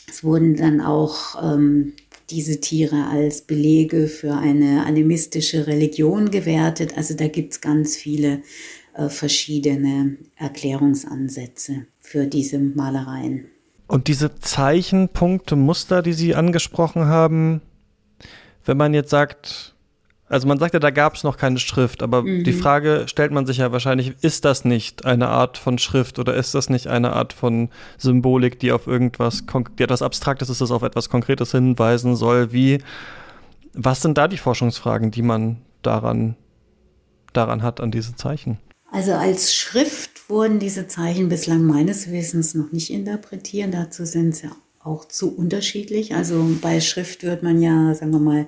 es 0.08 0.24
wurden 0.24 0.56
dann 0.56 0.82
auch 0.82 1.41
ähm, 1.41 1.93
diese 2.30 2.59
Tiere 2.59 3.07
als 3.07 3.41
Belege 3.41 4.07
für 4.07 4.34
eine 4.36 4.86
animistische 4.86 5.67
Religion 5.67 6.32
gewertet. 6.32 6.97
Also 6.97 7.13
da 7.15 7.28
gibt 7.28 7.53
es 7.53 7.61
ganz 7.61 7.95
viele 7.95 8.41
äh, 8.95 9.09
verschiedene 9.09 10.17
Erklärungsansätze 10.36 11.86
für 11.99 12.26
diese 12.26 12.59
Malereien. 12.59 13.45
Und 13.88 14.07
diese 14.07 14.34
Zeichenpunkte, 14.36 15.55
Muster, 15.55 16.01
die 16.01 16.13
Sie 16.13 16.34
angesprochen 16.34 17.05
haben, 17.05 17.61
wenn 18.65 18.78
man 18.78 18.93
jetzt 18.95 19.11
sagt, 19.11 19.74
also 20.28 20.47
man 20.47 20.57
sagt 20.57 20.73
ja, 20.73 20.80
da 20.80 20.89
gab 20.89 21.15
es 21.15 21.23
noch 21.23 21.38
keine 21.38 21.59
Schrift, 21.59 22.01
aber 22.01 22.23
mhm. 22.23 22.43
die 22.43 22.53
Frage 22.53 23.03
stellt 23.07 23.32
man 23.32 23.45
sich 23.45 23.57
ja 23.57 23.71
wahrscheinlich, 23.71 24.13
ist 24.21 24.43
das 24.43 24.65
nicht 24.65 25.05
eine 25.05 25.28
Art 25.28 25.57
von 25.57 25.78
Schrift 25.78 26.17
oder 26.17 26.34
ist 26.34 26.55
das 26.55 26.69
nicht 26.69 26.88
eine 26.88 27.13
Art 27.13 27.32
von 27.32 27.69
Symbolik, 27.97 28.59
die 28.59 28.71
auf 28.71 28.88
irgendwas, 28.88 29.43
die 29.78 29.84
etwas 29.84 30.01
Abstraktes 30.01 30.49
ist, 30.49 30.61
das 30.61 30.71
auf 30.71 30.82
etwas 30.82 31.09
Konkretes 31.09 31.51
hinweisen 31.51 32.15
soll? 32.15 32.51
Wie, 32.51 32.80
was 33.73 34.01
sind 34.01 34.17
da 34.17 34.28
die 34.28 34.38
Forschungsfragen, 34.38 35.11
die 35.11 35.21
man 35.21 35.61
daran, 35.84 36.36
daran 37.34 37.61
hat, 37.61 37.80
an 37.80 37.91
diese 37.91 38.15
Zeichen? 38.15 38.57
Also 38.91 39.11
als 39.13 39.53
Schrift 39.53 40.30
wurden 40.30 40.57
diese 40.57 40.88
Zeichen 40.88 41.30
bislang 41.30 41.63
meines 41.63 42.11
Wissens 42.11 42.55
noch 42.55 42.71
nicht 42.71 42.89
interpretiert. 42.91 43.73
Dazu 43.73 44.05
sind 44.05 44.36
sie 44.36 44.49
auch 44.80 45.05
zu 45.05 45.36
unterschiedlich. 45.36 46.15
Also 46.15 46.47
bei 46.61 46.80
Schrift 46.80 47.23
wird 47.23 47.43
man 47.43 47.61
ja, 47.61 47.93
sagen 47.93 48.11
wir 48.11 48.19
mal, 48.19 48.47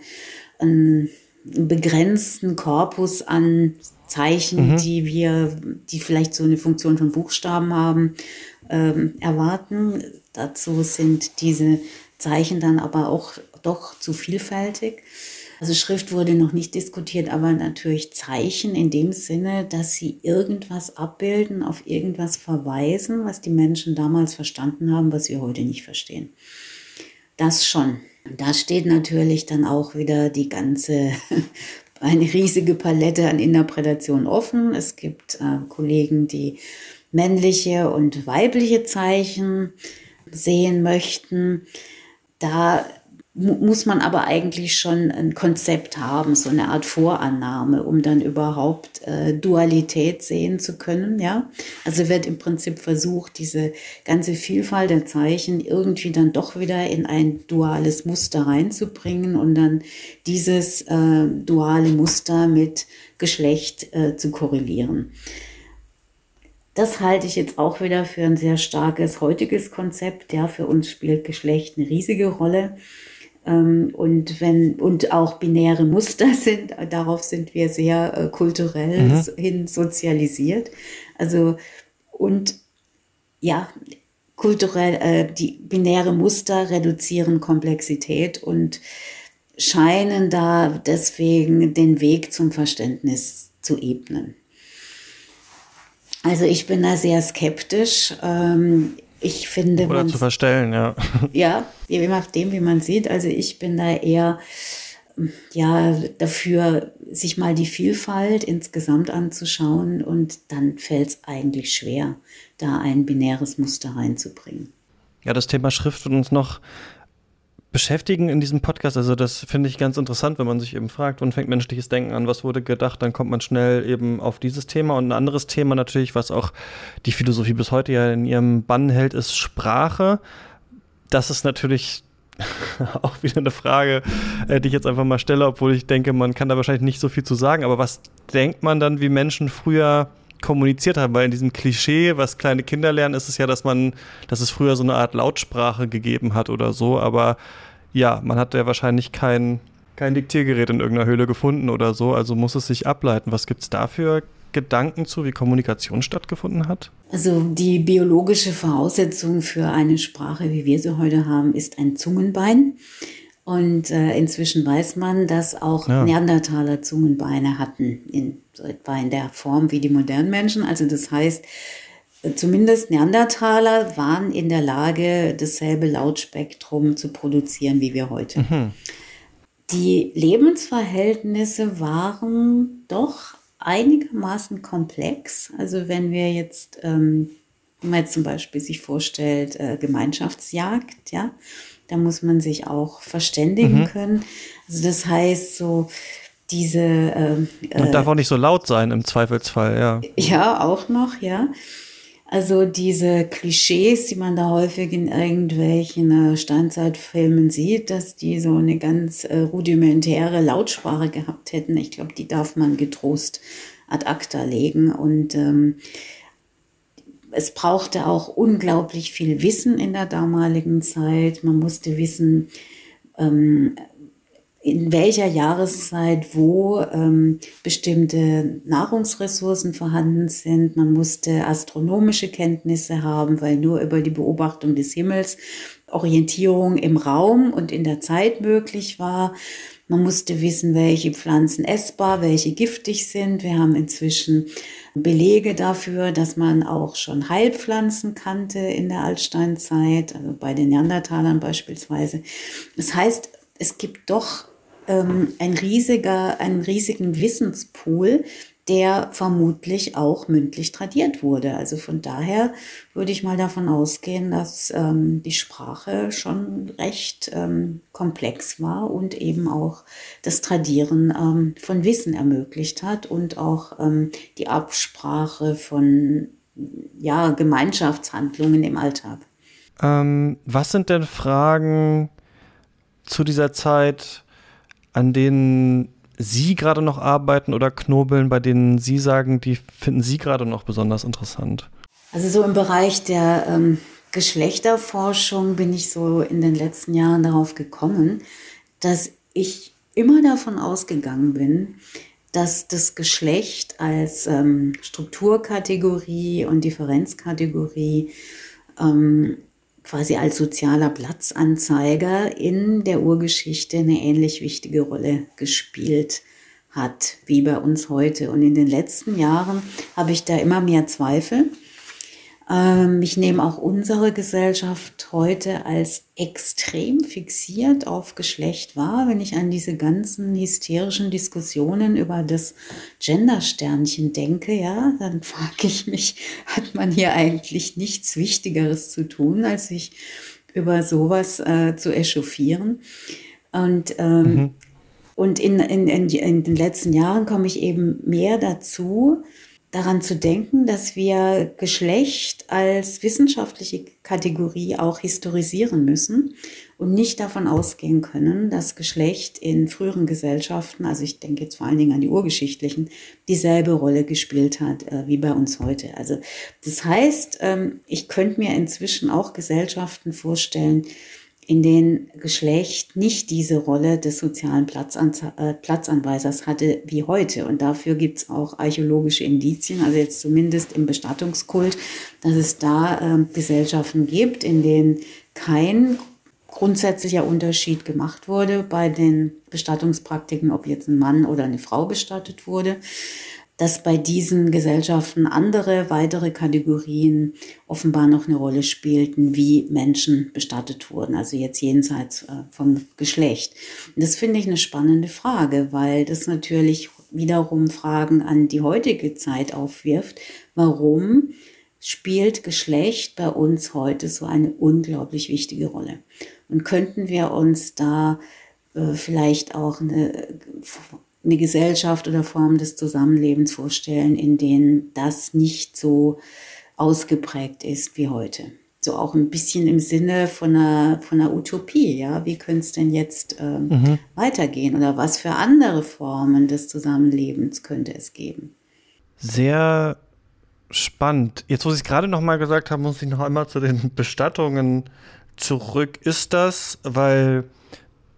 ein 0.60 1.10
begrenzten 1.56 2.56
Korpus 2.56 3.22
an 3.22 3.76
Zeichen, 4.08 4.72
mhm. 4.74 4.78
die 4.78 5.06
wir, 5.06 5.56
die 5.90 6.00
vielleicht 6.00 6.34
so 6.34 6.44
eine 6.44 6.58
Funktion 6.58 6.98
von 6.98 7.12
Buchstaben 7.12 7.74
haben, 7.74 8.16
ähm, 8.70 9.16
erwarten. 9.20 10.04
Dazu 10.34 10.84
sind 10.84 11.42
diese 11.42 11.80
Zeichen 12.18 12.60
dann 12.60 12.80
aber 12.80 13.10
auch 13.10 13.34
doch 13.64 14.00
zu 14.00 14.14
vielfältig. 14.14 15.04
Also 15.60 15.74
Schrift 15.74 16.12
wurde 16.12 16.36
noch 16.36 16.54
nicht 16.54 16.76
diskutiert, 16.76 17.30
aber 17.30 17.52
natürlich 17.52 18.14
Zeichen 18.14 18.76
in 18.76 18.92
dem 18.92 19.12
Sinne, 19.12 19.66
dass 19.66 19.94
sie 19.94 20.20
irgendwas 20.22 20.98
abbilden, 20.98 21.64
auf 21.64 21.88
irgendwas 21.88 22.38
verweisen, 22.38 23.26
was 23.26 23.42
die 23.42 23.50
Menschen 23.50 23.96
damals 23.96 24.36
verstanden 24.36 24.94
haben, 24.94 25.12
was 25.12 25.30
wir 25.30 25.42
heute 25.42 25.62
nicht 25.62 25.84
verstehen. 25.84 26.30
Das 27.38 27.66
schon. 27.66 27.98
Da 28.36 28.54
steht 28.54 28.86
natürlich 28.86 29.46
dann 29.46 29.66
auch 29.66 29.96
wieder 29.96 30.30
die 30.30 30.50
ganze, 30.50 31.12
eine 32.00 32.34
riesige 32.34 32.74
Palette 32.74 33.30
an 33.30 33.40
Interpretation 33.40 34.28
offen. 34.28 34.74
Es 34.74 34.96
gibt 34.96 35.36
äh, 35.36 35.60
Kollegen, 35.70 36.28
die 36.28 36.60
männliche 37.12 37.90
und 37.90 38.28
weibliche 38.28 38.84
Zeichen 38.84 39.74
sehen 40.30 40.84
möchten. 40.84 41.68
Da 42.40 42.86
muss 43.38 43.86
man 43.86 44.00
aber 44.00 44.26
eigentlich 44.26 44.80
schon 44.80 45.12
ein 45.12 45.36
Konzept 45.36 45.98
haben, 45.98 46.34
so 46.34 46.50
eine 46.50 46.70
Art 46.70 46.86
Vorannahme, 46.86 47.84
um 47.84 48.02
dann 48.02 48.20
überhaupt 48.20 49.02
äh, 49.06 49.34
Dualität 49.34 50.24
sehen 50.24 50.60
zu 50.60 50.80
können. 50.80 51.20
Ja, 51.20 51.48
also 51.86 52.10
wird 52.10 52.26
im 52.26 52.40
Prinzip 52.40 52.80
versucht, 52.80 53.38
diese 53.38 53.74
ganze 54.06 54.34
Vielfalt 54.34 54.90
der 54.90 55.06
Zeichen 55.06 55.60
irgendwie 55.60 56.12
dann 56.12 56.34
doch 56.34 56.60
wieder 56.60 56.90
in 56.90 57.06
ein 57.06 57.42
duales 57.48 58.06
Muster 58.06 58.48
reinzubringen 58.48 59.36
und 59.36 59.54
dann 59.54 59.84
dieses 60.26 60.82
äh, 60.82 61.28
duale 61.28 61.90
Muster 61.90 62.48
mit 62.48 62.88
Geschlecht 63.20 63.94
äh, 63.94 64.16
zu 64.16 64.32
korrelieren. 64.32 65.12
Das 66.74 67.02
halte 67.02 67.28
ich 67.28 67.36
jetzt 67.36 67.60
auch 67.60 67.82
wieder 67.82 68.06
für 68.06 68.24
ein 68.24 68.38
sehr 68.38 68.58
starkes 68.58 69.22
heutiges 69.22 69.70
Konzept. 69.70 70.34
Ja, 70.34 70.48
für 70.48 70.66
uns 70.66 70.90
spielt 70.90 71.24
Geschlecht 71.24 71.78
eine 71.78 71.88
riesige 71.88 72.28
Rolle. 72.28 72.78
Ähm, 73.48 73.92
und 73.94 74.42
wenn, 74.42 74.76
und 74.76 75.12
auch 75.12 75.40
binäre 75.40 75.86
Muster 75.86 76.34
sind, 76.40 76.76
darauf 76.90 77.24
sind 77.24 77.54
wir 77.54 77.70
sehr 77.70 78.16
äh, 78.16 78.30
kulturell 78.30 79.02
mhm. 79.02 79.24
hin 79.38 79.68
sozialisiert. 79.68 80.70
Also, 81.18 81.58
und 82.12 82.56
ja, 83.40 83.70
kulturell, 84.36 84.96
äh, 84.96 85.34
die 85.34 85.60
binäre 85.62 86.14
Muster 86.14 86.70
reduzieren 86.70 87.40
Komplexität 87.40 88.44
und 88.44 88.82
scheinen 89.58 90.30
da 90.30 90.70
deswegen 90.86 91.74
den 91.74 92.00
Weg 92.00 92.32
zum 92.32 92.52
Verständnis 92.52 93.52
zu 93.62 93.78
ebnen. 93.78 94.36
Also 96.24 96.46
ich 96.46 96.68
bin 96.68 96.84
da 96.84 96.98
sehr 96.98 97.22
skeptisch. 97.22 98.14
Ähm, 98.22 98.98
ich 99.20 99.48
finde. 99.48 99.88
Oder 99.88 100.08
zu 100.08 100.18
verstellen, 100.18 100.74
ja. 100.74 100.96
Ja, 101.34 101.66
je 101.88 102.08
nachdem, 102.08 102.52
wie 102.52 102.60
man 102.60 102.82
sieht. 102.82 103.10
Also 103.10 103.28
ich 103.28 103.60
bin 103.60 103.78
da 103.78 103.96
eher 103.96 104.40
ja 105.54 106.00
dafür, 106.20 106.94
sich 107.10 107.38
mal 107.38 107.56
die 107.56 107.66
Vielfalt 107.66 108.44
insgesamt 108.44 109.10
anzuschauen 109.10 110.04
und 110.04 110.52
dann 110.52 110.78
fällt 110.78 111.08
es 111.08 111.20
eigentlich 111.24 111.74
schwer, 111.74 112.16
da 112.58 112.80
ein 112.80 113.06
binäres 113.06 113.58
Muster 113.58 113.96
reinzubringen. 113.96 114.72
Ja, 115.24 115.34
das 115.34 115.48
Thema 115.48 115.72
Schrift 115.72 116.06
wird 116.06 116.14
uns 116.14 116.32
noch 116.32 116.62
beschäftigen 117.72 118.30
in 118.30 118.40
diesem 118.40 118.62
Podcast. 118.62 118.98
Also 118.98 119.16
das 119.16 119.46
finde 119.48 119.70
ich 119.70 119.78
ganz 119.78 119.98
interessant, 119.98 120.40
wenn 120.40 120.48
man 120.48 120.60
sich 120.60 120.76
eben 120.76 120.90
fragt, 120.90 121.22
wann 121.22 121.32
fängt 121.32 121.50
menschliches 121.50 121.90
Denken 121.90 122.14
an, 122.14 122.28
was 122.28 122.44
wurde 122.44 122.62
gedacht, 122.62 123.02
dann 123.02 123.14
kommt 123.14 123.30
man 123.30 123.42
schnell 123.42 123.88
eben 123.88 124.20
auf 124.20 124.40
dieses 124.40 124.68
Thema. 124.68 124.96
Und 124.96 125.10
ein 125.10 125.12
anderes 125.12 125.48
Thema 125.48 125.76
natürlich, 125.76 126.16
was 126.16 126.32
auch 126.32 126.54
die 127.06 127.12
Philosophie 127.12 127.54
bis 127.54 127.72
heute 127.72 127.92
ja 127.92 128.12
in 128.12 128.26
ihrem 128.26 128.64
Bann 128.64 128.90
hält, 128.90 129.14
ist 129.14 129.36
Sprache. 129.36 130.20
Das 131.10 131.30
ist 131.30 131.44
natürlich 131.44 132.04
auch 133.02 133.22
wieder 133.22 133.38
eine 133.38 133.52
Frage, 133.52 134.02
äh, 134.48 134.62
die 134.62 134.68
ich 134.68 134.74
jetzt 134.74 134.88
einfach 134.88 135.04
mal 135.04 135.20
stelle, 135.20 135.46
obwohl 135.46 135.74
ich 135.74 135.86
denke, 135.86 136.14
man 136.14 136.34
kann 136.34 136.50
da 136.50 136.56
wahrscheinlich 136.56 136.84
nicht 136.84 137.00
so 137.00 137.10
viel 137.10 137.24
zu 137.24 137.36
sagen. 137.36 137.64
Aber 137.64 137.78
was 137.78 138.02
denkt 138.34 138.64
man 138.64 138.80
dann, 138.80 139.02
wie 139.02 139.10
Menschen 139.10 139.50
früher 139.50 140.10
kommuniziert 140.42 140.98
haben, 140.98 141.14
weil 141.14 141.26
in 141.26 141.32
diesem 141.32 141.54
Klischee, 141.54 142.18
was 142.18 142.38
kleine 142.38 142.64
Kinder 142.64 142.92
lernen, 142.92 143.16
ist 143.16 143.30
es 143.30 143.38
ja, 143.38 143.48
dass 143.48 143.64
man, 143.64 143.94
dass 144.28 144.40
es 144.40 144.50
früher 144.50 144.76
so 144.76 144.84
eine 144.84 144.96
Art 144.96 145.14
Lautsprache 145.14 145.88
gegeben 145.88 146.34
hat 146.34 146.50
oder 146.50 146.74
so, 146.74 147.00
aber 147.00 147.38
ja, 147.94 148.22
man 148.24 148.38
hat 148.38 148.54
ja 148.54 148.66
wahrscheinlich 148.66 149.12
kein, 149.12 149.60
kein 149.96 150.14
Diktiergerät 150.14 150.70
in 150.70 150.80
irgendeiner 150.80 151.10
Höhle 151.10 151.28
gefunden 151.28 151.70
oder 151.70 151.94
so, 151.94 152.14
also 152.14 152.36
muss 152.36 152.56
es 152.56 152.68
sich 152.68 152.86
ableiten. 152.86 153.32
Was 153.32 153.48
gibt 153.48 153.62
es 153.62 153.70
da 153.70 153.88
für 153.88 154.24
Gedanken 154.52 155.06
zu, 155.06 155.26
wie 155.26 155.32
Kommunikation 155.32 156.02
stattgefunden 156.02 156.68
hat? 156.68 156.92
Also 157.12 157.42
die 157.42 157.80
biologische 157.80 158.52
Voraussetzung 158.52 159.42
für 159.42 159.68
eine 159.68 159.98
Sprache, 159.98 160.52
wie 160.52 160.66
wir 160.66 160.80
sie 160.80 160.98
heute 160.98 161.26
haben, 161.26 161.54
ist 161.54 161.80
ein 161.80 161.96
Zungenbein. 161.96 162.74
Und 163.48 163.92
äh, 163.92 164.18
inzwischen 164.18 164.66
weiß 164.66 164.98
man, 164.98 165.26
dass 165.26 165.56
auch 165.62 165.88
ja. 165.88 166.04
Neandertaler 166.04 166.82
Zungenbeine 166.82 167.58
hatten, 167.58 168.02
in, 168.12 168.42
so 168.52 168.64
etwa 168.64 168.98
in 168.98 169.10
der 169.10 169.30
Form 169.30 169.72
wie 169.72 169.80
die 169.80 169.88
modernen 169.88 170.30
Menschen. 170.30 170.64
Also 170.64 170.86
das 170.86 171.12
heißt, 171.12 171.46
äh, 172.24 172.34
zumindest 172.34 172.92
Neandertaler 172.92 173.96
waren 173.96 174.34
in 174.34 174.50
der 174.50 174.60
Lage, 174.60 175.34
dasselbe 175.34 175.88
Lautspektrum 175.88 176.98
zu 176.98 177.14
produzieren 177.14 177.80
wie 177.80 177.94
wir 177.94 178.10
heute. 178.10 178.42
Mhm. 178.42 178.72
die 179.72 180.12
Lebensverhältnisse 180.14 181.80
waren 181.80 182.84
doch 182.90 183.38
einigermaßen 183.60 184.62
komplex. 184.62 185.54
Also 185.58 185.88
wenn 185.88 186.12
wir 186.12 186.34
jetzt, 186.34 186.80
ähm, 186.84 187.30
wenn 187.80 187.92
man 187.92 188.00
jetzt 188.02 188.12
zum 188.12 188.24
Beispiel 188.24 188.60
sich 188.60 188.82
vorstellt, 188.82 189.58
äh, 189.58 189.78
Gemeinschaftsjagd, 189.80 191.14
ja, 191.14 191.32
da 191.88 191.98
muss 191.98 192.22
man 192.22 192.42
sich 192.42 192.68
auch 192.68 193.02
verständigen 193.02 193.82
mhm. 193.82 193.86
können. 193.86 194.26
Also 194.68 194.84
das 194.84 195.06
heißt 195.06 195.58
so, 195.58 195.90
diese. 196.52 196.80
Äh, 196.80 197.80
Und 197.80 197.94
darf 197.94 198.08
auch 198.08 198.16
nicht 198.16 198.28
so 198.28 198.38
laut 198.38 198.68
sein 198.68 198.92
im 198.92 199.04
Zweifelsfall, 199.04 199.78
ja. 199.78 200.02
Ja, 200.18 200.62
auch 200.62 200.90
noch, 200.90 201.22
ja. 201.22 201.48
Also 202.30 202.66
diese 202.66 203.24
Klischees, 203.24 204.08
die 204.08 204.16
man 204.16 204.36
da 204.36 204.50
häufig 204.50 204.92
in 204.92 205.08
irgendwelchen 205.08 206.34
äh, 206.34 206.38
Steinzeitfilmen 206.38 207.50
sieht, 207.50 207.90
dass 207.90 208.18
die 208.18 208.42
so 208.42 208.58
eine 208.58 208.78
ganz 208.78 209.24
äh, 209.24 209.40
rudimentäre 209.40 210.42
Lautsprache 210.42 211.10
gehabt 211.10 211.54
hätten, 211.54 211.78
ich 211.78 211.92
glaube, 211.92 212.14
die 212.14 212.28
darf 212.28 212.58
man 212.58 212.76
getrost 212.76 213.40
ad 213.88 214.06
acta 214.06 214.44
legen. 214.44 214.92
Und 214.92 215.36
ähm, 215.36 215.76
es 217.38 217.54
brauchte 217.54 218.08
auch 218.08 218.30
unglaublich 218.30 219.12
viel 219.12 219.44
Wissen 219.44 219.78
in 219.78 219.94
der 219.94 220.08
damaligen 220.08 220.82
Zeit. 220.82 221.44
Man 221.44 221.60
musste 221.60 221.96
wissen, 221.96 222.50
ähm, 223.16 223.76
in 224.60 224.92
welcher 224.92 225.28
Jahreszeit 225.28 226.36
wo 226.36 226.82
ähm, 226.82 227.40
bestimmte 227.64 228.60
Nahrungsressourcen 228.66 229.76
vorhanden 229.76 230.30
sind. 230.30 230.76
Man 230.76 230.94
musste 230.94 231.46
astronomische 231.46 232.30
Kenntnisse 232.30 233.04
haben, 233.04 233.40
weil 233.40 233.58
nur 233.58 233.82
über 233.82 234.02
die 234.02 234.10
Beobachtung 234.10 234.74
des 234.74 234.94
Himmels 234.94 235.38
Orientierung 235.90 236.78
im 236.78 236.98
Raum 236.98 237.54
und 237.54 237.72
in 237.72 237.84
der 237.84 238.02
Zeit 238.02 238.42
möglich 238.42 238.98
war. 238.98 239.36
Man 239.90 240.04
musste 240.04 240.42
wissen, 240.42 240.74
welche 240.74 241.12
Pflanzen 241.12 241.64
essbar, 241.64 242.22
welche 242.22 242.52
giftig 242.52 243.08
sind. 243.08 243.42
Wir 243.42 243.58
haben 243.58 243.74
inzwischen 243.74 244.48
Belege 244.94 245.56
dafür, 245.56 246.12
dass 246.12 246.36
man 246.36 246.64
auch 246.64 246.98
schon 246.98 247.30
Heilpflanzen 247.30 248.14
kannte 248.14 248.60
in 248.60 248.90
der 248.90 249.04
Altsteinzeit, 249.04 250.14
also 250.14 250.34
bei 250.34 250.54
den 250.54 250.70
Neandertalern 250.70 251.40
beispielsweise. 251.40 252.22
Das 252.76 252.96
heißt, 252.96 253.30
es 253.60 253.78
gibt 253.78 254.10
doch 254.10 254.50
ähm, 254.88 255.34
ein 255.40 255.54
riesiger, 255.54 256.40
einen 256.42 256.62
riesigen 256.62 257.16
Wissenspool, 257.16 258.26
der 258.68 259.10
vermutlich 259.12 259.96
auch 259.96 260.28
mündlich 260.28 260.72
tradiert 260.72 261.24
wurde. 261.24 261.56
Also 261.56 261.78
von 261.78 262.02
daher 262.02 262.54
würde 262.94 263.12
ich 263.12 263.24
mal 263.24 263.38
davon 263.38 263.70
ausgehen, 263.70 264.32
dass 264.32 264.72
ähm, 264.72 265.24
die 265.24 265.32
Sprache 265.32 266.12
schon 266.12 266.72
recht 266.78 267.32
ähm, 267.34 267.82
komplex 267.94 268.62
war 268.62 268.92
und 268.92 269.14
eben 269.14 269.48
auch 269.48 269.86
das 270.22 270.42
Tradieren 270.42 271.14
ähm, 271.18 271.56
von 271.60 271.84
Wissen 271.86 272.14
ermöglicht 272.14 272.84
hat 272.84 273.06
und 273.06 273.38
auch 273.38 273.80
ähm, 273.80 274.12
die 274.38 274.48
Absprache 274.48 275.56
von 275.56 276.30
ja, 277.00 277.30
Gemeinschaftshandlungen 277.32 278.64
im 278.64 278.78
Alltag. 278.78 279.20
Ähm, 279.82 280.38
was 280.46 280.72
sind 280.72 280.90
denn 280.90 281.04
Fragen 281.04 282.10
zu 283.04 283.24
dieser 283.24 283.54
Zeit, 283.54 284.24
an 284.94 285.14
denen 285.14 285.90
Sie 286.18 286.56
gerade 286.56 286.82
noch 286.82 286.98
arbeiten 286.98 287.54
oder 287.54 287.72
knobeln, 287.72 288.30
bei 288.30 288.40
denen 288.40 288.80
Sie 288.80 288.98
sagen, 288.98 289.40
die 289.40 289.56
finden 289.56 290.02
Sie 290.02 290.18
gerade 290.18 290.46
noch 290.46 290.64
besonders 290.64 291.04
interessant? 291.04 291.70
Also 292.12 292.30
so 292.30 292.44
im 292.44 292.54
Bereich 292.54 293.04
der 293.04 293.46
ähm, 293.48 293.78
Geschlechterforschung 294.12 295.56
bin 295.56 295.74
ich 295.74 295.92
so 295.92 296.22
in 296.22 296.42
den 296.42 296.56
letzten 296.56 296.94
Jahren 296.94 297.24
darauf 297.24 297.54
gekommen, 297.56 298.24
dass 298.80 299.12
ich 299.34 299.74
immer 299.94 300.22
davon 300.22 300.58
ausgegangen 300.58 301.34
bin, 301.34 301.76
dass 302.32 302.68
das 302.68 302.96
Geschlecht 302.96 303.80
als 303.80 304.28
ähm, 304.28 304.74
Strukturkategorie 304.82 306.46
und 306.46 306.64
Differenzkategorie 306.64 308.12
ähm, 308.80 309.38
quasi 309.88 310.18
als 310.18 310.38
sozialer 310.38 310.90
Platzanzeiger 310.90 312.38
in 312.38 312.84
der 312.84 313.02
Urgeschichte 313.02 313.78
eine 313.78 314.02
ähnlich 314.02 314.42
wichtige 314.42 314.82
Rolle 314.82 315.28
gespielt 315.38 316.24
hat 316.72 317.16
wie 317.26 317.42
bei 317.42 317.58
uns 317.58 317.88
heute. 317.88 318.30
Und 318.32 318.42
in 318.42 318.54
den 318.54 318.68
letzten 318.68 319.18
Jahren 319.18 319.64
habe 319.96 320.12
ich 320.12 320.26
da 320.26 320.38
immer 320.38 320.60
mehr 320.60 320.88
Zweifel 320.88 321.46
ich 322.50 323.18
nehme 323.18 323.44
auch 323.44 323.58
unsere 323.58 324.14
Gesellschaft 324.14 325.10
heute 325.12 325.66
als 325.66 326.06
extrem 326.16 327.02
fixiert 327.02 327.88
auf 327.88 328.16
Geschlecht 328.16 328.78
wahr. 328.78 329.10
Wenn 329.10 329.20
ich 329.20 329.36
an 329.36 329.52
diese 329.52 329.76
ganzen 329.76 330.34
hysterischen 330.34 331.12
Diskussionen 331.12 331.98
über 331.98 332.24
das 332.24 332.56
Gendersternchen 333.02 334.14
denke, 334.14 334.54
ja, 334.54 334.94
dann 334.98 335.22
frage 335.24 335.68
ich 335.68 335.88
mich, 335.88 336.16
hat 336.46 336.74
man 336.74 336.90
hier 336.90 337.14
eigentlich 337.14 337.76
nichts 337.76 338.16
Wichtigeres 338.16 338.92
zu 338.92 339.10
tun, 339.10 339.44
als 339.44 339.68
sich 339.68 339.92
über 340.54 340.84
sowas 340.84 341.42
äh, 341.42 341.76
zu 341.76 341.94
echauffieren? 341.94 342.80
Und 343.52 343.96
ähm, 343.98 344.36
mhm. 344.36 344.50
Und 345.16 345.40
in, 345.40 345.60
in, 345.60 345.88
in, 345.88 346.10
in 346.10 346.44
den 346.44 346.56
letzten 346.56 346.94
Jahren 346.94 347.26
komme 347.26 347.48
ich 347.48 347.60
eben 347.60 348.00
mehr 348.06 348.38
dazu, 348.38 349.24
daran 349.72 350.02
zu 350.02 350.16
denken, 350.16 350.66
dass 350.66 350.96
wir 350.96 351.54
Geschlecht 351.58 352.46
als 352.50 353.04
wissenschaftliche 353.04 353.86
Kategorie 354.02 354.78
auch 354.78 355.00
historisieren 355.00 355.84
müssen 355.84 356.36
und 356.78 356.94
nicht 356.94 357.20
davon 357.20 357.48
ausgehen 357.48 358.02
können, 358.02 358.50
dass 358.50 358.76
Geschlecht 358.76 359.38
in 359.40 359.68
früheren 359.68 360.06
Gesellschaften, 360.06 360.86
also 360.86 361.04
ich 361.04 361.20
denke 361.20 361.44
jetzt 361.44 361.58
vor 361.58 361.68
allen 361.68 361.78
Dingen 361.78 361.92
an 361.92 362.02
die 362.02 362.08
urgeschichtlichen, 362.08 362.90
dieselbe 363.28 363.74
Rolle 363.74 364.06
gespielt 364.06 364.62
hat 364.62 364.88
äh, 364.88 365.06
wie 365.08 365.18
bei 365.18 365.34
uns 365.34 365.60
heute. 365.60 365.98
Also 365.98 366.18
das 366.64 366.86
heißt, 366.86 367.40
ähm, 367.42 367.82
ich 367.88 368.08
könnte 368.08 368.40
mir 368.40 368.56
inzwischen 368.56 369.10
auch 369.10 369.34
Gesellschaften 369.34 370.14
vorstellen, 370.14 370.86
in 371.48 371.64
denen 371.64 372.12
Geschlecht 372.20 372.98
nicht 372.98 373.30
diese 373.30 373.60
Rolle 373.60 373.98
des 373.98 374.20
sozialen 374.20 374.68
äh, 374.68 375.54
Platzanweisers 375.54 376.46
hatte 376.46 376.82
wie 376.86 377.04
heute. 377.04 377.48
Und 377.48 377.62
dafür 377.62 377.96
gibt 377.96 378.18
es 378.18 378.30
auch 378.30 378.60
archäologische 378.60 379.24
Indizien, 379.24 379.82
also 379.82 379.98
jetzt 379.98 380.20
zumindest 380.20 380.74
im 380.74 380.86
Bestattungskult, 380.86 381.78
dass 382.22 382.34
es 382.34 382.58
da 382.58 383.16
äh, 383.16 383.26
Gesellschaften 383.34 384.08
gibt, 384.08 384.44
in 384.44 384.62
denen 384.62 385.00
kein 385.34 385.98
grundsätzlicher 386.50 387.26
Unterschied 387.26 387.86
gemacht 387.86 388.28
wurde 388.28 388.64
bei 388.64 388.90
den 388.90 389.32
Bestattungspraktiken, 389.50 390.52
ob 390.52 390.68
jetzt 390.68 390.90
ein 390.90 390.98
Mann 390.98 391.26
oder 391.26 391.46
eine 391.46 391.60
Frau 391.60 391.86
bestattet 391.86 392.46
wurde 392.46 392.78
dass 393.58 393.82
bei 393.82 393.98
diesen 393.98 394.52
Gesellschaften 394.52 395.26
andere 395.26 395.90
weitere 395.90 396.30
Kategorien 396.30 397.34
offenbar 397.68 398.08
noch 398.08 398.28
eine 398.28 398.38
Rolle 398.38 398.62
spielten, 398.62 399.36
wie 399.36 399.68
Menschen 399.70 400.32
bestattet 400.32 400.92
wurden, 400.92 401.16
also 401.16 401.36
jetzt 401.36 401.62
jenseits 401.62 402.24
äh, 402.24 402.44
vom 402.52 402.86
Geschlecht. 402.98 403.56
Und 403.96 404.04
das 404.04 404.16
finde 404.16 404.40
ich 404.40 404.46
eine 404.46 404.58
spannende 404.58 405.08
Frage, 405.08 405.70
weil 405.72 406.06
das 406.06 406.28
natürlich 406.28 406.90
wiederum 407.10 407.68
Fragen 407.70 408.22
an 408.22 408.48
die 408.48 408.62
heutige 408.62 409.16
Zeit 409.16 409.56
aufwirft. 409.56 410.20
Warum 410.54 411.30
spielt 411.80 412.44
Geschlecht 412.44 413.16
bei 413.16 413.30
uns 413.30 413.74
heute 413.74 414.08
so 414.08 414.26
eine 414.26 414.52
unglaublich 414.52 415.30
wichtige 415.30 415.68
Rolle? 415.68 416.00
Und 416.48 416.64
könnten 416.64 417.08
wir 417.08 417.32
uns 417.32 417.74
da 417.74 418.20
äh, 418.76 418.94
vielleicht 418.94 419.56
auch 419.56 419.82
eine 419.82 420.28
eine 421.28 421.38
Gesellschaft 421.38 422.08
oder 422.08 422.24
Form 422.24 422.58
des 422.58 422.76
Zusammenlebens 422.76 423.54
vorstellen, 423.54 424.16
in 424.16 424.38
denen 424.38 424.94
das 424.94 425.34
nicht 425.34 425.78
so 425.78 426.20
ausgeprägt 426.78 427.64
ist 427.64 427.98
wie 427.98 428.08
heute. 428.08 428.44
So 428.80 428.96
auch 428.96 429.14
ein 429.14 429.30
bisschen 429.30 429.68
im 429.68 429.80
Sinne 429.80 430.28
von 430.28 430.56
einer, 430.56 431.02
von 431.02 431.20
einer 431.20 431.34
Utopie, 431.34 431.98
ja. 431.98 432.26
Wie 432.26 432.38
könnte 432.38 432.62
es 432.62 432.72
denn 432.72 432.94
jetzt 432.94 433.36
ähm, 433.40 433.68
mhm. 433.68 434.00
weitergehen? 434.16 434.76
Oder 434.76 434.96
was 434.96 435.18
für 435.18 435.32
andere 435.32 435.84
Formen 435.84 436.48
des 436.48 436.70
Zusammenlebens 436.70 437.64
könnte 437.64 437.94
es 437.94 438.14
geben? 438.14 438.56
Sehr 439.18 439.98
spannend. 440.70 441.44
Jetzt, 441.48 441.66
wo 441.66 441.72
Sie 441.72 441.78
es 441.78 441.84
gerade 441.84 442.08
noch 442.08 442.22
mal 442.22 442.38
gesagt 442.38 442.72
haben, 442.72 442.84
muss 442.84 443.02
ich 443.02 443.10
noch 443.10 443.20
einmal 443.20 443.48
zu 443.48 443.60
den 443.60 443.92
Bestattungen 443.96 444.86
zurück. 445.36 446.00
Ist 446.02 446.34
das, 446.34 446.80
weil 446.84 447.44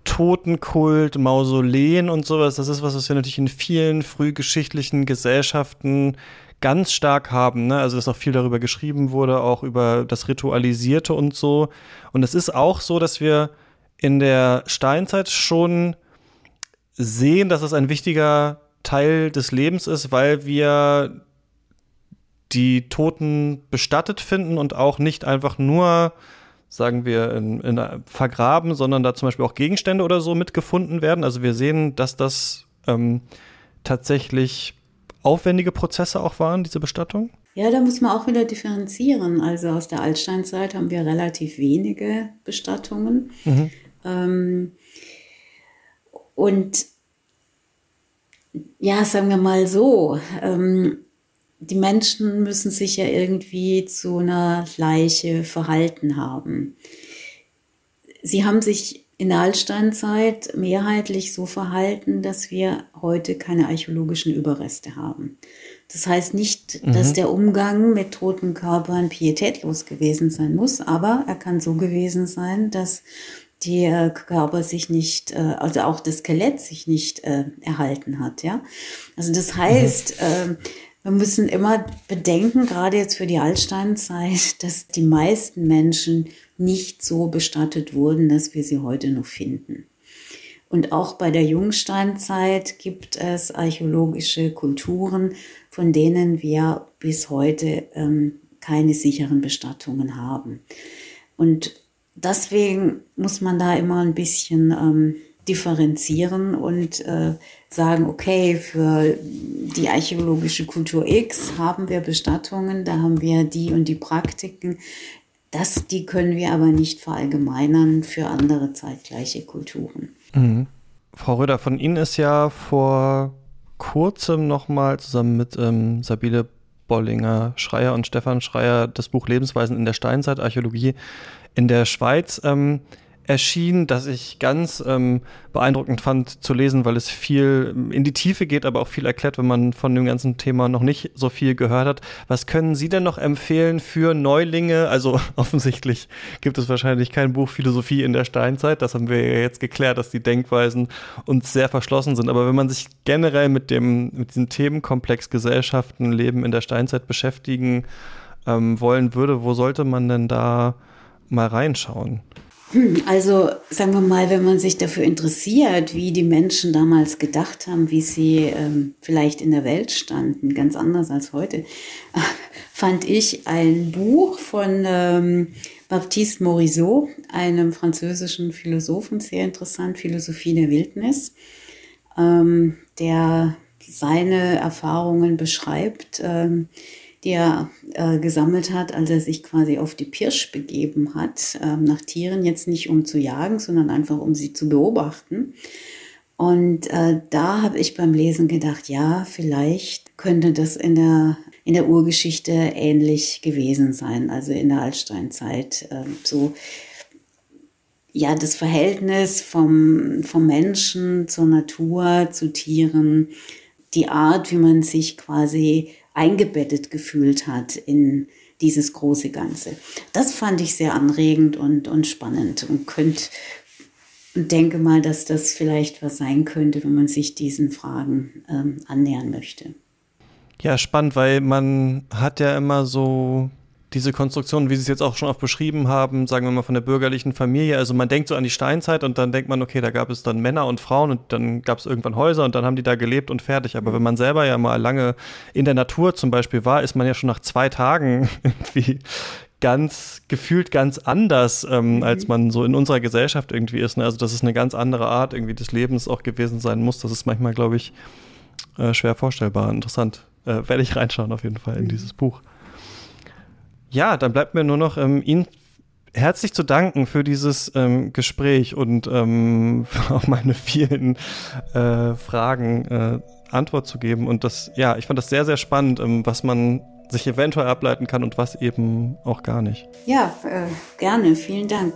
Totenkult, 0.10 1.20
Mausoleen 1.20 2.10
und 2.10 2.26
sowas, 2.26 2.56
das 2.56 2.68
ist 2.68 2.82
was, 2.82 2.96
was 2.96 3.08
wir 3.08 3.16
natürlich 3.16 3.38
in 3.38 3.48
vielen 3.48 4.02
frühgeschichtlichen 4.02 5.06
Gesellschaften 5.06 6.18
ganz 6.62 6.92
stark 6.92 7.30
haben. 7.30 7.68
Ne? 7.68 7.78
Also, 7.78 7.96
dass 7.96 8.08
auch 8.08 8.16
viel 8.16 8.34
darüber 8.34 8.58
geschrieben 8.58 9.12
wurde, 9.12 9.40
auch 9.40 9.62
über 9.62 10.06
das 10.06 10.28
Ritualisierte 10.28 11.14
und 11.14 11.36
so. 11.36 11.70
Und 12.12 12.24
es 12.24 12.34
ist 12.34 12.54
auch 12.54 12.82
so, 12.82 12.98
dass 12.98 13.22
wir 13.22 13.52
in 13.98 14.18
der 14.18 14.64
Steinzeit 14.66 15.30
schon 15.30 15.96
sehen, 16.94 17.48
dass 17.48 17.62
es 17.62 17.74
ein 17.74 17.88
wichtiger 17.88 18.62
Teil 18.82 19.30
des 19.30 19.52
Lebens 19.52 19.86
ist, 19.86 20.12
weil 20.12 20.44
wir 20.44 21.22
die 22.52 22.90
Toten 22.90 23.62
bestattet 23.70 24.22
finden 24.22 24.58
und 24.58 24.74
auch 24.74 24.98
nicht 24.98 25.24
einfach 25.24 25.60
nur 25.60 26.14
sagen 26.70 27.04
wir, 27.04 27.34
in, 27.34 27.60
in 27.62 27.82
vergraben, 28.06 28.76
sondern 28.76 29.04
da 29.04 29.16
zum 29.16 29.28
Beispiel 29.28 29.46
auch 29.46 29.56
Gegenstände 29.56 30.04
oder 30.04 30.22
so 30.22 30.36
mitgefunden 30.36 31.02
werden. 31.02 31.24
Also 31.24 31.42
wir 31.42 31.54
sehen, 31.54 31.96
dass 31.96 32.16
das 32.16 32.66
ähm, 32.88 33.22
tatsächlich 33.84 34.76
aufwendige 35.24 35.72
Prozesse 35.72 36.22
auch 36.22 36.40
waren, 36.40 36.64
diese 36.64 36.80
Bestattung. 36.80 37.32
Ja, 37.56 37.72
da 37.72 37.82
muss 37.82 38.00
man 38.00 38.12
auch 38.12 38.28
wieder 38.28 38.46
differenzieren. 38.46 39.42
Also 39.42 39.70
aus 39.70 39.88
der 39.88 40.02
Altsteinzeit 40.02 40.76
haben 40.76 40.92
wir 40.92 41.06
relativ 41.06 41.58
wenige 41.58 42.30
Bestattungen. 42.46 43.32
Mhm. 43.44 43.72
Ähm, 44.06 44.72
und 46.36 46.86
ja, 48.80 49.04
sagen 49.04 49.30
wir 49.30 49.38
mal 49.38 49.68
so, 49.68 50.20
ähm, 50.42 51.00
die 51.60 51.76
Menschen 51.76 52.44
müssen 52.44 52.72
sich 52.72 52.98
ja 52.98 53.06
irgendwie 53.06 53.86
zu 53.86 54.20
einer 54.20 54.66
Leiche 54.78 55.44
verhalten 55.44 56.16
haben. 56.16 56.78
Sie 58.22 58.46
haben 58.46 58.62
sich 58.62 59.06
in 59.18 59.30
der 59.30 59.40
Altsteinzeit 59.40 60.56
mehrheitlich 60.56 61.34
so 61.34 61.46
verhalten, 61.46 62.22
dass 62.22 62.52
wir 62.52 62.86
heute 63.02 63.36
keine 63.36 63.68
archäologischen 63.68 64.34
Überreste 64.34 64.96
haben. 64.96 65.38
Das 65.92 66.08
heißt 66.08 66.34
nicht, 66.34 66.86
mhm. 66.86 66.94
dass 66.94 67.12
der 67.12 67.30
Umgang 67.30 67.94
mit 67.94 68.12
toten 68.12 68.54
Körpern 68.54 69.10
pietätlos 69.10 69.86
gewesen 69.86 70.30
sein 70.30 70.56
muss, 70.56 70.80
aber 70.80 71.26
er 71.28 71.36
kann 71.36 71.60
so 71.60 71.74
gewesen 71.74 72.28
sein, 72.28 72.72
dass 72.72 73.04
der 73.66 74.10
Körper 74.12 74.64
sich 74.64 74.90
nicht, 74.90 75.32
äh, 75.32 75.56
also 75.58 75.82
auch 75.82 76.00
das 76.00 76.20
Skelett 76.20 76.62
sich 76.62 76.88
nicht 76.88 77.26
äh, 77.26 77.44
erhalten 77.60 78.20
hat, 78.20 78.44
ja. 78.44 78.62
Also 79.18 79.34
das 79.34 79.58
heißt, 79.58 80.16
mhm. 80.22 80.54
äh, 80.54 80.56
wir 81.04 81.12
müssen 81.12 81.48
immer 81.48 81.86
bedenken, 82.08 82.66
gerade 82.66 82.98
jetzt 82.98 83.16
für 83.16 83.28
die 83.28 83.40
Altsteinzeit, 83.40 84.62
dass 84.64 84.88
die 84.88 85.04
meisten 85.04 85.68
Menschen 85.68 86.30
nicht 86.58 87.04
so 87.04 87.28
bestattet 87.28 87.94
wurden, 87.94 88.30
dass 88.30 88.54
wir 88.54 88.64
sie 88.64 88.80
heute 88.80 89.10
noch 89.12 89.26
finden. 89.26 89.86
Und 90.68 90.92
auch 90.92 91.14
bei 91.14 91.32
der 91.32 91.44
Jungsteinzeit 91.44 92.78
gibt 92.78 93.16
es 93.16 93.50
archäologische 93.50 94.52
Kulturen, 94.52 95.34
von 95.72 95.94
denen 95.94 96.44
wir 96.44 96.88
bis 97.00 97.32
heute 97.32 97.88
ähm, 97.94 98.40
keine 98.60 98.94
sicheren 98.94 99.42
Bestattungen 99.42 100.16
haben. 100.16 100.60
Und 101.38 101.74
deswegen 102.14 103.02
muss 103.16 103.42
man 103.42 103.58
da 103.58 103.76
immer 103.76 104.02
ein 104.02 104.14
bisschen 104.14 104.72
ähm, 104.72 105.16
differenzieren 105.50 106.56
und 106.56 107.00
äh, 107.06 107.34
sagen, 107.70 108.06
okay, 108.06 108.56
für 108.56 109.18
die 109.22 109.90
archäologische 109.90 110.66
Kultur 110.66 111.06
X 111.08 111.54
haben 111.58 111.90
wir 111.90 112.00
Bestattungen, 112.02 112.86
da 112.86 112.94
haben 112.94 113.20
wir 113.22 113.44
die 113.44 113.74
und 113.74 113.86
die 113.86 113.96
Praktiken. 113.96 114.78
Das, 115.52 115.88
die 115.88 116.06
können 116.06 116.36
wir 116.36 116.54
aber 116.54 116.68
nicht 116.68 117.02
verallgemeinern 117.02 118.04
für 118.04 118.28
andere 118.28 118.74
zeitgleiche 118.74 119.46
Kulturen. 119.46 120.10
Mhm. 120.36 120.68
Frau 121.14 121.36
Röder, 121.36 121.58
von 121.58 121.80
Ihnen 121.80 121.98
ist 121.98 122.18
ja 122.18 122.50
vor 122.50 123.34
kurzem 123.78 124.48
nochmal 124.48 125.00
zusammen 125.00 125.38
mit 125.38 125.58
ähm, 125.58 126.04
Sabine 126.04 126.46
Bollinger 126.88 127.54
Schreier 127.56 127.94
und 127.94 128.06
Stefan 128.06 128.42
Schreier 128.42 128.88
das 128.88 129.10
Buch 129.10 129.28
Lebensweisen 129.28 129.76
in 129.76 129.86
der 129.86 129.94
Steinzeit 129.94 130.40
Archäologie 130.40 130.96
in 131.56 131.68
der 131.68 131.86
Schweiz 131.86 132.42
ähm, 132.44 132.82
erschien, 133.30 133.86
das 133.86 134.08
ich 134.08 134.40
ganz 134.40 134.84
ähm, 134.86 135.22
beeindruckend 135.54 136.02
fand 136.02 136.44
zu 136.44 136.56
lesen, 136.56 136.84
weil 136.84 136.98
es 136.98 137.10
viel 137.10 137.76
in 137.92 138.04
die 138.04 138.12
Tiefe 138.12 138.48
geht, 138.48 138.66
aber 138.66 138.82
auch 138.82 138.88
viel 138.88 139.06
erklärt, 139.06 139.38
wenn 139.38 139.46
man 139.46 139.72
von 139.72 139.94
dem 139.94 140.06
ganzen 140.06 140.38
Thema 140.38 140.68
noch 140.68 140.82
nicht 140.82 141.12
so 141.14 141.30
viel 141.30 141.54
gehört 141.54 141.86
hat. 141.86 142.02
Was 142.28 142.48
können 142.48 142.74
Sie 142.74 142.90
denn 142.90 143.04
noch 143.04 143.20
empfehlen 143.20 143.80
für 143.80 144.16
Neulinge? 144.16 144.90
Also 144.90 145.22
offensichtlich 145.36 146.10
gibt 146.42 146.58
es 146.58 146.70
wahrscheinlich 146.70 147.12
kein 147.12 147.32
Buch 147.32 147.50
Philosophie 147.50 148.02
in 148.02 148.14
der 148.14 148.26
Steinzeit. 148.26 148.82
Das 148.82 148.96
haben 148.96 149.10
wir 149.10 149.24
ja 149.24 149.38
jetzt 149.42 149.60
geklärt, 149.60 150.00
dass 150.00 150.10
die 150.10 150.24
Denkweisen 150.24 150.88
uns 151.26 151.54
sehr 151.54 151.70
verschlossen 151.70 152.16
sind. 152.16 152.30
Aber 152.30 152.48
wenn 152.48 152.56
man 152.56 152.68
sich 152.68 152.88
generell 153.06 153.50
mit 153.50 153.70
dem, 153.70 154.10
mit 154.12 154.30
diesem 154.32 154.50
Themenkomplex 154.50 155.30
Gesellschaften, 155.30 156.12
Leben 156.12 156.44
in 156.46 156.52
der 156.52 156.62
Steinzeit 156.62 157.06
beschäftigen 157.06 157.86
ähm, 158.48 158.82
wollen 158.82 159.14
würde, 159.14 159.44
wo 159.44 159.54
sollte 159.54 159.84
man 159.84 160.10
denn 160.10 160.28
da 160.28 160.74
mal 161.30 161.46
reinschauen? 161.46 162.22
Also 163.08 163.50
sagen 163.72 163.94
wir 163.94 164.02
mal, 164.02 164.30
wenn 164.30 164.46
man 164.46 164.60
sich 164.60 164.78
dafür 164.78 165.04
interessiert, 165.04 165.96
wie 165.96 166.12
die 166.12 166.24
Menschen 166.24 166.72
damals 166.72 167.18
gedacht 167.18 167.66
haben, 167.66 167.90
wie 167.90 168.02
sie 168.02 168.44
ähm, 168.44 168.94
vielleicht 169.02 169.42
in 169.42 169.50
der 169.50 169.64
Welt 169.64 169.92
standen, 169.92 170.54
ganz 170.54 170.76
anders 170.76 171.10
als 171.10 171.34
heute, 171.34 171.66
fand 172.74 173.10
ich 173.10 173.48
ein 173.48 173.92
Buch 173.92 174.38
von 174.38 174.84
ähm, 174.86 175.48
Baptiste 175.88 176.44
Morisot, 176.44 177.10
einem 177.34 177.74
französischen 177.74 178.52
Philosophen, 178.54 179.20
sehr 179.20 179.46
interessant, 179.46 179.98
Philosophie 179.98 180.54
der 180.54 180.70
Wildnis, 180.70 181.34
ähm, 182.16 182.78
der 183.00 183.58
seine 183.80 184.60
Erfahrungen 184.60 185.38
beschreibt. 185.38 186.22
Ähm, 186.24 186.68
die 187.24 187.32
er 187.32 187.70
äh, 187.94 188.18
gesammelt 188.20 188.72
hat, 188.72 188.94
als 188.94 189.10
er 189.10 189.20
sich 189.20 189.44
quasi 189.44 189.78
auf 189.78 189.96
die 189.96 190.06
Pirsch 190.06 190.52
begeben 190.52 191.16
hat, 191.16 191.60
äh, 191.62 191.76
nach 191.76 192.02
Tieren, 192.02 192.46
jetzt 192.46 192.68
nicht 192.68 192.90
um 192.90 193.06
zu 193.06 193.18
jagen, 193.18 193.60
sondern 193.60 193.90
einfach 193.90 194.18
um 194.18 194.36
sie 194.36 194.54
zu 194.54 194.70
beobachten. 194.70 195.54
Und 196.38 196.90
äh, 196.90 197.20
da 197.30 197.62
habe 197.62 197.78
ich 197.78 197.96
beim 197.96 198.14
Lesen 198.14 198.48
gedacht, 198.48 198.88
ja, 198.88 199.26
vielleicht 199.30 200.18
könnte 200.18 200.54
das 200.54 200.78
in 200.78 200.96
der, 200.96 201.38
in 201.66 201.74
der 201.74 201.90
Urgeschichte 201.90 202.52
ähnlich 202.52 203.42
gewesen 203.42 203.92
sein, 203.92 204.30
also 204.30 204.54
in 204.54 204.70
der 204.70 204.82
Altsteinzeit. 204.82 205.88
Äh, 205.92 206.06
so, 206.24 206.54
ja, 208.14 208.36
das 208.36 208.56
Verhältnis 208.56 209.42
vom, 209.42 210.24
vom 210.24 210.46
Menschen 210.46 211.28
zur 211.28 211.46
Natur, 211.46 212.30
zu 212.32 212.54
Tieren, 212.54 213.28
die 213.94 214.08
Art, 214.08 214.52
wie 214.52 214.58
man 214.58 214.82
sich 214.82 215.18
quasi 215.18 215.90
eingebettet 216.20 216.92
gefühlt 216.92 217.48
hat 217.48 217.78
in 217.78 218.28
dieses 218.62 218.92
große 218.92 219.30
Ganze. 219.30 219.78
Das 220.12 220.34
fand 220.34 220.60
ich 220.60 220.76
sehr 220.76 220.94
anregend 220.94 221.56
und, 221.56 221.88
und 221.88 222.06
spannend 222.06 222.66
und 222.70 222.86
könnt, 222.86 223.32
denke 224.36 224.78
mal, 224.78 225.02
dass 225.02 225.24
das 225.24 225.54
vielleicht 225.54 226.04
was 226.04 226.18
sein 226.18 226.44
könnte, 226.44 226.84
wenn 226.84 226.94
man 226.94 227.08
sich 227.08 227.36
diesen 227.36 227.72
Fragen 227.72 228.44
ähm, 228.50 228.78
annähern 228.88 229.32
möchte. 229.32 229.74
Ja, 230.62 230.78
spannend, 230.78 231.16
weil 231.16 231.40
man 231.40 232.06
hat 232.14 232.42
ja 232.42 232.58
immer 232.58 232.86
so 232.86 233.50
diese 233.94 234.12
Konstruktion, 234.12 234.70
wie 234.70 234.76
Sie 234.76 234.84
es 234.84 234.88
jetzt 234.88 235.02
auch 235.02 235.18
schon 235.18 235.30
oft 235.30 235.40
beschrieben 235.40 235.88
haben, 235.88 236.28
sagen 236.28 236.46
wir 236.46 236.52
mal 236.52 236.62
von 236.62 236.76
der 236.76 236.82
bürgerlichen 236.82 237.34
Familie. 237.34 237.78
Also 237.78 237.94
man 237.96 238.08
denkt 238.08 238.28
so 238.28 238.36
an 238.36 238.44
die 238.44 238.52
Steinzeit 238.52 239.04
und 239.04 239.18
dann 239.18 239.32
denkt 239.32 239.50
man, 239.50 239.62
okay, 239.62 239.82
da 239.82 239.90
gab 239.90 240.12
es 240.12 240.22
dann 240.22 240.40
Männer 240.40 240.68
und 240.68 240.80
Frauen 240.80 241.10
und 241.12 241.22
dann 241.30 241.64
gab 241.64 241.80
es 241.80 241.88
irgendwann 241.88 242.16
Häuser 242.16 242.46
und 242.46 242.54
dann 242.54 242.66
haben 242.66 242.76
die 242.76 242.84
da 242.84 242.96
gelebt 242.96 243.32
und 243.32 243.42
fertig. 243.42 243.76
Aber 243.76 243.92
wenn 243.92 244.04
man 244.04 244.16
selber 244.16 244.46
ja 244.46 244.58
mal 244.60 244.80
lange 244.80 245.16
in 245.54 245.66
der 245.66 245.74
Natur 245.74 246.14
zum 246.14 246.30
Beispiel 246.30 246.66
war, 246.66 246.84
ist 246.84 246.96
man 246.96 247.08
ja 247.08 247.16
schon 247.16 247.28
nach 247.28 247.40
zwei 247.40 247.68
Tagen 247.70 248.30
irgendwie 248.44 249.00
ganz 249.60 250.22
gefühlt 250.28 250.72
ganz 250.72 251.00
anders, 251.00 251.68
ähm, 251.70 251.98
mhm. 251.98 252.04
als 252.04 252.28
man 252.28 252.52
so 252.52 252.64
in 252.64 252.76
unserer 252.76 253.00
Gesellschaft 253.00 253.52
irgendwie 253.52 253.80
ist. 253.80 253.98
Ne? 253.98 254.06
Also 254.06 254.18
dass 254.18 254.34
es 254.34 254.42
eine 254.44 254.54
ganz 254.54 254.76
andere 254.76 255.08
Art 255.08 255.34
irgendwie 255.34 255.56
des 255.56 255.72
Lebens 255.72 256.08
auch 256.08 256.22
gewesen 256.22 256.60
sein 256.60 256.82
muss. 256.82 257.00
Das 257.00 257.12
ist 257.12 257.26
manchmal, 257.26 257.54
glaube 257.54 257.76
ich, 257.76 257.92
äh, 258.78 258.94
schwer 258.94 259.16
vorstellbar. 259.16 259.70
Interessant. 259.72 260.26
Äh, 260.46 260.68
Werde 260.68 260.84
ich 260.84 260.96
reinschauen 260.96 261.32
auf 261.32 261.44
jeden 261.44 261.58
Fall 261.58 261.76
in 261.78 261.86
mhm. 261.86 261.90
dieses 261.90 262.14
Buch. 262.14 262.42
Ja, 263.92 264.18
dann 264.18 264.34
bleibt 264.34 264.54
mir 264.54 264.64
nur 264.64 264.78
noch 264.78 264.98
ähm, 264.98 265.22
Ihnen 265.26 265.48
herzlich 266.14 266.54
zu 266.54 266.64
danken 266.64 267.06
für 267.06 267.24
dieses 267.24 267.72
ähm, 267.76 268.14
Gespräch 268.14 268.76
und 268.76 269.08
ähm, 269.08 269.86
auf 270.10 270.28
meine 270.28 270.54
vielen 270.54 271.18
äh, 271.74 272.16
Fragen 272.16 272.86
äh, 272.86 273.20
Antwort 273.52 273.88
zu 273.88 274.00
geben. 274.00 274.28
Und 274.28 274.44
das, 274.44 274.72
ja, 274.76 274.98
ich 274.98 275.08
fand 275.08 275.18
das 275.18 275.30
sehr, 275.30 275.46
sehr 275.46 275.58
spannend, 275.58 276.00
ähm, 276.00 276.26
was 276.26 276.44
man 276.44 276.82
sich 277.10 277.26
eventuell 277.26 277.68
ableiten 277.68 278.06
kann 278.06 278.24
und 278.24 278.38
was 278.38 278.56
eben 278.62 279.18
auch 279.24 279.42
gar 279.42 279.62
nicht. 279.62 279.88
Ja, 280.06 280.34
äh, 280.44 280.68
gerne. 281.00 281.36
Vielen 281.36 281.68
Dank. 281.68 281.96